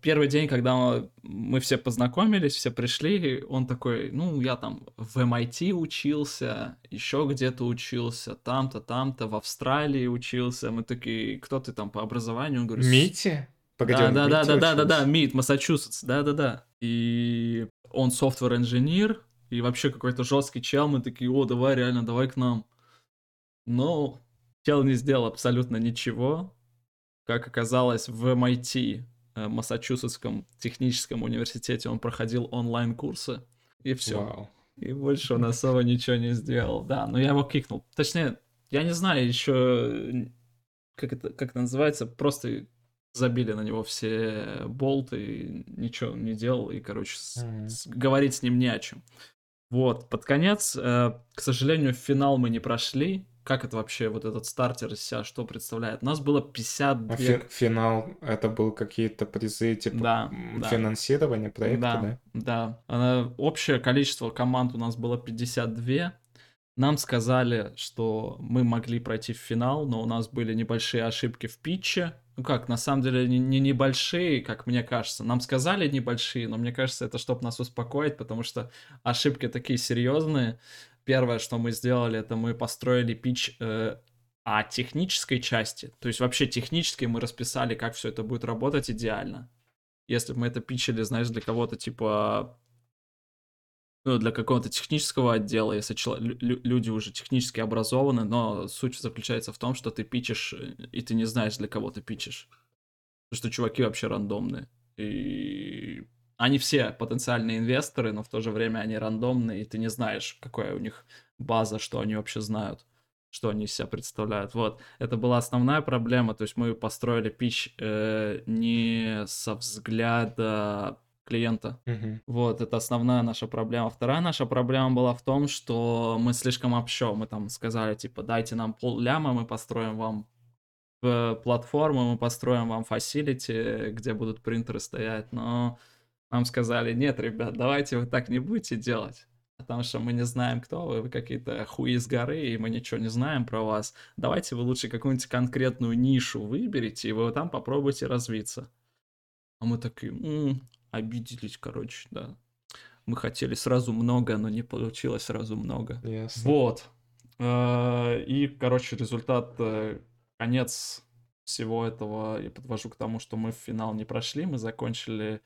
первый 0.00 0.28
день, 0.28 0.48
когда 0.48 1.04
мы 1.22 1.60
все 1.60 1.76
познакомились, 1.78 2.54
все 2.54 2.70
пришли, 2.70 3.42
он 3.48 3.66
такой, 3.66 4.10
ну, 4.12 4.40
я 4.40 4.56
там 4.56 4.86
в 4.96 5.16
MIT 5.18 5.72
учился, 5.72 6.76
еще 6.90 7.26
где-то 7.28 7.64
учился, 7.66 8.34
там-то, 8.34 8.80
там-то, 8.80 9.26
в 9.26 9.34
Австралии 9.34 10.06
учился. 10.06 10.70
Мы 10.70 10.82
такие, 10.82 11.38
кто 11.38 11.58
ты 11.60 11.72
там 11.72 11.90
по 11.90 12.02
образованию? 12.02 12.60
Он 12.60 12.66
говорит, 12.66 12.86
Мити? 12.86 13.48
Погоди, 13.76 13.98
да, 14.00 14.10
да, 14.10 14.28
да, 14.28 14.44
да, 14.44 14.56
да, 14.56 14.74
да, 14.74 14.84
да, 14.84 15.04
МИТ, 15.04 15.34
Массачусетс, 15.34 16.04
да, 16.04 16.22
да, 16.22 16.32
да. 16.32 16.64
И 16.80 17.66
он 17.90 18.10
софтвер 18.10 18.56
инженер 18.56 19.24
и 19.48 19.60
вообще 19.60 19.90
какой-то 19.90 20.22
жесткий 20.22 20.62
чел. 20.62 20.86
Мы 20.86 21.00
такие, 21.00 21.30
о, 21.30 21.44
давай, 21.44 21.76
реально, 21.76 22.04
давай 22.04 22.28
к 22.28 22.36
нам. 22.36 22.66
Но 23.66 24.20
чел 24.64 24.82
не 24.84 24.94
сделал 24.94 25.26
абсолютно 25.26 25.76
ничего. 25.76 26.54
Как 27.26 27.46
оказалось, 27.46 28.08
в 28.08 28.26
MIT 28.26 29.04
Э, 29.04 29.19
Массачусетском 29.34 30.46
техническом 30.58 31.22
университете 31.22 31.88
он 31.88 31.98
проходил 31.98 32.48
онлайн-курсы, 32.50 33.42
и 33.82 33.94
все. 33.94 34.18
Wow. 34.18 34.48
И 34.76 34.92
больше 34.92 35.34
он 35.34 35.44
особо 35.44 35.82
ничего 35.82 36.16
не 36.16 36.32
сделал. 36.32 36.82
Да, 36.84 37.06
но 37.06 37.18
я 37.18 37.28
его 37.28 37.42
кикнул. 37.42 37.84
Точнее, 37.94 38.38
я 38.70 38.82
не 38.82 38.92
знаю 38.94 39.26
еще, 39.26 40.30
как 40.94 41.12
это, 41.12 41.30
как 41.30 41.50
это 41.50 41.60
называется, 41.60 42.06
просто 42.06 42.66
забили 43.12 43.52
на 43.52 43.62
него 43.62 43.82
все 43.82 44.62
болты, 44.66 45.24
и 45.24 45.64
ничего 45.66 46.16
не 46.16 46.34
делал, 46.34 46.70
и, 46.70 46.80
короче, 46.80 47.16
mm-hmm. 47.16 47.68
с, 47.68 47.86
говорить 47.88 48.34
с 48.34 48.42
ним 48.42 48.58
не 48.58 48.68
о 48.68 48.78
чем. 48.78 49.02
Вот, 49.68 50.08
под 50.08 50.24
конец, 50.24 50.76
э, 50.76 51.12
к 51.34 51.40
сожалению, 51.40 51.92
в 51.92 51.96
финал 51.96 52.38
мы 52.38 52.50
не 52.50 52.58
прошли, 52.58 53.26
как 53.44 53.64
это 53.64 53.76
вообще, 53.76 54.08
вот 54.08 54.24
этот 54.24 54.46
стартер 54.46 54.92
из 54.92 55.02
себя, 55.02 55.24
что 55.24 55.44
представляет? 55.44 56.02
У 56.02 56.06
нас 56.06 56.20
было 56.20 56.40
52... 56.40 57.14
А 57.14 57.16
фи- 57.16 57.42
финал, 57.48 58.08
это 58.20 58.48
был 58.48 58.72
какие-то 58.72 59.26
призы, 59.26 59.74
типа 59.74 59.98
да, 59.98 60.30
финансирования 60.68 61.48
да. 61.48 61.52
проекта, 61.52 61.80
да? 62.02 62.18
Да, 62.34 62.80
да. 62.88 63.32
Общее 63.38 63.78
количество 63.78 64.30
команд 64.30 64.74
у 64.74 64.78
нас 64.78 64.96
было 64.96 65.18
52. 65.18 66.14
Нам 66.76 66.96
сказали, 66.96 67.72
что 67.76 68.36
мы 68.40 68.64
могли 68.64 69.00
пройти 69.00 69.32
в 69.32 69.38
финал, 69.38 69.86
но 69.86 70.00
у 70.00 70.06
нас 70.06 70.28
были 70.28 70.54
небольшие 70.54 71.04
ошибки 71.04 71.46
в 71.46 71.58
питче. 71.58 72.14
Ну 72.36 72.44
как, 72.44 72.68
на 72.68 72.78
самом 72.78 73.02
деле 73.02 73.28
не, 73.28 73.38
не 73.38 73.60
небольшие, 73.60 74.40
как 74.40 74.66
мне 74.66 74.82
кажется. 74.82 75.24
Нам 75.24 75.40
сказали 75.40 75.88
небольшие, 75.88 76.48
но 76.48 76.56
мне 76.56 76.72
кажется, 76.72 77.04
это 77.04 77.18
чтобы 77.18 77.42
нас 77.42 77.60
успокоить, 77.60 78.16
потому 78.16 78.42
что 78.42 78.70
ошибки 79.02 79.46
такие 79.48 79.78
серьезные 79.78 80.58
первое, 81.10 81.40
что 81.40 81.58
мы 81.58 81.72
сделали, 81.72 82.20
это 82.20 82.36
мы 82.36 82.54
построили 82.54 83.14
пич 83.14 83.56
э, 83.58 83.96
о 84.44 84.62
технической 84.62 85.40
части. 85.40 85.92
То 85.98 86.06
есть 86.06 86.20
вообще 86.20 86.46
технически 86.46 87.06
мы 87.06 87.18
расписали, 87.18 87.74
как 87.74 87.94
все 87.94 88.10
это 88.10 88.22
будет 88.22 88.44
работать 88.44 88.88
идеально. 88.90 89.50
Если 90.06 90.32
бы 90.32 90.38
мы 90.38 90.46
это 90.46 90.60
пичили, 90.60 91.02
знаешь, 91.02 91.28
для 91.28 91.40
кого-то 91.40 91.74
типа 91.74 92.56
ну, 94.04 94.18
для 94.18 94.30
какого-то 94.30 94.68
технического 94.68 95.34
отдела, 95.34 95.72
если 95.72 95.94
чел- 95.94 96.16
люди 96.20 96.90
уже 96.90 97.10
технически 97.10 97.58
образованы, 97.58 98.22
но 98.22 98.68
суть 98.68 98.96
заключается 98.96 99.52
в 99.52 99.58
том, 99.58 99.74
что 99.74 99.90
ты 99.90 100.04
пичешь, 100.04 100.52
э, 100.52 100.74
и 100.92 101.00
ты 101.00 101.14
не 101.14 101.24
знаешь, 101.24 101.56
для 101.56 101.66
кого 101.66 101.90
ты 101.90 102.02
пичешь. 102.02 102.48
Потому 103.30 103.38
что 103.38 103.50
чуваки 103.50 103.82
вообще 103.82 104.06
рандомные. 104.06 104.68
И 104.96 106.06
они 106.40 106.56
все 106.56 106.90
потенциальные 106.90 107.58
инвесторы, 107.58 108.12
но 108.12 108.22
в 108.22 108.28
то 108.28 108.40
же 108.40 108.50
время 108.50 108.78
они 108.78 108.96
рандомные, 108.96 109.60
и 109.60 109.64
ты 109.66 109.76
не 109.76 109.90
знаешь, 109.90 110.38
какая 110.40 110.74
у 110.74 110.78
них 110.78 111.04
база, 111.38 111.78
что 111.78 112.00
они 112.00 112.16
вообще 112.16 112.40
знают, 112.40 112.86
что 113.28 113.50
они 113.50 113.64
из 113.64 113.74
себя 113.74 113.86
представляют. 113.86 114.54
Вот, 114.54 114.80
это 114.98 115.18
была 115.18 115.36
основная 115.36 115.82
проблема, 115.82 116.32
то 116.32 116.42
есть 116.42 116.56
мы 116.56 116.74
построили 116.74 117.28
пич 117.28 117.74
э, 117.78 118.40
не 118.46 119.26
со 119.26 119.54
взгляда 119.54 120.96
клиента. 121.24 121.78
Uh-huh. 121.84 122.20
Вот, 122.26 122.62
это 122.62 122.78
основная 122.78 123.20
наша 123.20 123.46
проблема. 123.46 123.90
Вторая 123.90 124.22
наша 124.22 124.46
проблема 124.46 124.92
была 124.92 125.12
в 125.12 125.20
том, 125.20 125.46
что 125.46 126.16
мы 126.18 126.32
слишком 126.32 126.72
общо. 126.72 127.14
Мы 127.14 127.26
там 127.26 127.50
сказали, 127.50 127.94
типа, 127.94 128.22
дайте 128.22 128.54
нам 128.54 128.72
пол 128.72 128.98
ляма, 128.98 129.34
мы 129.34 129.44
построим 129.44 129.98
вам 129.98 130.26
платформу, 131.02 132.12
мы 132.12 132.18
построим 132.18 132.70
вам 132.70 132.84
фасилити, 132.84 133.90
где 133.90 134.14
будут 134.14 134.40
принтеры 134.40 134.80
стоять, 134.80 135.32
но 135.32 135.78
нам 136.30 136.44
сказали, 136.44 136.92
нет, 136.92 137.18
ребят, 137.20 137.56
давайте 137.56 137.98
вы 137.98 138.06
так 138.06 138.28
не 138.28 138.38
будете 138.38 138.76
делать, 138.76 139.26
потому 139.56 139.82
что 139.82 139.98
мы 139.98 140.12
не 140.12 140.24
знаем, 140.24 140.60
кто 140.60 140.86
вы, 140.86 141.02
вы 141.02 141.10
какие-то 141.10 141.64
хуи 141.66 141.96
с 141.96 142.06
горы, 142.06 142.48
и 142.48 142.58
мы 142.58 142.70
ничего 142.70 142.98
не 143.00 143.08
знаем 143.08 143.44
про 143.44 143.62
вас. 143.62 143.94
Давайте 144.16 144.54
вы 144.54 144.62
лучше 144.62 144.88
какую-нибудь 144.88 145.26
конкретную 145.26 145.98
нишу 145.98 146.42
выберете, 146.42 147.08
и 147.08 147.12
вы 147.12 147.30
там 147.32 147.50
попробуйте 147.50 148.06
развиться. 148.06 148.70
А 149.58 149.66
мы 149.66 149.78
такие, 149.78 150.12
м-м, 150.12 150.68
обиделись, 150.90 151.58
короче, 151.58 152.08
да. 152.10 152.36
Мы 153.06 153.16
хотели 153.16 153.54
сразу 153.54 153.92
много, 153.92 154.36
но 154.36 154.48
не 154.48 154.62
получилось 154.62 155.24
сразу 155.24 155.56
много. 155.56 156.00
Yes. 156.04 156.42
Вот. 156.44 156.84
А, 157.38 158.18
и, 158.18 158.46
короче, 158.46 158.96
результат, 158.96 159.54
э, 159.58 159.98
конец 160.38 161.04
всего 161.44 161.86
этого 161.86 162.40
я 162.40 162.50
подвожу 162.50 162.90
к 162.90 162.96
тому, 162.96 163.18
что 163.18 163.36
мы 163.36 163.50
в 163.50 163.56
финал 163.56 163.94
не 163.94 164.04
прошли, 164.04 164.46
мы 164.46 164.58
закончили 164.58 165.40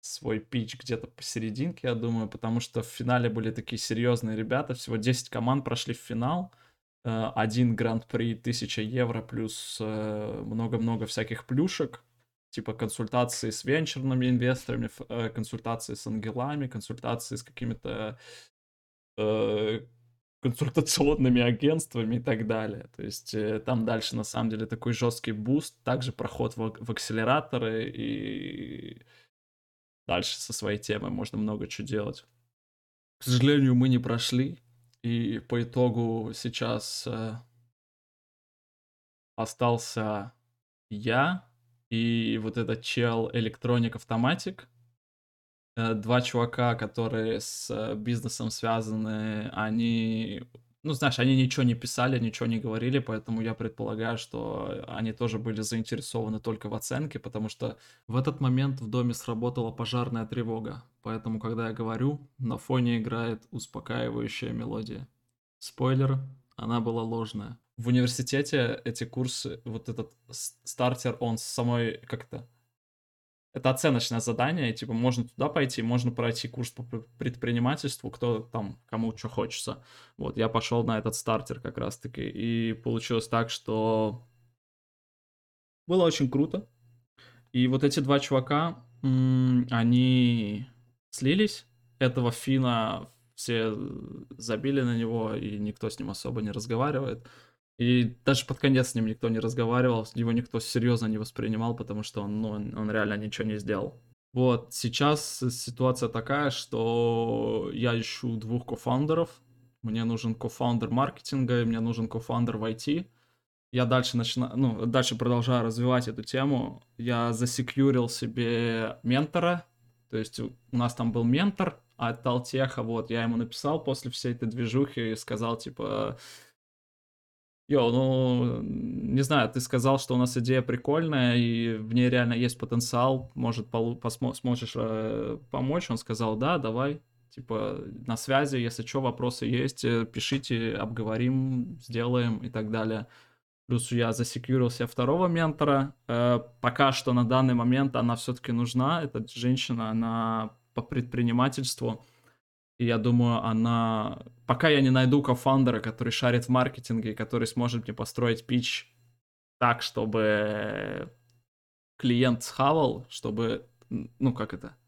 свой 0.00 0.40
пич 0.40 0.78
где-то 0.78 1.06
посерединке, 1.08 1.88
я 1.88 1.94
думаю, 1.94 2.28
потому 2.28 2.60
что 2.60 2.82
в 2.82 2.86
финале 2.86 3.28
были 3.28 3.50
такие 3.50 3.78
серьезные 3.78 4.36
ребята, 4.36 4.74
всего 4.74 4.96
10 4.96 5.28
команд 5.28 5.64
прошли 5.64 5.94
в 5.94 5.98
финал, 5.98 6.52
э, 7.04 7.30
один 7.34 7.76
гран-при 7.76 8.34
1000 8.34 8.82
евро 8.82 9.22
плюс 9.22 9.78
э, 9.80 10.42
много-много 10.44 11.06
всяких 11.06 11.46
плюшек, 11.46 12.02
типа 12.50 12.72
консультации 12.72 13.50
с 13.50 13.64
венчурными 13.64 14.28
инвесторами, 14.28 14.90
э, 15.08 15.28
консультации 15.28 15.94
с 15.94 16.06
ангелами, 16.06 16.66
консультации 16.66 17.36
с 17.36 17.42
какими-то 17.42 18.18
консультационными 20.42 21.42
агентствами 21.42 22.16
и 22.16 22.20
так 22.20 22.46
далее. 22.46 22.88
То 22.96 23.02
есть 23.02 23.36
там 23.66 23.84
дальше 23.84 24.16
на 24.16 24.24
самом 24.24 24.48
деле 24.48 24.64
такой 24.64 24.94
жесткий 24.94 25.32
boost, 25.32 25.76
также 25.84 26.10
проход 26.10 26.56
в, 26.56 26.74
в 26.80 26.90
акселераторы 26.90 27.90
и 27.94 29.02
дальше 30.10 30.40
со 30.40 30.52
своей 30.52 30.78
темой 30.78 31.12
можно 31.12 31.38
много 31.38 31.68
чего 31.68 31.86
делать. 31.86 32.26
К 33.18 33.24
сожалению, 33.24 33.76
мы 33.76 33.88
не 33.88 34.00
прошли, 34.00 34.58
и 35.02 35.38
по 35.38 35.62
итогу 35.62 36.32
сейчас 36.34 37.06
э, 37.06 37.34
остался 39.36 40.32
я 40.90 41.48
и 41.90 42.40
вот 42.42 42.56
этот 42.56 42.82
чел 42.82 43.30
Electronic 43.30 43.92
Automatic. 43.92 44.64
Э, 45.76 45.94
два 45.94 46.20
чувака, 46.22 46.74
которые 46.74 47.38
с 47.40 47.70
э, 47.70 47.94
бизнесом 47.94 48.50
связаны, 48.50 49.48
они 49.52 50.42
ну, 50.82 50.94
знаешь, 50.94 51.18
они 51.18 51.36
ничего 51.36 51.62
не 51.62 51.74
писали, 51.74 52.18
ничего 52.18 52.46
не 52.46 52.58
говорили, 52.58 53.00
поэтому 53.00 53.42
я 53.42 53.54
предполагаю, 53.54 54.16
что 54.16 54.82
они 54.88 55.12
тоже 55.12 55.38
были 55.38 55.60
заинтересованы 55.60 56.40
только 56.40 56.68
в 56.68 56.74
оценке, 56.74 57.18
потому 57.18 57.48
что 57.50 57.76
в 58.06 58.16
этот 58.16 58.40
момент 58.40 58.80
в 58.80 58.88
доме 58.88 59.12
сработала 59.12 59.70
пожарная 59.70 60.26
тревога. 60.26 60.82
Поэтому, 61.02 61.38
когда 61.38 61.68
я 61.68 61.74
говорю, 61.74 62.30
на 62.38 62.56
фоне 62.56 62.98
играет 62.98 63.42
успокаивающая 63.50 64.52
мелодия. 64.52 65.06
Спойлер, 65.58 66.18
она 66.56 66.80
была 66.80 67.02
ложная. 67.02 67.58
В 67.76 67.88
университете 67.88 68.80
эти 68.84 69.04
курсы, 69.04 69.60
вот 69.64 69.88
этот 69.90 70.12
стартер, 70.30 71.16
он 71.20 71.36
с 71.36 71.42
самой, 71.42 71.98
как-то, 72.06 72.46
это 73.52 73.70
оценочное 73.70 74.20
задание, 74.20 74.72
типа 74.72 74.92
можно 74.92 75.24
туда 75.24 75.48
пойти, 75.48 75.82
можно 75.82 76.12
пройти 76.12 76.48
курс 76.48 76.70
по 76.70 76.82
предпринимательству, 77.18 78.10
кто 78.10 78.40
там, 78.40 78.78
кому 78.86 79.16
что 79.16 79.28
хочется. 79.28 79.82
Вот, 80.16 80.36
я 80.36 80.48
пошел 80.48 80.84
на 80.84 80.98
этот 80.98 81.14
стартер 81.14 81.60
как 81.60 81.78
раз-таки, 81.78 82.22
и 82.22 82.72
получилось 82.74 83.28
так, 83.28 83.50
что 83.50 84.26
было 85.86 86.04
очень 86.04 86.30
круто. 86.30 86.68
И 87.52 87.66
вот 87.66 87.82
эти 87.82 87.98
два 88.00 88.20
чувака, 88.20 88.84
они 89.02 90.66
слились, 91.10 91.66
этого 91.98 92.30
Фина 92.30 93.10
все 93.34 93.74
забили 94.36 94.82
на 94.82 94.96
него, 94.96 95.34
и 95.34 95.58
никто 95.58 95.90
с 95.90 95.98
ним 95.98 96.10
особо 96.10 96.42
не 96.42 96.52
разговаривает. 96.52 97.26
И 97.80 98.14
даже 98.26 98.44
под 98.44 98.58
конец 98.58 98.88
с 98.88 98.94
ним 98.94 99.06
никто 99.06 99.30
не 99.30 99.38
разговаривал, 99.38 100.06
его 100.14 100.32
никто 100.32 100.60
серьезно 100.60 101.06
не 101.06 101.16
воспринимал, 101.16 101.74
потому 101.74 102.02
что 102.02 102.20
он, 102.20 102.42
ну, 102.42 102.50
он 102.50 102.90
реально 102.90 103.16
ничего 103.16 103.48
не 103.48 103.58
сделал. 103.58 103.98
Вот, 104.34 104.74
сейчас 104.74 105.42
ситуация 105.50 106.10
такая, 106.10 106.50
что 106.50 107.70
я 107.72 107.98
ищу 107.98 108.36
двух 108.36 108.66
co-founder 108.66 109.15
ов. 109.15 109.30
Мне 109.80 110.04
нужен 110.04 110.34
co-founder 110.34 110.90
маркетинга, 110.90 111.62
и 111.62 111.64
мне 111.64 111.80
нужен 111.80 112.06
co-founder 112.06 112.58
в 112.58 112.64
IT. 112.64 113.06
Я 113.72 113.86
дальше 113.86 114.18
начинаю, 114.18 114.58
ну, 114.58 114.84
дальше 114.84 115.16
продолжаю 115.16 115.64
развивать 115.64 116.06
эту 116.06 116.22
тему. 116.22 116.82
Я 116.98 117.32
засекьюрил 117.32 118.10
себе 118.10 118.98
ментора, 119.02 119.64
то 120.10 120.18
есть 120.18 120.38
у 120.38 120.52
нас 120.70 120.94
там 120.94 121.12
был 121.12 121.24
ментор 121.24 121.80
от 121.96 122.22
TalTech 122.22 122.69
а, 122.69 122.82
вот, 122.82 123.10
я 123.10 123.22
ему 123.22 123.38
написал 123.38 123.82
после 123.82 124.10
всей 124.10 124.32
этой 124.32 124.48
движухи 124.48 125.12
и 125.12 125.16
сказал, 125.16 125.56
типа, 125.56 126.18
Yo, 127.70 127.92
ну, 127.92 128.62
не 128.62 129.22
знаю, 129.22 129.48
ты 129.48 129.60
сказал, 129.60 130.00
что 130.00 130.14
у 130.14 130.18
нас 130.18 130.36
идея 130.36 130.60
прикольная, 130.60 131.36
и 131.36 131.76
в 131.76 131.94
ней 131.94 132.10
реально 132.10 132.32
есть 132.32 132.58
потенциал, 132.58 133.30
может, 133.36 133.68
полу- 133.68 133.96
посмо- 133.96 134.34
сможешь 134.34 134.72
э, 134.74 135.38
помочь. 135.52 135.88
Он 135.88 135.96
сказал, 135.96 136.34
да, 136.34 136.58
давай, 136.58 137.00
типа, 137.30 137.78
на 138.08 138.16
связи, 138.16 138.56
если 138.56 138.84
что, 138.84 139.00
вопросы 139.00 139.46
есть, 139.46 139.84
э, 139.84 140.04
пишите, 140.04 140.74
обговорим, 140.74 141.78
сделаем 141.80 142.38
и 142.38 142.50
так 142.50 142.72
далее. 142.72 143.06
Плюс 143.68 143.92
я 143.92 144.12
засекьюрил 144.12 144.70
себе 144.70 144.88
второго 144.88 145.28
ментора. 145.28 145.94
Э, 146.08 146.40
пока 146.60 146.90
что 146.90 147.12
на 147.12 147.22
данный 147.22 147.54
момент 147.54 147.94
она 147.94 148.16
все-таки 148.16 148.50
нужна. 148.50 149.00
Эта 149.04 149.24
женщина, 149.28 149.90
она 149.90 150.56
по 150.74 150.82
предпринимательству. 150.82 152.04
И 152.80 152.86
я 152.86 152.96
думаю, 152.96 153.44
она... 153.44 154.22
Пока 154.46 154.70
я 154.70 154.80
не 154.80 154.88
найду 154.88 155.22
кофаундера, 155.22 155.80
который 155.80 156.08
шарит 156.08 156.46
в 156.46 156.48
маркетинге, 156.48 157.14
который 157.14 157.46
сможет 157.46 157.84
мне 157.84 157.92
построить 157.92 158.46
пич 158.46 158.90
так, 159.58 159.82
чтобы 159.82 161.12
клиент 161.98 162.42
схавал, 162.42 163.04
чтобы... 163.10 163.66
Ну, 163.90 164.32
как 164.32 164.54
это? 164.54 164.78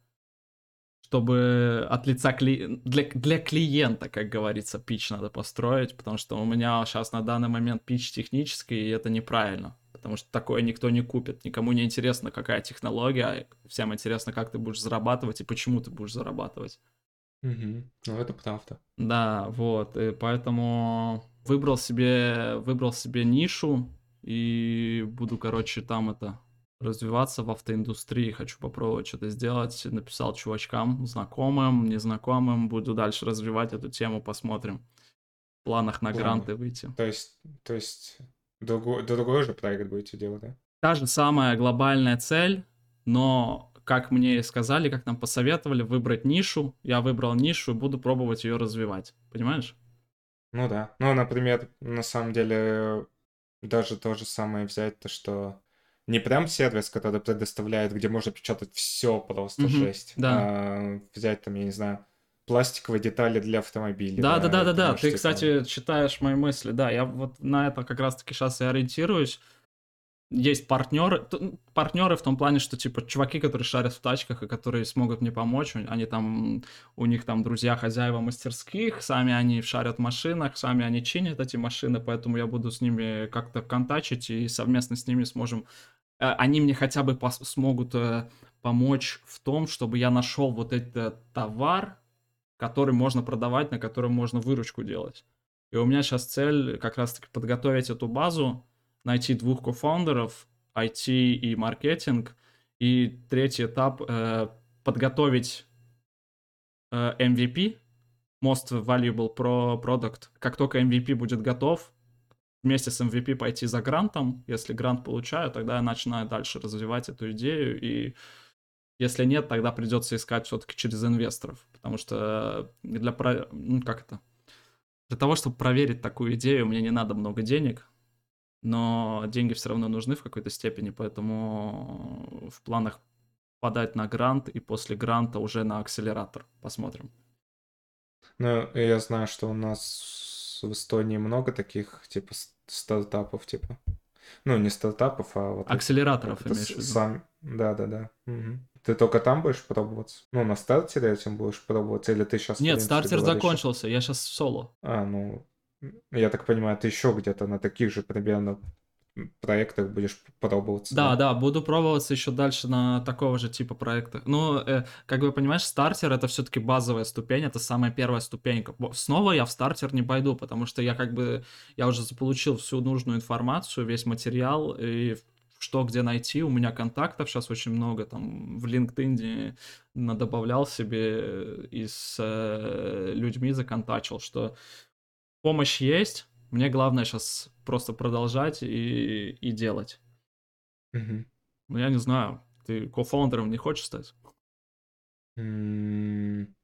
Чтобы 1.05 1.86
от 1.90 2.06
лица 2.06 2.32
кли... 2.32 2.81
для, 2.82 3.10
для 3.10 3.39
клиента, 3.39 4.09
как 4.09 4.31
говорится, 4.31 4.78
пич 4.78 5.10
надо 5.10 5.28
построить, 5.28 5.94
потому 5.94 6.16
что 6.16 6.40
у 6.40 6.47
меня 6.47 6.82
сейчас 6.86 7.12
на 7.12 7.20
данный 7.20 7.48
момент 7.48 7.85
пич 7.85 8.10
технический, 8.10 8.86
и 8.86 8.89
это 8.89 9.10
неправильно. 9.10 9.77
Потому 9.93 10.16
что 10.16 10.32
такое 10.32 10.62
никто 10.62 10.89
не 10.89 11.02
купит. 11.02 11.44
Никому 11.44 11.73
не 11.73 11.85
интересно, 11.85 12.31
какая 12.31 12.62
технология. 12.62 13.48
Всем 13.69 13.93
интересно, 13.93 14.32
как 14.32 14.51
ты 14.51 14.56
будешь 14.56 14.81
зарабатывать 14.81 15.43
и 15.43 15.44
почему 15.44 15.82
ты 15.82 15.90
будешь 15.90 16.14
зарабатывать. 16.14 16.81
Угу. 17.43 17.82
Ну, 18.06 18.16
это 18.19 18.32
правда. 18.32 18.78
Да, 18.97 19.48
вот, 19.51 19.97
и 19.97 20.12
поэтому 20.12 21.24
выбрал 21.44 21.77
себе, 21.77 22.56
выбрал 22.56 22.93
себе 22.93 23.24
нишу 23.24 23.89
и 24.23 25.05
буду, 25.09 25.39
короче, 25.39 25.82
там 25.82 26.10
это 26.10 26.39
развиваться 26.81 27.43
в 27.43 27.51
автоиндустрии, 27.51 28.31
хочу 28.32 28.59
попробовать 28.59 29.06
что-то 29.06 29.28
сделать, 29.28 29.85
написал 29.85 30.35
чувачкам, 30.35 31.06
знакомым, 31.06 31.85
незнакомым, 31.85 32.69
буду 32.69 32.94
дальше 32.94 33.24
развивать 33.24 33.73
эту 33.73 33.89
тему, 33.89 34.23
посмотрим. 34.23 34.85
В 35.60 35.64
планах 35.64 36.02
на 36.02 36.10
Планы. 36.10 36.23
гранты 36.23 36.55
выйти. 36.56 36.90
То 36.97 37.05
есть, 37.05 37.39
то 37.62 37.74
есть 37.74 38.19
другой, 38.60 39.05
другой 39.05 39.44
же 39.44 39.55
проект 39.55 39.89
будете 39.89 40.16
делать, 40.16 40.40
да? 40.40 40.56
Та 40.81 40.94
же 40.97 41.06
самая 41.06 41.56
глобальная 41.56 42.16
цель, 42.16 42.64
но 43.05 43.72
как 43.85 44.11
мне 44.11 44.43
сказали, 44.43 44.89
как 44.89 45.07
нам 45.07 45.17
посоветовали, 45.17 45.83
выбрать 45.83 46.25
нишу. 46.25 46.77
Я 46.83 47.01
выбрал 47.01 47.35
нишу 47.35 47.73
и 47.73 47.75
буду 47.75 47.99
пробовать 47.99 48.45
ее 48.45 48.57
развивать. 48.57 49.15
Понимаешь? 49.31 49.77
Ну 50.53 50.69
да. 50.69 50.95
Ну, 50.99 51.15
например, 51.15 51.69
на 51.81 52.03
самом 52.03 52.33
деле, 52.33 53.07
даже 53.63 53.97
то 53.97 54.15
же 54.15 54.25
самое 54.25 54.67
взять, 54.67 54.99
то 54.99 55.09
что 55.09 55.61
не 56.07 56.19
прям 56.19 56.47
сервис, 56.47 56.91
который 56.91 57.21
предоставляет, 57.21 57.93
где 57.93 58.09
можно 58.09 58.33
печатать 58.33 58.75
все 58.75 59.21
просто 59.21 59.63
Мгм, 59.63 59.71
жесть. 59.71 60.15
да. 60.17 60.31
а 60.31 61.01
взять 61.15 61.43
там, 61.43 61.55
я 61.55 61.65
не 61.65 61.71
знаю, 61.71 62.05
пластиковые 62.47 63.01
детали 63.01 63.41
для 63.41 63.61
автомобиля. 63.61 64.23
Да, 64.23 64.39
да, 64.39 64.49
да, 64.49 64.65
да, 64.65 64.73
да. 64.73 64.95
Ты, 64.95 65.13
кстати, 65.13 65.65
читаешь 65.65 66.21
мои 66.21 66.35
мысли. 66.35 66.73
Да, 66.73 66.91
я 66.91 67.05
вот 67.05 67.41
на 67.41 67.69
это 67.69 67.83
как 67.85 68.01
раз-таки 68.01 68.35
сейчас 68.35 68.61
и 68.61 68.65
ориентируюсь. 68.65 69.41
Есть 70.35 70.67
партнеры, 70.67 71.29
партнеры 71.75 72.17
в 72.17 72.23
том 72.23 72.39
плане, 72.39 72.59
что 72.59 72.79
типа 72.79 73.07
чуваки, 73.07 73.39
которые 73.39 73.67
шарят 73.67 73.93
в 73.93 74.01
тачках 74.01 74.43
и 74.43 74.49
которые 74.49 74.87
смогут 74.87 75.21
мне 75.21 75.31
помочь, 75.31 75.75
они 75.75 76.07
там, 76.07 76.63
у 76.97 77.05
них 77.05 77.25
там 77.25 77.43
друзья 77.43 77.77
хозяева 77.77 78.21
мастерских, 78.21 79.03
сами 79.03 79.35
они 79.35 79.61
шарят 79.61 79.97
в 79.97 79.99
машинах, 79.99 80.57
сами 80.57 80.87
они 80.87 81.05
чинят 81.05 81.39
эти 81.39 81.59
машины, 81.59 82.01
поэтому 82.01 82.39
я 82.39 82.47
буду 82.47 82.71
с 82.71 82.81
ними 82.81 83.27
как-то 83.27 83.61
контачить 83.61 84.31
и 84.31 84.49
совместно 84.49 84.97
с 84.97 85.07
ними 85.07 85.25
сможем, 85.25 85.67
э, 86.19 86.25
они 86.25 86.63
мне 86.63 86.73
хотя 86.73 87.03
бы 87.03 87.13
пос- 87.13 87.45
смогут 87.45 87.95
э, 87.95 88.31
помочь 88.63 89.21
в 89.27 89.39
том, 89.41 89.67
чтобы 89.67 89.99
я 89.99 90.11
нашел 90.11 90.51
вот 90.51 90.73
этот 90.73 91.31
товар, 91.35 91.99
который 92.57 92.95
можно 92.95 93.23
продавать, 93.23 93.71
на 93.71 93.79
котором 93.79 94.13
можно 94.13 94.41
выручку 94.41 94.83
делать. 94.83 95.27
И 95.73 95.77
у 95.77 95.85
меня 95.85 96.03
сейчас 96.03 96.25
цель 96.25 96.79
как 96.79 96.97
раз-таки 96.97 97.27
подготовить 97.33 97.91
эту 97.91 98.09
базу, 98.09 98.65
найти 99.05 99.35
двух 99.35 99.62
кофаундеров, 99.62 100.47
IT 100.74 101.09
и 101.12 101.57
маркетинг, 101.57 102.37
и 102.79 103.20
третий 103.31 103.66
этап 103.66 104.03
э, 104.09 104.49
подготовить 104.85 105.66
э, 106.91 107.15
MVP, 107.19 107.79
Most 108.43 108.70
Valuable 108.85 109.35
Pro 109.35 109.81
Product. 109.81 110.29
Как 110.39 110.57
только 110.57 110.81
MVP 110.81 111.15
будет 111.15 111.43
готов, 111.43 111.93
вместе 112.62 112.91
с 112.91 113.01
MVP 113.01 113.37
пойти 113.37 113.66
за 113.66 113.83
грантом. 113.83 114.45
Если 114.47 114.73
грант 114.73 115.05
получаю, 115.05 115.51
тогда 115.51 115.77
я 115.77 115.83
начинаю 115.83 116.29
дальше 116.29 116.61
развивать 116.61 117.09
эту 117.09 117.33
идею. 117.33 117.81
И 117.81 118.15
если 118.99 119.24
нет, 119.24 119.49
тогда 119.49 119.73
придется 119.73 120.16
искать 120.16 120.47
все-таки 120.47 120.77
через 120.77 121.05
инвесторов. 121.05 121.66
Потому 121.73 121.99
что 121.99 122.73
для... 122.83 123.12
про- 123.12 123.49
Ну, 123.53 123.81
как 123.83 124.03
это? 124.03 124.20
Для 125.09 125.19
того, 125.19 125.37
чтобы 125.37 125.57
проверить 125.57 126.01
такую 126.03 126.35
идею, 126.35 126.66
мне 126.66 126.81
не 126.81 126.91
надо 126.91 127.15
много 127.15 127.43
денег. 127.43 127.89
Но 128.63 129.25
деньги 129.27 129.55
все 129.55 129.71
равно 129.71 129.89
нужны 129.89 130.15
в 130.15 130.23
какой-то 130.23 130.51
степени, 130.51 130.91
поэтому 130.91 132.49
в 132.51 132.63
планах 132.63 133.01
подать 133.61 133.97
на 133.97 134.07
грант 134.07 134.49
и 134.49 134.61
после 134.61 134.97
гранта 134.97 135.39
уже 135.39 135.65
на 135.65 135.81
акселератор. 135.81 136.47
Посмотрим. 136.61 137.11
Ну, 138.39 138.69
я 138.75 138.99
знаю, 138.99 139.27
что 139.27 139.49
у 139.49 139.55
нас 139.55 140.61
в 140.63 140.73
Эстонии 140.73 141.17
много 141.17 141.53
таких, 141.53 142.03
типа, 142.09 142.35
стартапов, 142.67 143.47
типа. 143.47 143.79
Ну, 144.45 144.59
не 144.59 144.71
стартапов, 144.71 145.37
а 145.37 145.53
вот... 145.53 145.71
Акселераторов 145.71 146.41
это, 146.41 146.55
имеешь 146.55 146.69
в 146.69 146.71
виду? 146.71 146.83
Сам... 146.83 147.25
Да, 147.41 147.75
да, 147.75 147.87
да. 147.87 148.11
Мгм. 148.27 148.69
Ты 148.83 148.95
только 148.95 149.21
там 149.21 149.43
будешь 149.43 149.63
пробоваться? 149.63 150.25
Ну, 150.33 150.45
на 150.45 150.57
стартере 150.57 151.13
этим 151.13 151.37
будешь 151.37 151.61
пробоваться? 151.65 152.13
Или 152.13 152.25
ты 152.25 152.39
сейчас, 152.39 152.61
Нет, 152.61 152.81
стартер 152.83 153.21
закончился, 153.21 153.89
я 153.89 154.01
сейчас 154.01 154.19
в 154.19 154.33
соло. 154.33 154.75
А, 154.83 155.05
ну, 155.05 155.47
я 156.11 156.31
так 156.31 156.45
понимаю, 156.47 156.77
ты 156.77 156.89
еще 156.89 157.13
где-то 157.13 157.47
на 157.47 157.59
таких 157.59 157.93
же 157.93 158.03
примерно 158.03 158.59
проектах 159.41 159.91
будешь 159.91 160.19
пробоваться, 160.41 160.95
Да, 160.95 161.11
да? 161.11 161.17
да, 161.17 161.35
буду 161.35 161.63
пробоваться 161.63 162.15
еще 162.15 162.31
дальше 162.31 162.67
на 162.69 163.01
такого 163.01 163.39
же 163.39 163.51
типа 163.51 163.75
проекта. 163.75 164.23
Ну, 164.25 164.57
э, 164.59 164.87
как 165.07 165.21
бы 165.21 165.33
понимаешь, 165.33 165.65
стартер 165.65 166.13
это 166.13 166.27
все-таки 166.29 166.61
базовая 166.61 167.05
ступень, 167.05 167.45
это 167.45 167.59
самая 167.59 167.91
первая 167.91 168.21
ступенька. 168.21 168.75
Снова 168.95 169.33
я 169.33 169.45
в 169.45 169.51
стартер 169.51 169.93
не 169.93 170.03
пойду, 170.03 170.35
потому 170.35 170.65
что 170.65 170.81
я 170.81 170.95
как 170.95 171.13
бы, 171.13 171.45
я 171.77 171.89
уже 171.89 172.03
заполучил 172.03 172.57
всю 172.57 172.81
нужную 172.81 173.19
информацию, 173.19 173.87
весь 173.87 174.07
материал, 174.07 174.75
и 174.79 175.17
что 175.59 175.85
где 175.85 176.03
найти. 176.03 176.43
У 176.43 176.49
меня 176.51 176.73
контактов 176.73 177.29
сейчас 177.29 177.51
очень 177.51 177.73
много, 177.73 178.07
там 178.07 178.59
в 178.59 178.65
LinkedIn 178.67 179.57
надобавлял 179.95 180.67
себе 180.67 181.67
и 181.71 181.87
с 181.87 182.17
э, 182.19 183.13
людьми 183.15 183.53
законтачил, 183.53 184.19
что 184.19 184.57
помощь 185.43 185.81
есть, 185.81 186.27
мне 186.51 186.69
главное 186.69 187.05
сейчас 187.05 187.51
просто 187.64 187.93
продолжать 187.93 188.62
и, 188.62 189.31
и 189.31 189.52
делать. 189.52 190.01
Мгм. 190.93 191.27
Ну, 191.69 191.78
я 191.78 191.89
не 191.89 191.98
знаю, 191.98 192.43
ты 192.66 192.89
кофаундером 192.89 193.51
не 193.51 193.56
хочешь 193.56 193.85
стать? 193.86 194.14
М, 195.36 196.55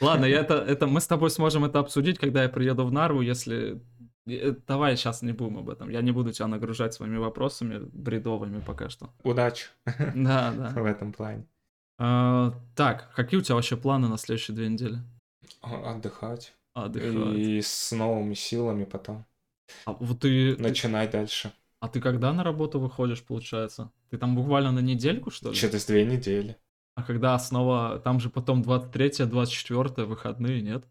Ладно, 0.00 0.26
я 0.26 0.40
это, 0.40 0.54
это, 0.54 0.86
мы 0.86 1.00
с 1.00 1.06
тобой 1.06 1.30
сможем 1.30 1.64
это 1.64 1.78
обсудить, 1.78 2.18
когда 2.18 2.42
я 2.42 2.48
приеду 2.48 2.84
в 2.84 2.92
Нарву, 2.92 3.20
если... 3.22 3.80
э, 4.26 4.54
Давай 4.66 4.96
сейчас 4.96 5.22
не 5.22 5.32
будем 5.32 5.58
об 5.58 5.70
этом. 5.70 5.88
Я 5.88 6.02
не 6.02 6.12
буду 6.12 6.32
тебя 6.32 6.48
нагружать 6.48 6.92
своими 6.94 7.16
вопросами 7.16 7.78
бредовыми 7.92 8.60
пока 8.60 8.90
что. 8.90 9.10
Удачи 9.22 9.66
Да, 9.84 10.52
да. 10.56 10.70
в 10.74 10.84
этом 10.84 11.12
плане. 11.12 11.46
А, 11.98 12.52
так, 12.74 13.12
какие 13.14 13.40
у 13.40 13.42
тебя 13.42 13.54
вообще 13.54 13.76
планы 13.76 14.08
на 14.08 14.18
следующие 14.18 14.54
две 14.54 14.68
недели? 14.68 14.98
А-. 16.76 16.88
И 17.34 17.60
с 17.62 17.90
новыми 17.92 18.34
силами 18.34 18.84
потом 18.84 19.24
А 19.86 19.92
вот 19.92 20.20
ты, 20.20 20.56
начинать 20.58 21.10
дальше. 21.10 21.52
а 21.80 21.88
ты 21.88 22.00
когда 22.00 22.32
на 22.32 22.44
работу 22.44 22.78
выходишь, 22.78 23.24
получается? 23.24 23.90
Ты 24.10 24.18
там 24.18 24.36
буквально 24.36 24.72
на 24.72 24.80
недельку, 24.80 25.30
что 25.30 25.50
ли? 25.50 25.56
Через 25.56 25.86
две 25.86 26.04
недели. 26.04 26.56
А 26.94 27.02
когда 27.02 27.38
снова, 27.38 27.98
там 27.98 28.20
же 28.20 28.28
потом 28.30 28.62
23 28.62 29.24
24 29.26 30.06
выходные, 30.06 30.60
нет? 30.60 30.84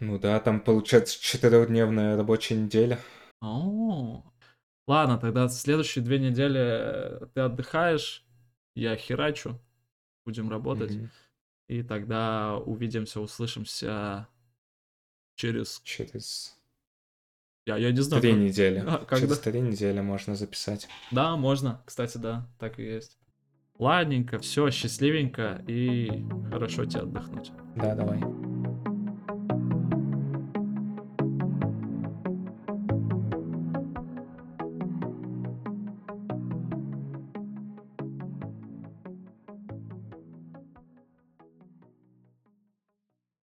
Ну 0.00 0.18
да, 0.18 0.38
там 0.40 0.60
получается 0.60 1.20
четырехдневная 1.20 2.16
рабочая 2.16 2.56
неделя. 2.56 2.98
О, 3.40 4.22
ладно, 4.86 5.18
тогда 5.18 5.48
следующие 5.48 6.04
две 6.04 6.18
недели 6.18 6.60
э, 6.60 7.26
ты 7.34 7.40
отдыхаешь, 7.40 8.24
я 8.74 8.96
херачу, 8.96 9.60
будем 10.26 10.50
работать, 10.50 10.92
Мгм. 10.92 11.10
и 11.68 11.82
тогда 11.82 12.56
увидимся, 12.56 13.20
услышимся 13.20 14.26
через, 15.38 15.80
Через 15.84 16.56
я, 17.64 17.76
я 17.76 17.92
не 17.92 18.00
знаю, 18.00 18.20
три 18.20 18.32
как- 18.32 18.40
недели. 18.40 18.84
А, 18.86 18.98
когда? 19.04 19.16
Через 19.26 19.38
три 19.38 19.60
недели 19.60 20.00
можно 20.00 20.34
записать. 20.34 20.88
да, 21.12 21.36
можно, 21.36 21.80
кстати, 21.86 22.18
да, 22.18 22.46
так 22.58 22.78
и 22.80 22.82
есть. 22.82 23.16
Ладненько, 23.78 24.40
все, 24.40 24.68
счастливенько 24.70 25.62
и 25.68 26.24
хорошо 26.50 26.84
тебе 26.86 27.02
отдохнуть. 27.02 27.52
Да, 27.76 27.94
давай. 27.94 28.18